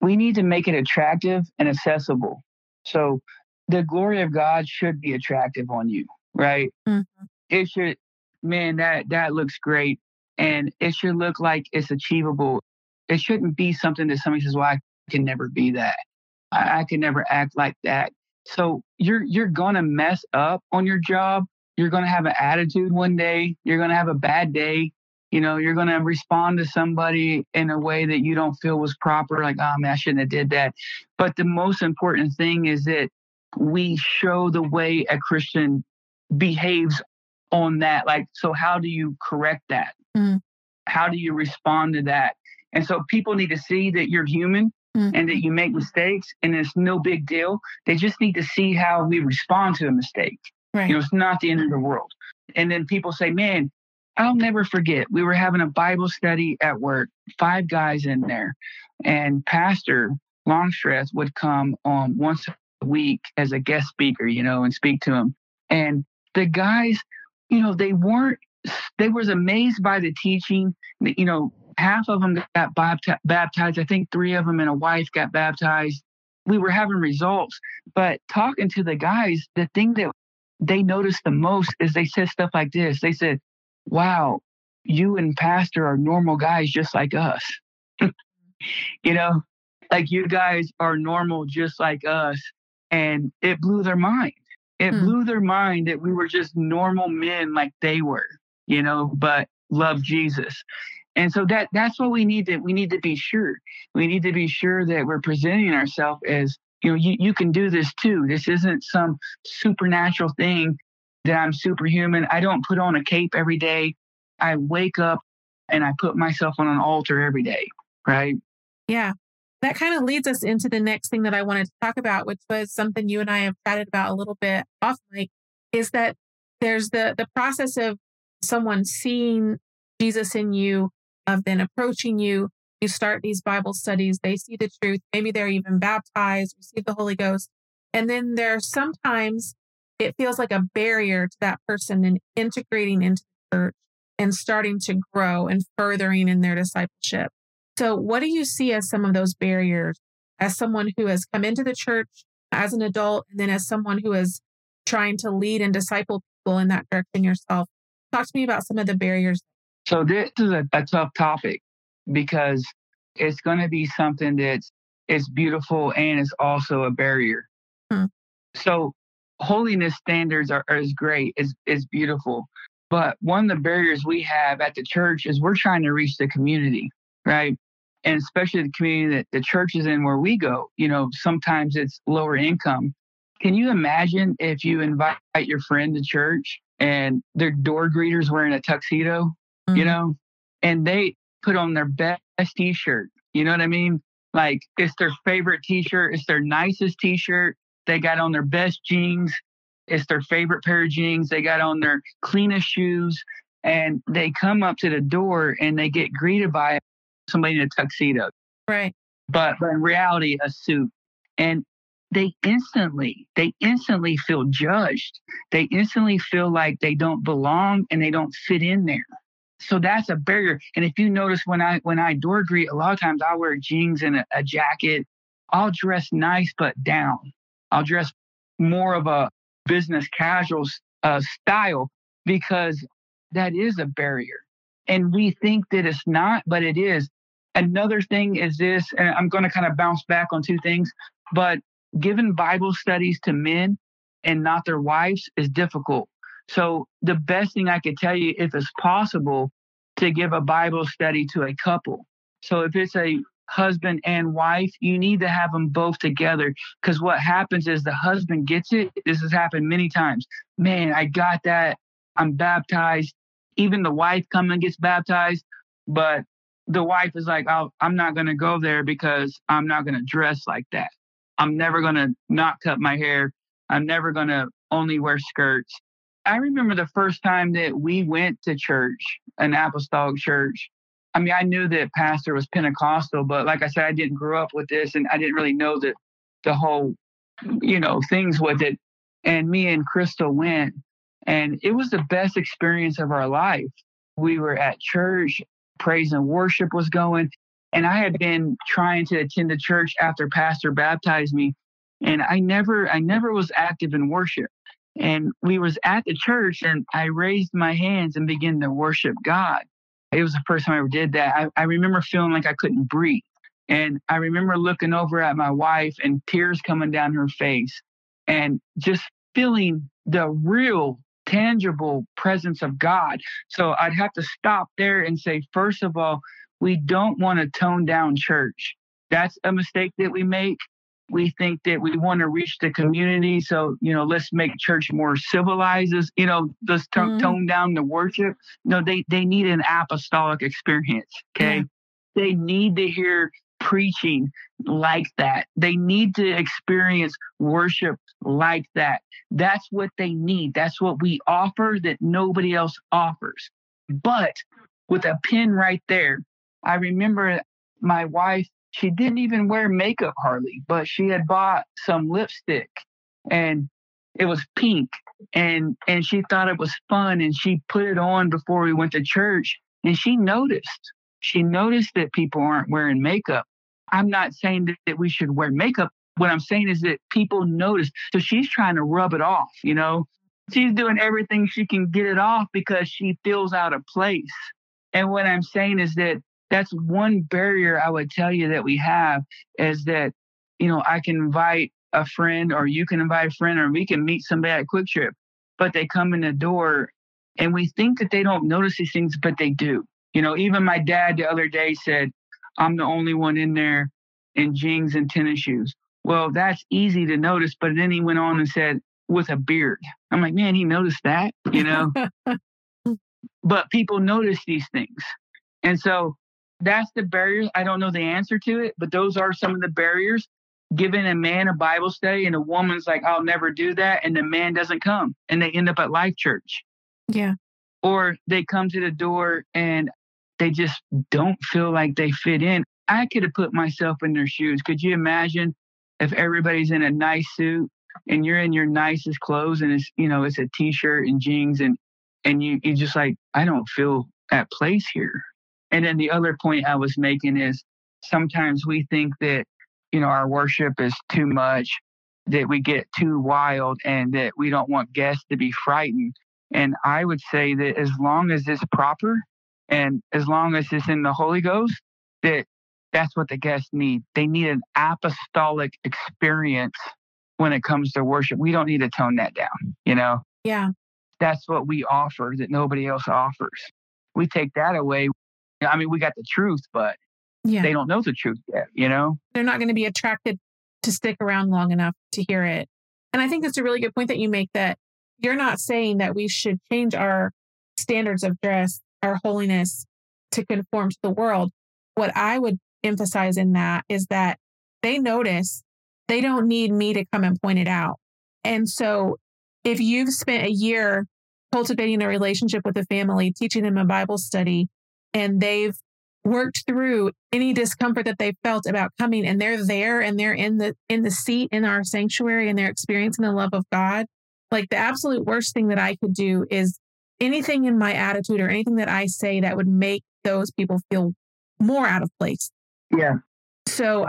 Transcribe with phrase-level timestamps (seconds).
[0.00, 2.43] We need to make it attractive and accessible.
[2.84, 3.20] So
[3.68, 6.72] the glory of God should be attractive on you, right?
[6.88, 7.24] Mm-hmm.
[7.50, 7.96] It should,
[8.42, 10.00] man, that that looks great.
[10.36, 12.62] And it should look like it's achievable.
[13.08, 14.78] It shouldn't be something that somebody says, Well, I
[15.10, 15.96] can never be that.
[16.50, 18.12] I, I can never act like that.
[18.46, 21.44] So you're you're gonna mess up on your job.
[21.76, 23.56] You're gonna have an attitude one day.
[23.64, 24.92] You're gonna have a bad day
[25.34, 28.78] you know you're going to respond to somebody in a way that you don't feel
[28.78, 30.72] was proper like oh man i shouldn't have did that
[31.18, 33.08] but the most important thing is that
[33.56, 35.84] we show the way a christian
[36.38, 37.02] behaves
[37.50, 40.40] on that like so how do you correct that mm.
[40.86, 42.36] how do you respond to that
[42.72, 45.10] and so people need to see that you're human mm.
[45.14, 48.72] and that you make mistakes and it's no big deal they just need to see
[48.72, 50.38] how we respond to a mistake
[50.72, 50.88] right.
[50.88, 52.12] you know it's not the end of the world
[52.54, 53.68] and then people say man
[54.16, 55.06] I'll never forget.
[55.10, 58.54] We were having a Bible study at work, five guys in there,
[59.04, 60.12] and Pastor
[60.46, 65.00] Longstreth would come on once a week as a guest speaker, you know, and speak
[65.02, 65.34] to him.
[65.70, 66.98] And the guys,
[67.48, 68.38] you know, they weren't,
[68.98, 70.74] they was amazed by the teaching.
[71.00, 72.74] You know, half of them got
[73.24, 73.78] baptized.
[73.78, 76.02] I think three of them and a wife got baptized.
[76.46, 77.58] We were having results,
[77.94, 80.12] but talking to the guys, the thing that
[80.60, 83.00] they noticed the most is they said stuff like this.
[83.00, 83.40] They said,
[83.86, 84.40] wow,
[84.84, 87.42] you and Pastor are normal guys just like us.
[88.00, 89.42] you know,
[89.90, 92.40] like you guys are normal just like us.
[92.90, 94.34] And it blew their mind.
[94.78, 95.04] It hmm.
[95.04, 98.26] blew their mind that we were just normal men like they were,
[98.66, 100.62] you know, but love Jesus.
[101.16, 103.56] And so that that's what we need to we need to be sure.
[103.94, 107.52] We need to be sure that we're presenting ourselves as, you know, you, you can
[107.52, 108.26] do this too.
[108.28, 110.76] This isn't some supernatural thing
[111.24, 112.26] that I'm superhuman.
[112.30, 113.94] I don't put on a cape every day.
[114.38, 115.20] I wake up
[115.68, 117.68] and I put myself on an altar every day,
[118.06, 118.36] right?
[118.88, 119.12] Yeah.
[119.62, 122.26] That kind of leads us into the next thing that I wanted to talk about,
[122.26, 125.30] which was something you and I have chatted about a little bit off mic,
[125.72, 126.16] is that
[126.60, 127.98] there's the the process of
[128.42, 129.56] someone seeing
[129.98, 130.90] Jesus in you,
[131.26, 132.50] of then approaching you.
[132.82, 136.92] You start these Bible studies, they see the truth, maybe they're even baptized, receive the
[136.92, 137.48] Holy Ghost.
[137.94, 139.54] And then there's sometimes
[139.98, 143.74] it feels like a barrier to that person and integrating into the church
[144.18, 147.30] and starting to grow and furthering in their discipleship.
[147.78, 149.98] So, what do you see as some of those barriers
[150.38, 152.08] as someone who has come into the church
[152.52, 154.40] as an adult and then as someone who is
[154.86, 157.68] trying to lead and disciple people in that direction yourself?
[158.12, 159.40] Talk to me about some of the barriers.
[159.86, 161.60] So, this is a, a tough topic
[162.10, 162.64] because
[163.16, 164.70] it's going to be something that's
[165.08, 167.46] it's beautiful and it's also a barrier.
[167.90, 168.06] Hmm.
[168.56, 168.94] So
[169.44, 172.46] holiness standards are, are is great, is is beautiful.
[172.90, 176.16] But one of the barriers we have at the church is we're trying to reach
[176.16, 176.90] the community,
[177.24, 177.56] right?
[178.04, 181.76] And especially the community that the church is in where we go, you know, sometimes
[181.76, 182.94] it's lower income.
[183.40, 188.52] Can you imagine if you invite your friend to church and their door greeters wearing
[188.52, 189.24] a tuxedo,
[189.68, 189.76] mm-hmm.
[189.76, 190.14] you know,
[190.62, 192.20] and they put on their best
[192.56, 193.08] t shirt?
[193.32, 194.02] You know what I mean?
[194.34, 198.42] Like it's their favorite t shirt, it's their nicest t shirt, they got on their
[198.42, 199.34] best jeans.
[199.86, 201.28] It's their favorite pair of jeans.
[201.28, 203.22] They got on their cleanest shoes.
[203.62, 206.78] And they come up to the door and they get greeted by
[207.30, 208.28] somebody in a tuxedo.
[208.68, 208.94] Right.
[209.28, 210.90] But, but in reality, a suit.
[211.38, 211.64] And
[212.10, 215.18] they instantly, they instantly feel judged.
[215.50, 219.06] They instantly feel like they don't belong and they don't fit in there.
[219.60, 220.60] So that's a barrier.
[220.76, 223.34] And if you notice when I when I door greet, a lot of times I
[223.34, 225.06] wear jeans and a, a jacket.
[225.50, 227.32] I'll dress nice but down.
[227.74, 228.12] I'll dress
[228.58, 229.28] more of a
[229.66, 230.64] business casual
[231.02, 231.90] uh, style
[232.24, 232.86] because
[233.32, 234.38] that is a barrier.
[234.86, 237.08] And we think that it's not, but it is.
[237.56, 240.90] Another thing is this, and I'm going to kind of bounce back on two things,
[241.32, 241.58] but
[241.98, 243.76] giving Bible studies to men
[244.22, 246.08] and not their wives is difficult.
[246.48, 249.50] So the best thing I could tell you, if it's possible,
[249.96, 252.06] to give a Bible study to a couple.
[252.42, 253.18] So if it's a
[253.48, 256.54] husband and wife, you need to have them both together.
[256.80, 258.90] Because what happens is the husband gets it.
[259.04, 260.26] This has happened many times.
[260.58, 261.78] Man, I got that.
[262.16, 263.14] I'm baptized.
[263.56, 265.44] Even the wife comes and gets baptized,
[265.86, 266.22] but
[266.66, 269.94] the wife is like, oh, I'm not going to go there because I'm not going
[269.94, 270.90] to dress like that.
[271.38, 273.32] I'm never going to not cut my hair.
[273.68, 275.74] I'm never going to only wear skirts.
[276.26, 280.70] I remember the first time that we went to church, an apostolic church.
[281.14, 284.42] I mean, I knew that pastor was Pentecostal, but like I said, I didn't grow
[284.42, 285.94] up with this and I didn't really know that
[286.42, 286.94] the whole,
[287.62, 288.78] you know, things with it.
[289.22, 290.74] And me and Crystal went,
[291.26, 293.64] and it was the best experience of our life.
[294.16, 295.40] We were at church,
[295.78, 297.30] praise and worship was going.
[297.72, 301.54] And I had been trying to attend the church after pastor baptized me.
[302.02, 304.50] And I never, I never was active in worship.
[304.98, 309.14] And we was at the church and I raised my hands and began to worship
[309.24, 309.62] God.
[310.14, 311.34] It was the first time I ever did that.
[311.36, 313.22] I, I remember feeling like I couldn't breathe.
[313.68, 317.82] And I remember looking over at my wife and tears coming down her face
[318.28, 319.04] and just
[319.36, 323.20] feeling the real tangible presence of God.
[323.50, 326.20] So I'd have to stop there and say, first of all,
[326.60, 328.76] we don't want to tone down church.
[329.10, 330.58] That's a mistake that we make.
[331.10, 333.40] We think that we want to reach the community.
[333.40, 335.94] So, you know, let's make church more civilized.
[336.16, 337.20] You know, let's t- mm.
[337.20, 338.36] tone down the worship.
[338.64, 341.12] No, they, they need an apostolic experience.
[341.36, 341.56] Okay.
[341.56, 341.62] Yeah.
[342.14, 343.30] They need to hear
[343.60, 344.30] preaching
[344.66, 345.46] like that.
[345.56, 349.00] They need to experience worship like that.
[349.30, 350.54] That's what they need.
[350.54, 353.50] That's what we offer that nobody else offers.
[353.88, 354.34] But
[354.88, 356.20] with a pin right there,
[356.62, 357.40] I remember
[357.80, 362.70] my wife, she didn't even wear makeup hardly, but she had bought some lipstick
[363.30, 363.68] and
[364.14, 364.90] it was pink
[365.32, 368.92] and and she thought it was fun and she put it on before we went
[368.92, 373.46] to church and she noticed she noticed that people aren't wearing makeup
[373.92, 375.90] I'm not saying that, that we should wear makeup.
[376.16, 377.90] What I'm saying is that people notice.
[378.12, 380.06] So she's trying to rub it off, you know?
[380.52, 384.32] She's doing everything she can get it off because she feels out of place.
[384.92, 386.18] And what I'm saying is that
[386.50, 389.22] that's one barrier I would tell you that we have
[389.58, 390.12] is that,
[390.58, 393.86] you know, I can invite a friend or you can invite a friend or we
[393.86, 395.12] can meet somebody at QuikTrip,
[395.58, 396.90] but they come in the door
[397.38, 399.84] and we think that they don't notice these things, but they do.
[400.12, 402.10] You know, even my dad the other day said,
[402.58, 403.90] I'm the only one in there
[404.34, 405.74] in jeans and tennis shoes.
[406.04, 407.54] Well, that's easy to notice.
[407.60, 409.80] But then he went on and said, with a beard.
[410.10, 411.92] I'm like, man, he noticed that, you know?
[413.42, 415.02] but people notice these things.
[415.62, 416.16] And so
[416.64, 417.48] that's the barriers.
[417.54, 420.26] I don't know the answer to it, but those are some of the barriers.
[420.74, 424.04] Giving a man a Bible study and a woman's like, I'll never do that.
[424.04, 426.64] And the man doesn't come and they end up at Life Church.
[427.08, 427.34] Yeah.
[427.82, 429.90] Or they come to the door and
[430.38, 432.64] they just don't feel like they fit in.
[432.88, 434.62] I could have put myself in their shoes.
[434.62, 435.54] Could you imagine
[436.00, 437.70] if everybody's in a nice suit
[438.08, 441.60] and you're in your nicest clothes and it's you know it's a t-shirt and jeans
[441.60, 441.76] and
[442.24, 445.22] and you you just like I don't feel at place here.
[445.74, 447.64] And then the other point I was making is
[448.04, 449.44] sometimes we think that
[449.90, 451.68] you know our worship is too much,
[452.26, 456.14] that we get too wild and that we don't want guests to be frightened.
[456.52, 459.16] And I would say that as long as it's proper,
[459.68, 461.74] and as long as it's in the Holy Ghost,
[462.22, 462.44] that
[462.92, 464.02] that's what the guests need.
[464.14, 466.76] They need an apostolic experience
[467.38, 468.38] when it comes to worship.
[468.38, 470.20] We don't need to tone that down, you know?
[470.44, 470.68] Yeah.
[471.18, 473.60] That's what we offer that nobody else offers.
[474.14, 475.08] We take that away.
[475.64, 476.96] I mean, we got the truth, but
[477.44, 477.62] yeah.
[477.62, 479.18] they don't know the truth yet, you know?
[479.32, 480.38] They're not going to be attracted
[480.82, 482.68] to stick around long enough to hear it.
[483.12, 484.78] And I think that's a really good point that you make that
[485.18, 487.32] you're not saying that we should change our
[487.76, 489.86] standards of dress our holiness
[490.32, 491.52] to conform to the world.
[491.94, 494.38] What I would emphasize in that is that
[494.82, 495.62] they notice
[496.08, 497.98] they don't need me to come and point it out.
[498.42, 499.16] And so
[499.62, 501.06] if you've spent a year
[501.52, 504.66] cultivating a relationship with a family, teaching them a Bible study,
[505.14, 505.76] and they've
[506.24, 510.58] worked through any discomfort that they felt about coming and they're there and they're in
[510.58, 514.06] the in the seat in our sanctuary and they're experiencing the love of God
[514.50, 516.78] like the absolute worst thing that I could do is
[517.20, 521.12] anything in my attitude or anything that I say that would make those people feel
[521.58, 522.50] more out of place.
[522.96, 523.14] Yeah.
[523.66, 524.06] So,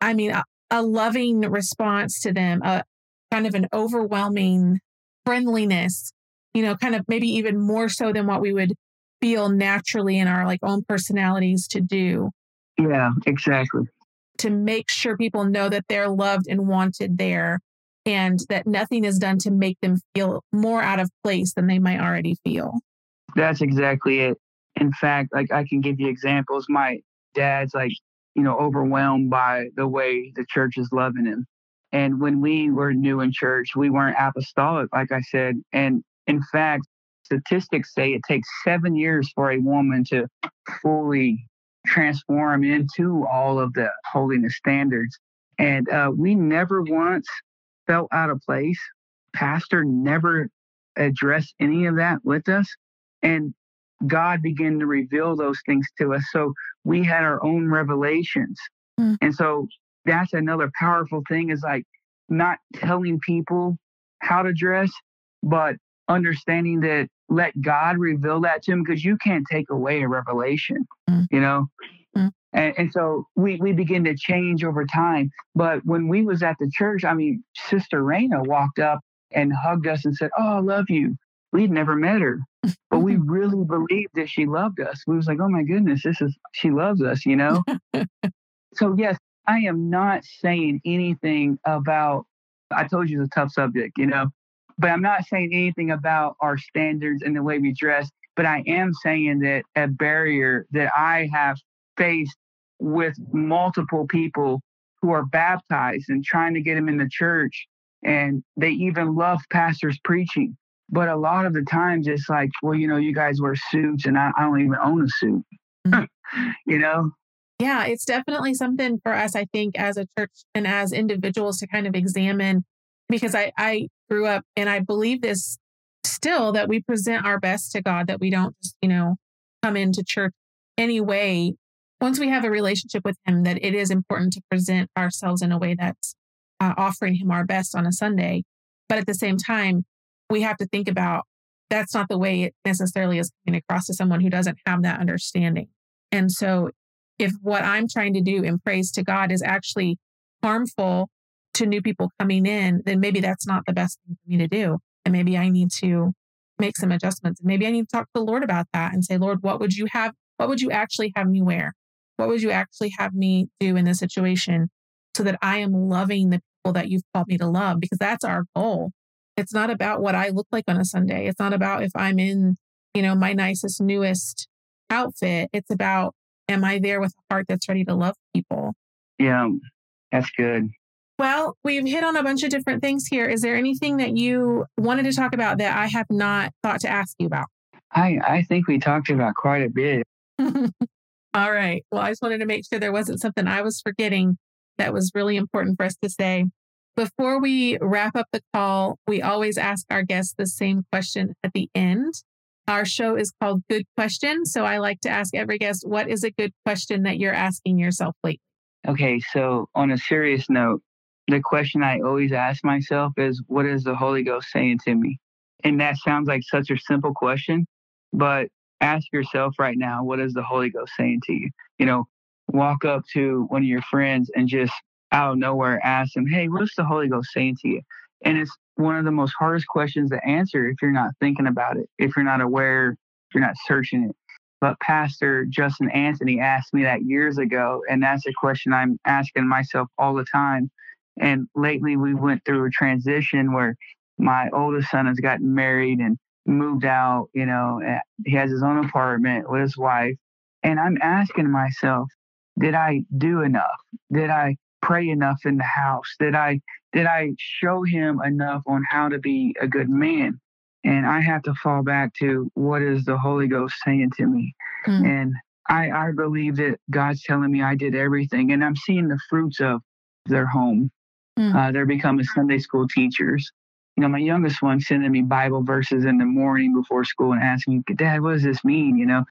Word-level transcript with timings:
I 0.00 0.14
mean, 0.14 0.30
a, 0.30 0.44
a 0.70 0.82
loving 0.82 1.40
response 1.40 2.20
to 2.20 2.32
them, 2.32 2.62
a 2.62 2.84
kind 3.32 3.46
of 3.46 3.54
an 3.54 3.66
overwhelming 3.72 4.78
friendliness, 5.26 6.12
you 6.54 6.62
know, 6.62 6.76
kind 6.76 6.94
of 6.94 7.02
maybe 7.08 7.28
even 7.28 7.60
more 7.60 7.88
so 7.88 8.12
than 8.12 8.26
what 8.26 8.40
we 8.40 8.52
would 8.52 8.74
feel 9.20 9.48
naturally 9.48 10.18
in 10.18 10.28
our 10.28 10.46
like 10.46 10.60
own 10.62 10.82
personalities 10.84 11.66
to 11.68 11.80
do. 11.80 12.30
Yeah, 12.78 13.10
exactly. 13.26 13.82
To 14.38 14.50
make 14.50 14.90
sure 14.90 15.16
people 15.16 15.44
know 15.44 15.68
that 15.68 15.84
they're 15.88 16.08
loved 16.08 16.46
and 16.48 16.68
wanted 16.68 17.18
there 17.18 17.60
and 18.06 18.40
that 18.48 18.66
nothing 18.66 19.04
is 19.04 19.18
done 19.18 19.38
to 19.38 19.50
make 19.50 19.78
them 19.80 19.98
feel 20.14 20.42
more 20.52 20.80
out 20.82 21.00
of 21.00 21.10
place 21.24 21.54
than 21.54 21.66
they 21.66 21.78
might 21.78 22.00
already 22.00 22.36
feel. 22.44 22.78
That's 23.34 23.60
exactly 23.60 24.20
it. 24.20 24.38
In 24.76 24.92
fact, 24.92 25.30
like 25.32 25.52
I 25.52 25.64
can 25.64 25.80
give 25.80 25.98
you 25.98 26.08
examples. 26.08 26.66
My 26.68 27.00
dad's 27.34 27.74
like, 27.74 27.92
you 28.34 28.42
know, 28.42 28.56
overwhelmed 28.56 29.28
by 29.28 29.66
the 29.76 29.88
way 29.88 30.32
the 30.36 30.46
church 30.48 30.78
is 30.78 30.88
loving 30.92 31.26
him. 31.26 31.46
And 31.92 32.20
when 32.20 32.40
we 32.40 32.70
were 32.70 32.92
new 32.92 33.20
in 33.20 33.32
church, 33.32 33.74
we 33.74 33.90
weren't 33.90 34.16
apostolic, 34.18 34.88
like 34.94 35.10
I 35.10 35.20
said. 35.22 35.56
And 35.72 36.02
in 36.26 36.42
fact, 36.52 36.86
statistics 37.28 37.94
say 37.94 38.10
it 38.10 38.22
takes 38.26 38.48
seven 38.64 38.96
years 38.96 39.30
for 39.34 39.50
a 39.50 39.58
woman 39.58 40.04
to 40.08 40.26
fully 40.82 41.46
transform 41.86 42.64
into 42.64 43.26
all 43.30 43.58
of 43.58 43.72
the 43.74 43.90
holiness 44.10 44.56
standards. 44.56 45.18
And 45.58 45.88
uh, 45.88 46.10
we 46.16 46.34
never 46.34 46.82
once 46.82 47.28
felt 47.86 48.08
out 48.12 48.30
of 48.30 48.40
place. 48.46 48.78
Pastor 49.34 49.84
never 49.84 50.48
addressed 50.96 51.54
any 51.60 51.86
of 51.86 51.96
that 51.96 52.18
with 52.24 52.48
us. 52.48 52.66
And 53.22 53.54
God 54.06 54.42
began 54.42 54.78
to 54.78 54.86
reveal 54.86 55.36
those 55.36 55.58
things 55.66 55.86
to 56.00 56.14
us. 56.14 56.24
So 56.30 56.52
we 56.84 57.04
had 57.04 57.24
our 57.24 57.44
own 57.44 57.68
revelations. 57.68 58.58
Mm. 58.98 59.18
And 59.20 59.34
so 59.34 59.66
that's 60.04 60.32
another 60.32 60.70
powerful 60.78 61.22
thing 61.28 61.50
is 61.50 61.62
like 61.62 61.84
not 62.28 62.58
telling 62.74 63.18
people 63.24 63.76
how 64.20 64.42
to 64.42 64.52
dress, 64.52 64.90
but 65.42 65.76
understanding 66.08 66.80
that 66.80 67.08
let 67.28 67.60
God 67.60 67.98
reveal 67.98 68.40
that 68.40 68.62
to 68.62 68.72
him 68.72 68.82
because 68.82 69.04
you 69.04 69.16
can't 69.18 69.44
take 69.50 69.70
away 69.70 70.02
a 70.02 70.08
revelation, 70.08 70.86
mm. 71.08 71.26
you 71.30 71.40
know? 71.40 71.66
Mm. 72.16 72.30
And, 72.52 72.74
and, 72.78 72.92
so 72.92 73.26
we, 73.36 73.56
we 73.56 73.72
begin 73.72 74.04
to 74.04 74.16
change 74.16 74.64
over 74.64 74.86
time. 74.86 75.30
But 75.54 75.84
when 75.84 76.08
we 76.08 76.22
was 76.22 76.42
at 76.42 76.56
the 76.58 76.70
church, 76.72 77.04
I 77.04 77.14
mean, 77.14 77.44
Sister 77.54 78.02
Raina 78.02 78.46
walked 78.46 78.78
up 78.78 79.00
and 79.30 79.52
hugged 79.52 79.86
us 79.86 80.04
and 80.04 80.16
said, 80.16 80.30
Oh, 80.38 80.56
I 80.56 80.60
love 80.60 80.86
you. 80.88 81.16
We'd 81.52 81.70
never 81.70 81.96
met 81.96 82.20
her, 82.20 82.40
but 82.90 82.98
we 82.98 83.16
really 83.24 83.64
believed 83.64 84.12
that 84.14 84.28
she 84.28 84.46
loved 84.46 84.80
us. 84.80 85.02
We 85.06 85.16
was 85.16 85.26
like, 85.26 85.38
Oh 85.40 85.48
my 85.48 85.62
goodness, 85.62 86.02
this 86.02 86.20
is, 86.20 86.36
she 86.52 86.70
loves 86.70 87.02
us, 87.02 87.26
you 87.26 87.36
know? 87.36 87.62
so 88.74 88.94
yes, 88.96 89.18
I 89.46 89.58
am 89.60 89.90
not 89.90 90.24
saying 90.24 90.80
anything 90.84 91.58
about, 91.66 92.24
I 92.70 92.86
told 92.86 93.08
you 93.08 93.22
it's 93.22 93.30
a 93.34 93.40
tough 93.40 93.52
subject, 93.52 93.92
you 93.98 94.06
know? 94.06 94.28
But 94.78 94.90
I'm 94.90 95.02
not 95.02 95.24
saying 95.26 95.50
anything 95.52 95.90
about 95.90 96.36
our 96.40 96.56
standards 96.56 97.22
and 97.22 97.34
the 97.34 97.42
way 97.42 97.58
we 97.58 97.72
dress, 97.72 98.08
but 98.36 98.46
I 98.46 98.62
am 98.66 98.92
saying 98.94 99.40
that 99.40 99.64
a 99.74 99.88
barrier 99.88 100.66
that 100.70 100.92
I 100.96 101.28
have 101.32 101.56
faced 101.96 102.36
with 102.78 103.16
multiple 103.32 104.06
people 104.06 104.60
who 105.02 105.10
are 105.10 105.24
baptized 105.24 106.08
and 106.08 106.24
trying 106.24 106.54
to 106.54 106.60
get 106.60 106.76
them 106.76 106.88
in 106.88 106.98
the 106.98 107.08
church. 107.10 107.66
And 108.04 108.44
they 108.56 108.70
even 108.70 109.16
love 109.16 109.40
pastors 109.50 109.98
preaching. 110.04 110.56
But 110.88 111.08
a 111.08 111.16
lot 111.16 111.46
of 111.46 111.52
the 111.52 111.62
times 111.62 112.06
it's 112.06 112.28
like, 112.28 112.50
well, 112.62 112.74
you 112.74 112.86
know, 112.86 112.96
you 112.96 113.12
guys 113.12 113.40
wear 113.40 113.56
suits 113.56 114.06
and 114.06 114.16
I, 114.16 114.30
I 114.38 114.42
don't 114.42 114.60
even 114.60 114.76
own 114.82 115.04
a 115.04 115.08
suit. 115.08 115.44
Mm-hmm. 115.86 116.50
you 116.66 116.78
know? 116.78 117.10
Yeah, 117.58 117.86
it's 117.86 118.04
definitely 118.04 118.54
something 118.54 119.00
for 119.02 119.12
us, 119.12 119.34
I 119.34 119.46
think, 119.52 119.78
as 119.78 119.96
a 119.96 120.06
church 120.16 120.30
and 120.54 120.66
as 120.66 120.92
individuals 120.92 121.58
to 121.58 121.66
kind 121.66 121.88
of 121.88 121.96
examine 121.96 122.64
because 123.08 123.34
I, 123.34 123.52
I 123.56 123.88
grew 124.10 124.26
up 124.26 124.44
and 124.56 124.68
I 124.68 124.80
believe 124.80 125.22
this 125.22 125.58
still 126.04 126.52
that 126.52 126.68
we 126.68 126.80
present 126.80 127.24
our 127.24 127.38
best 127.38 127.72
to 127.72 127.82
God, 127.82 128.06
that 128.06 128.20
we 128.20 128.30
don't 128.30 128.54
just, 128.62 128.76
you 128.82 128.88
know, 128.88 129.16
come 129.62 129.76
into 129.76 130.02
church 130.06 130.32
anyway. 130.76 131.52
Once 132.00 132.18
we 132.18 132.28
have 132.28 132.44
a 132.44 132.50
relationship 132.50 133.04
with 133.04 133.16
Him, 133.26 133.42
that 133.44 133.58
it 133.64 133.74
is 133.74 133.90
important 133.90 134.32
to 134.34 134.42
present 134.50 134.90
ourselves 134.96 135.42
in 135.42 135.52
a 135.52 135.58
way 135.58 135.74
that's 135.78 136.14
uh, 136.60 136.74
offering 136.76 137.16
Him 137.16 137.30
our 137.30 137.44
best 137.44 137.74
on 137.74 137.86
a 137.86 137.92
Sunday. 137.92 138.42
But 138.88 138.98
at 138.98 139.06
the 139.06 139.14
same 139.14 139.36
time, 139.36 139.84
we 140.30 140.42
have 140.42 140.56
to 140.58 140.66
think 140.66 140.88
about 140.88 141.24
that's 141.70 141.94
not 141.94 142.08
the 142.08 142.18
way 142.18 142.42
it 142.42 142.54
necessarily 142.64 143.18
is 143.18 143.30
coming 143.46 143.60
across 143.60 143.86
to 143.86 143.94
someone 143.94 144.20
who 144.20 144.30
doesn't 144.30 144.58
have 144.66 144.82
that 144.82 145.00
understanding. 145.00 145.68
And 146.10 146.30
so, 146.30 146.70
if 147.18 147.32
what 147.42 147.62
I'm 147.62 147.86
trying 147.88 148.14
to 148.14 148.20
do 148.20 148.42
in 148.42 148.58
praise 148.58 148.90
to 148.92 149.02
God 149.02 149.32
is 149.32 149.42
actually 149.42 149.98
harmful 150.42 151.10
to 151.54 151.66
new 151.66 151.82
people 151.82 152.10
coming 152.18 152.46
in, 152.46 152.82
then 152.84 153.00
maybe 153.00 153.20
that's 153.20 153.46
not 153.46 153.64
the 153.66 153.72
best 153.72 153.98
thing 154.06 154.16
for 154.16 154.30
me 154.30 154.38
to 154.38 154.48
do. 154.48 154.78
And 155.04 155.12
maybe 155.12 155.36
I 155.36 155.48
need 155.48 155.70
to 155.78 156.12
make 156.58 156.76
some 156.76 156.92
adjustments. 156.92 157.40
And 157.40 157.46
maybe 157.46 157.66
I 157.66 157.70
need 157.70 157.88
to 157.88 157.96
talk 157.96 158.06
to 158.06 158.10
the 158.14 158.24
Lord 158.24 158.44
about 158.44 158.66
that 158.72 158.92
and 158.92 159.04
say, 159.04 159.16
Lord, 159.16 159.42
what 159.42 159.60
would 159.60 159.74
you 159.74 159.86
have? 159.92 160.12
What 160.36 160.48
would 160.48 160.60
you 160.60 160.70
actually 160.70 161.12
have 161.16 161.28
me 161.28 161.42
wear? 161.42 161.72
What 162.16 162.28
would 162.28 162.42
you 162.42 162.50
actually 162.50 162.92
have 162.98 163.14
me 163.14 163.48
do 163.60 163.76
in 163.76 163.84
this 163.84 163.98
situation 163.98 164.68
so 165.16 165.22
that 165.22 165.38
I 165.40 165.58
am 165.58 165.72
loving 165.72 166.30
the 166.30 166.40
people 166.40 166.72
that 166.74 166.88
you've 166.88 167.02
called 167.14 167.28
me 167.28 167.38
to 167.38 167.46
love? 167.46 167.80
Because 167.80 167.98
that's 167.98 168.24
our 168.24 168.44
goal. 168.54 168.90
It's 169.36 169.54
not 169.54 169.70
about 169.70 170.00
what 170.02 170.16
I 170.16 170.30
look 170.30 170.48
like 170.50 170.64
on 170.66 170.78
a 170.78 170.84
Sunday. 170.84 171.28
It's 171.28 171.38
not 171.38 171.52
about 171.52 171.84
if 171.84 171.92
I'm 171.94 172.18
in, 172.18 172.56
you 172.92 173.02
know, 173.02 173.14
my 173.14 173.32
nicest, 173.32 173.80
newest 173.80 174.48
outfit. 174.90 175.48
It's 175.52 175.70
about, 175.70 176.14
am 176.48 176.64
I 176.64 176.80
there 176.80 177.00
with 177.00 177.12
a 177.12 177.34
heart 177.34 177.46
that's 177.48 177.68
ready 177.68 177.84
to 177.84 177.94
love 177.94 178.16
people? 178.34 178.74
Yeah, 179.18 179.48
that's 180.10 180.30
good. 180.36 180.70
Well, 181.18 181.56
we've 181.64 181.86
hit 181.86 182.04
on 182.04 182.16
a 182.16 182.22
bunch 182.22 182.44
of 182.44 182.50
different 182.50 182.80
things 182.80 183.06
here. 183.10 183.28
Is 183.28 183.40
there 183.40 183.56
anything 183.56 183.96
that 183.96 184.16
you 184.16 184.66
wanted 184.76 185.04
to 185.04 185.12
talk 185.12 185.34
about 185.34 185.58
that 185.58 185.76
I 185.76 185.86
have 185.86 186.06
not 186.10 186.52
thought 186.62 186.80
to 186.80 186.88
ask 186.88 187.16
you 187.18 187.26
about? 187.26 187.46
I, 187.92 188.18
I 188.24 188.42
think 188.42 188.68
we 188.68 188.78
talked 188.78 189.10
about 189.10 189.34
quite 189.34 189.62
a 189.62 189.68
bit. 189.68 190.04
All 190.38 191.52
right. 191.52 191.84
Well, 191.90 192.02
I 192.02 192.10
just 192.10 192.22
wanted 192.22 192.38
to 192.38 192.46
make 192.46 192.64
sure 192.68 192.78
there 192.78 192.92
wasn't 192.92 193.20
something 193.20 193.46
I 193.48 193.62
was 193.62 193.80
forgetting 193.80 194.38
that 194.78 194.92
was 194.92 195.10
really 195.14 195.36
important 195.36 195.76
for 195.76 195.84
us 195.86 195.96
to 196.02 196.08
say. 196.08 196.46
Before 196.96 197.40
we 197.40 197.78
wrap 197.80 198.16
up 198.16 198.26
the 198.32 198.40
call, 198.52 198.98
we 199.06 199.20
always 199.22 199.58
ask 199.58 199.86
our 199.90 200.02
guests 200.02 200.34
the 200.36 200.46
same 200.46 200.84
question 200.92 201.34
at 201.42 201.52
the 201.52 201.68
end. 201.74 202.14
Our 202.66 202.84
show 202.84 203.16
is 203.16 203.32
called 203.40 203.62
Good 203.68 203.84
Question. 203.96 204.44
So 204.44 204.64
I 204.64 204.78
like 204.78 205.00
to 205.00 205.08
ask 205.08 205.34
every 205.34 205.58
guest, 205.58 205.84
what 205.86 206.08
is 206.08 206.22
a 206.22 206.30
good 206.30 206.52
question 206.64 207.04
that 207.04 207.18
you're 207.18 207.32
asking 207.32 207.78
yourself 207.78 208.14
lately? 208.22 208.40
Okay. 208.86 209.20
So, 209.32 209.68
on 209.74 209.90
a 209.90 209.98
serious 209.98 210.48
note, 210.48 210.82
the 211.28 211.40
question 211.40 211.82
I 211.82 212.00
always 212.00 212.32
ask 212.32 212.64
myself 212.64 213.12
is, 213.18 213.42
what 213.46 213.66
is 213.66 213.84
the 213.84 213.94
Holy 213.94 214.22
Ghost 214.22 214.48
saying 214.50 214.78
to 214.86 214.94
me? 214.94 215.18
And 215.64 215.80
that 215.80 215.96
sounds 215.98 216.26
like 216.26 216.42
such 216.42 216.70
a 216.70 216.78
simple 216.78 217.12
question, 217.14 217.66
but 218.12 218.48
ask 218.80 219.06
yourself 219.12 219.54
right 219.58 219.76
now, 219.76 220.04
what 220.04 220.20
is 220.20 220.32
the 220.32 220.42
Holy 220.42 220.70
Ghost 220.70 220.92
saying 220.96 221.20
to 221.26 221.32
you? 221.32 221.50
You 221.78 221.86
know, 221.86 222.04
walk 222.48 222.84
up 222.84 223.02
to 223.12 223.44
one 223.48 223.62
of 223.62 223.68
your 223.68 223.82
friends 223.82 224.30
and 224.34 224.48
just 224.48 224.72
out 225.12 225.32
of 225.32 225.38
nowhere 225.38 225.80
ask 225.84 226.14
them, 226.14 226.26
hey, 226.26 226.48
what's 226.48 226.74
the 226.76 226.84
Holy 226.84 227.08
Ghost 227.08 227.30
saying 227.32 227.56
to 227.62 227.68
you? 227.68 227.82
And 228.24 228.38
it's 228.38 228.54
one 228.76 228.96
of 228.96 229.04
the 229.04 229.10
most 229.10 229.34
hardest 229.38 229.66
questions 229.68 230.10
to 230.10 230.24
answer 230.26 230.68
if 230.68 230.76
you're 230.80 230.90
not 230.92 231.10
thinking 231.20 231.46
about 231.46 231.76
it, 231.76 231.88
if 231.98 232.16
you're 232.16 232.24
not 232.24 232.40
aware, 232.40 232.90
if 232.90 233.34
you're 233.34 233.44
not 233.44 233.56
searching 233.66 234.04
it. 234.04 234.16
But 234.60 234.78
Pastor 234.80 235.44
Justin 235.44 235.90
Anthony 235.90 236.40
asked 236.40 236.74
me 236.74 236.82
that 236.84 237.02
years 237.02 237.38
ago, 237.38 237.82
and 237.88 238.02
that's 238.02 238.26
a 238.26 238.32
question 238.40 238.72
I'm 238.72 238.98
asking 239.04 239.46
myself 239.46 239.88
all 239.98 240.14
the 240.14 240.24
time. 240.24 240.70
And 241.20 241.48
lately, 241.54 241.96
we 241.96 242.14
went 242.14 242.44
through 242.44 242.66
a 242.66 242.70
transition 242.70 243.52
where 243.52 243.76
my 244.18 244.48
oldest 244.52 244.90
son 244.90 245.06
has 245.06 245.18
gotten 245.18 245.54
married 245.54 245.98
and 245.98 246.18
moved 246.46 246.84
out. 246.84 247.28
You 247.34 247.46
know, 247.46 247.80
he 248.24 248.32
has 248.32 248.50
his 248.50 248.62
own 248.62 248.84
apartment 248.84 249.50
with 249.50 249.62
his 249.62 249.76
wife. 249.76 250.16
And 250.62 250.80
I'm 250.80 250.98
asking 251.00 251.50
myself, 251.50 252.08
did 252.58 252.74
I 252.74 253.02
do 253.16 253.42
enough? 253.42 253.80
Did 254.12 254.30
I 254.30 254.56
pray 254.82 255.08
enough 255.08 255.38
in 255.44 255.56
the 255.56 255.64
house? 255.64 256.14
Did 256.18 256.34
I 256.34 256.60
did 256.92 257.06
I 257.06 257.34
show 257.38 257.82
him 257.82 258.20
enough 258.24 258.62
on 258.66 258.82
how 258.88 259.08
to 259.08 259.18
be 259.18 259.54
a 259.60 259.68
good 259.68 259.88
man? 259.88 260.40
And 260.84 261.06
I 261.06 261.20
have 261.20 261.42
to 261.42 261.54
fall 261.54 261.82
back 261.82 262.14
to 262.20 262.50
what 262.54 262.82
is 262.82 263.04
the 263.04 263.18
Holy 263.18 263.46
Ghost 263.46 263.74
saying 263.84 264.12
to 264.16 264.26
me? 264.26 264.54
Mm. 264.86 265.06
And 265.06 265.34
I, 265.68 265.90
I 265.90 266.12
believe 266.16 266.56
that 266.56 266.78
God's 266.90 267.22
telling 267.22 267.50
me 267.52 267.62
I 267.62 267.74
did 267.74 267.94
everything, 267.94 268.52
and 268.52 268.64
I'm 268.64 268.76
seeing 268.76 269.08
the 269.08 269.18
fruits 269.28 269.60
of 269.60 269.82
their 270.26 270.46
home. 270.46 270.90
Mm. 271.38 271.54
Uh, 271.54 271.72
they're 271.72 271.86
becoming 271.86 272.24
Sunday 272.24 272.58
school 272.58 272.88
teachers. 272.88 273.50
You 273.96 274.02
know, 274.02 274.08
my 274.08 274.18
youngest 274.18 274.62
one 274.62 274.80
sending 274.80 275.10
me 275.10 275.22
Bible 275.22 275.62
verses 275.62 276.04
in 276.04 276.18
the 276.18 276.24
morning 276.24 276.74
before 276.74 277.04
school 277.04 277.32
and 277.32 277.42
asking, 277.42 277.84
Dad, 277.96 278.22
what 278.22 278.34
does 278.34 278.42
this 278.42 278.64
mean? 278.64 278.96
You 278.96 279.06
know, 279.06 279.24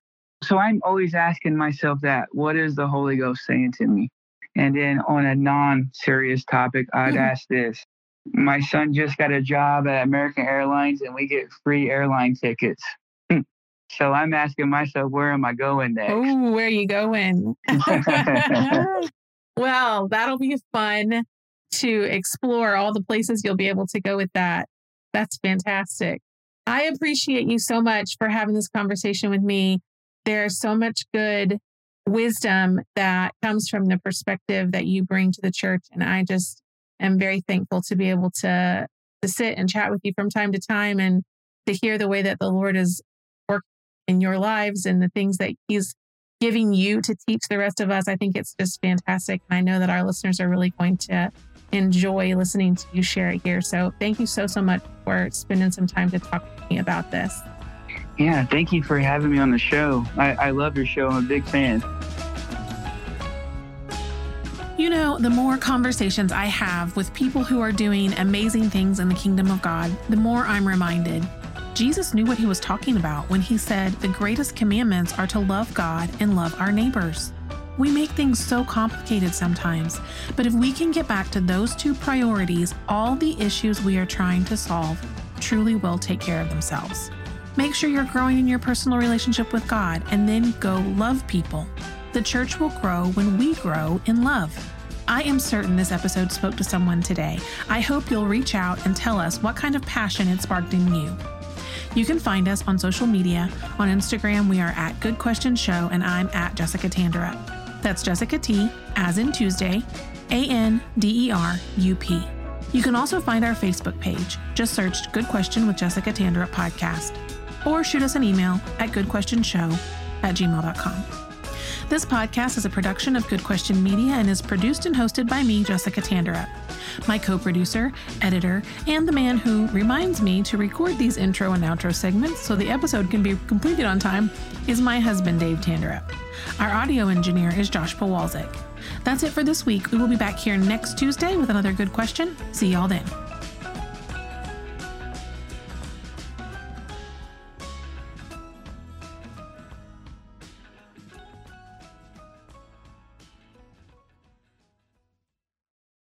so 0.44 0.58
I'm 0.58 0.82
always 0.84 1.14
asking 1.14 1.56
myself 1.56 2.00
that 2.02 2.28
what 2.32 2.56
is 2.56 2.76
the 2.76 2.88
Holy 2.88 3.18
Ghost 3.18 3.42
saying 3.46 3.74
to 3.78 3.88
me? 3.88 4.10
And 4.56 4.76
then 4.76 5.02
on 5.08 5.26
a 5.26 5.36
non 5.36 5.92
serious 5.94 6.44
topic, 6.46 6.88
I'd 6.94 7.14
mm-hmm. 7.14 7.18
ask 7.18 7.48
this. 7.50 7.84
My 8.34 8.60
son 8.60 8.94
just 8.94 9.18
got 9.18 9.32
a 9.32 9.42
job 9.42 9.88
at 9.88 10.04
American 10.04 10.46
Airlines 10.46 11.02
and 11.02 11.16
we 11.16 11.28
get 11.28 11.48
free 11.64 11.90
airline 11.90 12.36
tickets. 12.36 12.84
So 13.90 14.12
I'm 14.12 14.34
asking 14.34 14.70
myself, 14.70 15.12
where 15.12 15.32
am 15.32 15.46
I 15.46 15.54
going 15.54 15.94
next? 15.94 16.12
Oh, 16.12 16.52
where 16.52 16.66
are 16.66 16.70
you 16.70 16.88
going? 16.88 17.56
well, 19.58 20.10
that'll 20.10 20.38
be 20.38 20.58
fun 20.74 21.24
to 21.72 22.04
explore 22.04 22.76
all 22.76 22.94
the 22.94 23.04
places 23.04 23.42
you'll 23.44 23.56
be 23.56 23.70
able 23.70 23.88
to 23.88 24.00
go 24.00 24.18
with 24.18 24.32
that. 24.34 24.68
That's 25.14 25.38
fantastic. 25.38 26.22
I 26.66 26.84
appreciate 26.84 27.48
you 27.48 27.60
so 27.60 27.82
much 27.82 28.18
for 28.18 28.30
having 28.30 28.54
this 28.54 28.68
conversation 28.68 29.30
with 29.30 29.42
me. 29.42 29.80
There's 30.26 30.60
so 30.60 30.76
much 30.76 31.04
good 31.14 31.60
wisdom 32.06 32.82
that 32.96 33.34
comes 33.42 33.70
from 33.70 33.86
the 33.86 33.98
perspective 34.00 34.72
that 34.72 34.86
you 34.86 35.04
bring 35.04 35.32
to 35.32 35.42
the 35.42 35.52
church. 35.52 35.84
And 35.92 36.04
I 36.04 36.24
just 36.24 36.62
am 37.00 37.18
very 37.18 37.42
thankful 37.42 37.82
to 37.88 37.96
be 37.96 38.10
able 38.10 38.32
to, 38.42 38.88
to 39.22 39.28
sit 39.28 39.58
and 39.58 39.70
chat 39.70 39.92
with 39.92 40.02
you 40.04 40.14
from 40.16 40.30
time 40.30 40.52
to 40.52 40.60
time 40.60 41.00
and 41.00 41.24
to 41.68 41.74
hear 41.74 41.98
the 41.98 42.08
way 42.08 42.22
that 42.22 42.40
the 42.40 42.50
Lord 42.50 42.76
is 42.76 43.02
working 43.48 43.64
in 44.08 44.22
your 44.22 44.38
lives 44.38 44.86
and 44.86 45.02
the 45.02 45.10
things 45.10 45.38
that 45.38 45.52
He's 45.68 45.96
giving 46.40 46.74
you 46.74 47.02
to 47.02 47.16
teach 47.28 47.42
the 47.50 47.58
rest 47.58 47.80
of 47.80 47.90
us. 47.90 48.08
I 48.08 48.16
think 48.16 48.36
it's 48.36 48.56
just 48.60 48.82
fantastic. 48.82 49.42
And 49.50 49.58
I 49.58 49.62
know 49.62 49.80
that 49.80 49.90
our 49.90 50.04
listeners 50.04 50.40
are 50.40 50.50
really 50.50 50.70
going 50.70 50.98
to 51.10 51.32
enjoy 51.72 52.36
listening 52.36 52.76
to 52.76 52.86
you 52.94 53.04
share 53.04 53.30
it 53.30 53.42
here. 53.44 53.62
So 53.62 53.94
thank 54.00 54.20
you 54.20 54.26
so, 54.26 54.48
so 54.48 54.62
much 54.62 54.82
for 55.04 55.30
spending 55.32 55.72
some 55.72 55.88
time 55.88 56.10
to 56.12 56.20
talk 56.20 56.44
to 56.58 56.64
me 56.70 56.80
about 56.80 57.12
this. 57.12 57.40
Yeah, 58.18 58.46
thank 58.46 58.72
you 58.72 58.82
for 58.82 58.98
having 58.98 59.32
me 59.32 59.38
on 59.38 59.52
the 59.52 59.60
show. 59.60 60.06
I, 60.18 60.34
I 60.34 60.50
love 60.52 60.76
your 60.76 60.86
show. 60.86 61.08
I'm 61.08 61.26
a 61.26 61.28
big 61.28 61.46
fan. 61.46 61.84
You 64.78 64.90
know, 64.90 65.18
the 65.18 65.30
more 65.30 65.58
conversations 65.58 66.32
I 66.32 66.46
have 66.46 66.96
with 66.96 67.14
people 67.14 67.44
who 67.44 67.62
are 67.62 67.72
doing 67.72 68.14
amazing 68.14 68.70
things 68.70 69.00
in 69.00 69.10
the 69.10 69.16
kingdom 69.16 69.50
of 69.50 69.62
God, 69.62 69.96
the 70.10 70.16
more 70.16 70.44
I'm 70.44 70.68
reminded 70.68 71.28
Jesus 71.78 72.16
knew 72.16 72.26
what 72.26 72.40
he 72.40 72.48
was 72.48 72.60
talking 72.60 72.98
about 72.98 73.30
when 73.30 73.40
he 73.40 73.56
said 73.56 73.94
the 74.02 74.08
greatest 74.08 74.56
commandments 74.56 75.14
are 75.20 75.28
to 75.28 75.38
love 75.38 75.72
God 75.76 76.10
and 76.20 76.36
love 76.36 76.60
our 76.60 76.72
neighbors. 76.72 77.32
We 77.78 77.92
make 77.92 78.10
things 78.12 78.44
so 78.44 78.64
complicated 78.64 79.36
sometimes, 79.36 80.00
but 80.36 80.46
if 80.46 80.54
we 80.54 80.72
can 80.72 80.92
get 80.92 81.08
back 81.08 81.30
to 81.32 81.42
those 81.42 81.76
two 81.76 81.94
priorities, 81.94 82.74
all 82.90 83.16
the 83.16 83.40
issues 83.40 83.84
we 83.84 83.98
are 83.98 84.06
trying 84.06 84.44
to 84.46 84.58
solve 84.58 85.00
truly 85.40 85.76
will 85.76 86.00
take 86.00 86.20
care 86.20 86.42
of 86.42 86.50
themselves. 86.50 87.12
Make 87.56 87.76
sure 87.76 87.90
you're 87.90 88.06
growing 88.06 88.40
in 88.40 88.48
your 88.48 88.60
personal 88.60 88.98
relationship 88.98 89.54
with 89.54 89.68
God 89.68 90.04
and 90.12 90.28
then 90.28 90.54
go 90.60 90.84
love 90.96 91.26
people. 91.28 91.68
The 92.14 92.22
church 92.22 92.60
will 92.60 92.70
grow 92.82 93.08
when 93.12 93.38
we 93.38 93.54
grow 93.56 94.02
in 94.06 94.24
love. 94.24 94.56
I 95.08 95.24
am 95.24 95.40
certain 95.40 95.76
this 95.76 95.92
episode 95.92 96.32
spoke 96.32 96.56
to 96.58 96.64
someone 96.64 97.02
today. 97.02 97.40
I 97.70 97.80
hope 97.80 98.12
you'll 98.12 98.26
reach 98.26 98.56
out 98.56 98.86
and 98.86 98.96
tell 98.96 99.20
us 99.20 99.42
what 99.42 99.56
kind 99.56 99.76
of 99.76 99.82
passion 99.84 100.28
it 100.28 100.42
sparked 100.42 100.74
in 100.74 100.94
you. 100.94 101.16
You 101.96 102.06
can 102.06 102.20
find 102.20 102.48
us 102.48 102.68
on 102.68 102.78
social 102.78 103.08
media. 103.08 103.50
On 103.80 103.88
Instagram, 103.88 104.50
we 104.50 104.60
are 104.60 104.74
at 104.76 105.00
Good 105.00 105.18
Question 105.18 105.56
Show, 105.56 105.90
and 105.92 106.04
I'm 106.04 106.30
at 106.34 106.56
Jessica 106.56 106.90
Tanderup. 106.90 107.57
That's 107.82 108.04
Jessica 108.04 108.38
T, 108.38 108.70
as 108.96 109.18
in 109.18 109.32
Tuesday, 109.32 109.82
A 110.32 110.50
N 110.50 110.82
D 111.00 111.28
E 111.28 111.32
R 111.32 111.56
U 111.78 111.96
P. 111.96 112.22
You 112.74 112.84
can 112.84 112.96
also 112.96 113.22
find 113.22 113.46
our 113.46 113.54
Facebook 113.54 114.00
page. 114.00 114.38
Just 114.54 114.74
search 114.74 115.12
Good 115.12 115.28
Question 115.28 115.68
with 115.68 115.78
Jessica 115.78 116.12
Tanderup 116.12 116.50
podcast. 116.50 117.16
Or 117.66 117.84
shoot 117.84 118.02
us 118.02 118.16
an 118.16 118.24
email 118.24 118.60
at 118.80 118.90
goodquestionshow 118.90 119.72
at 120.24 120.36
gmail.com. 120.36 121.27
This 121.90 122.04
podcast 122.04 122.58
is 122.58 122.66
a 122.66 122.70
production 122.70 123.16
of 123.16 123.26
Good 123.30 123.46
Question 123.46 123.82
Media 123.82 124.12
and 124.12 124.30
is 124.30 124.42
produced 124.42 124.86
and 124.86 124.94
hosted 124.94 125.30
by 125.30 125.42
me, 125.42 125.64
Jessica 125.64 126.02
Tanderup. 126.02 126.50
My 127.08 127.18
co 127.18 127.38
producer, 127.38 127.94
editor, 128.22 128.62
and 128.88 129.08
the 129.08 129.14
man 129.14 129.38
who 129.38 129.68
reminds 129.68 130.22
me 130.22 130.44
to 130.44 130.58
record 130.58 130.98
these 130.98 131.16
intro 131.16 131.54
and 131.54 131.64
outro 131.64 131.96
segments 131.96 132.42
so 132.42 132.58
the 132.58 132.70
episode 132.70 133.10
can 133.10 133.24
be 133.24 133.38
completed 133.48 133.86
on 133.86 134.00
time 134.00 134.30
is 134.68 134.82
my 134.82 135.00
husband, 135.00 135.40
Dave 135.40 135.60
Tanderup. 135.60 136.14
Our 136.60 136.72
audio 136.72 137.08
engineer 137.08 137.58
is 137.58 137.70
Josh 137.70 137.96
Powalczyk. 137.96 138.54
That's 139.06 139.24
it 139.24 139.32
for 139.32 139.44
this 139.44 139.66
week. 139.66 139.90
We 139.90 139.98
will 139.98 140.10
be 140.10 140.18
back 140.18 140.38
here 140.38 140.58
next 140.58 140.98
Tuesday 140.98 141.38
with 141.38 141.50
another 141.50 141.72
good 141.72 141.94
question. 141.94 142.36
See 142.52 142.68
y'all 142.68 142.90
then. 142.90 143.06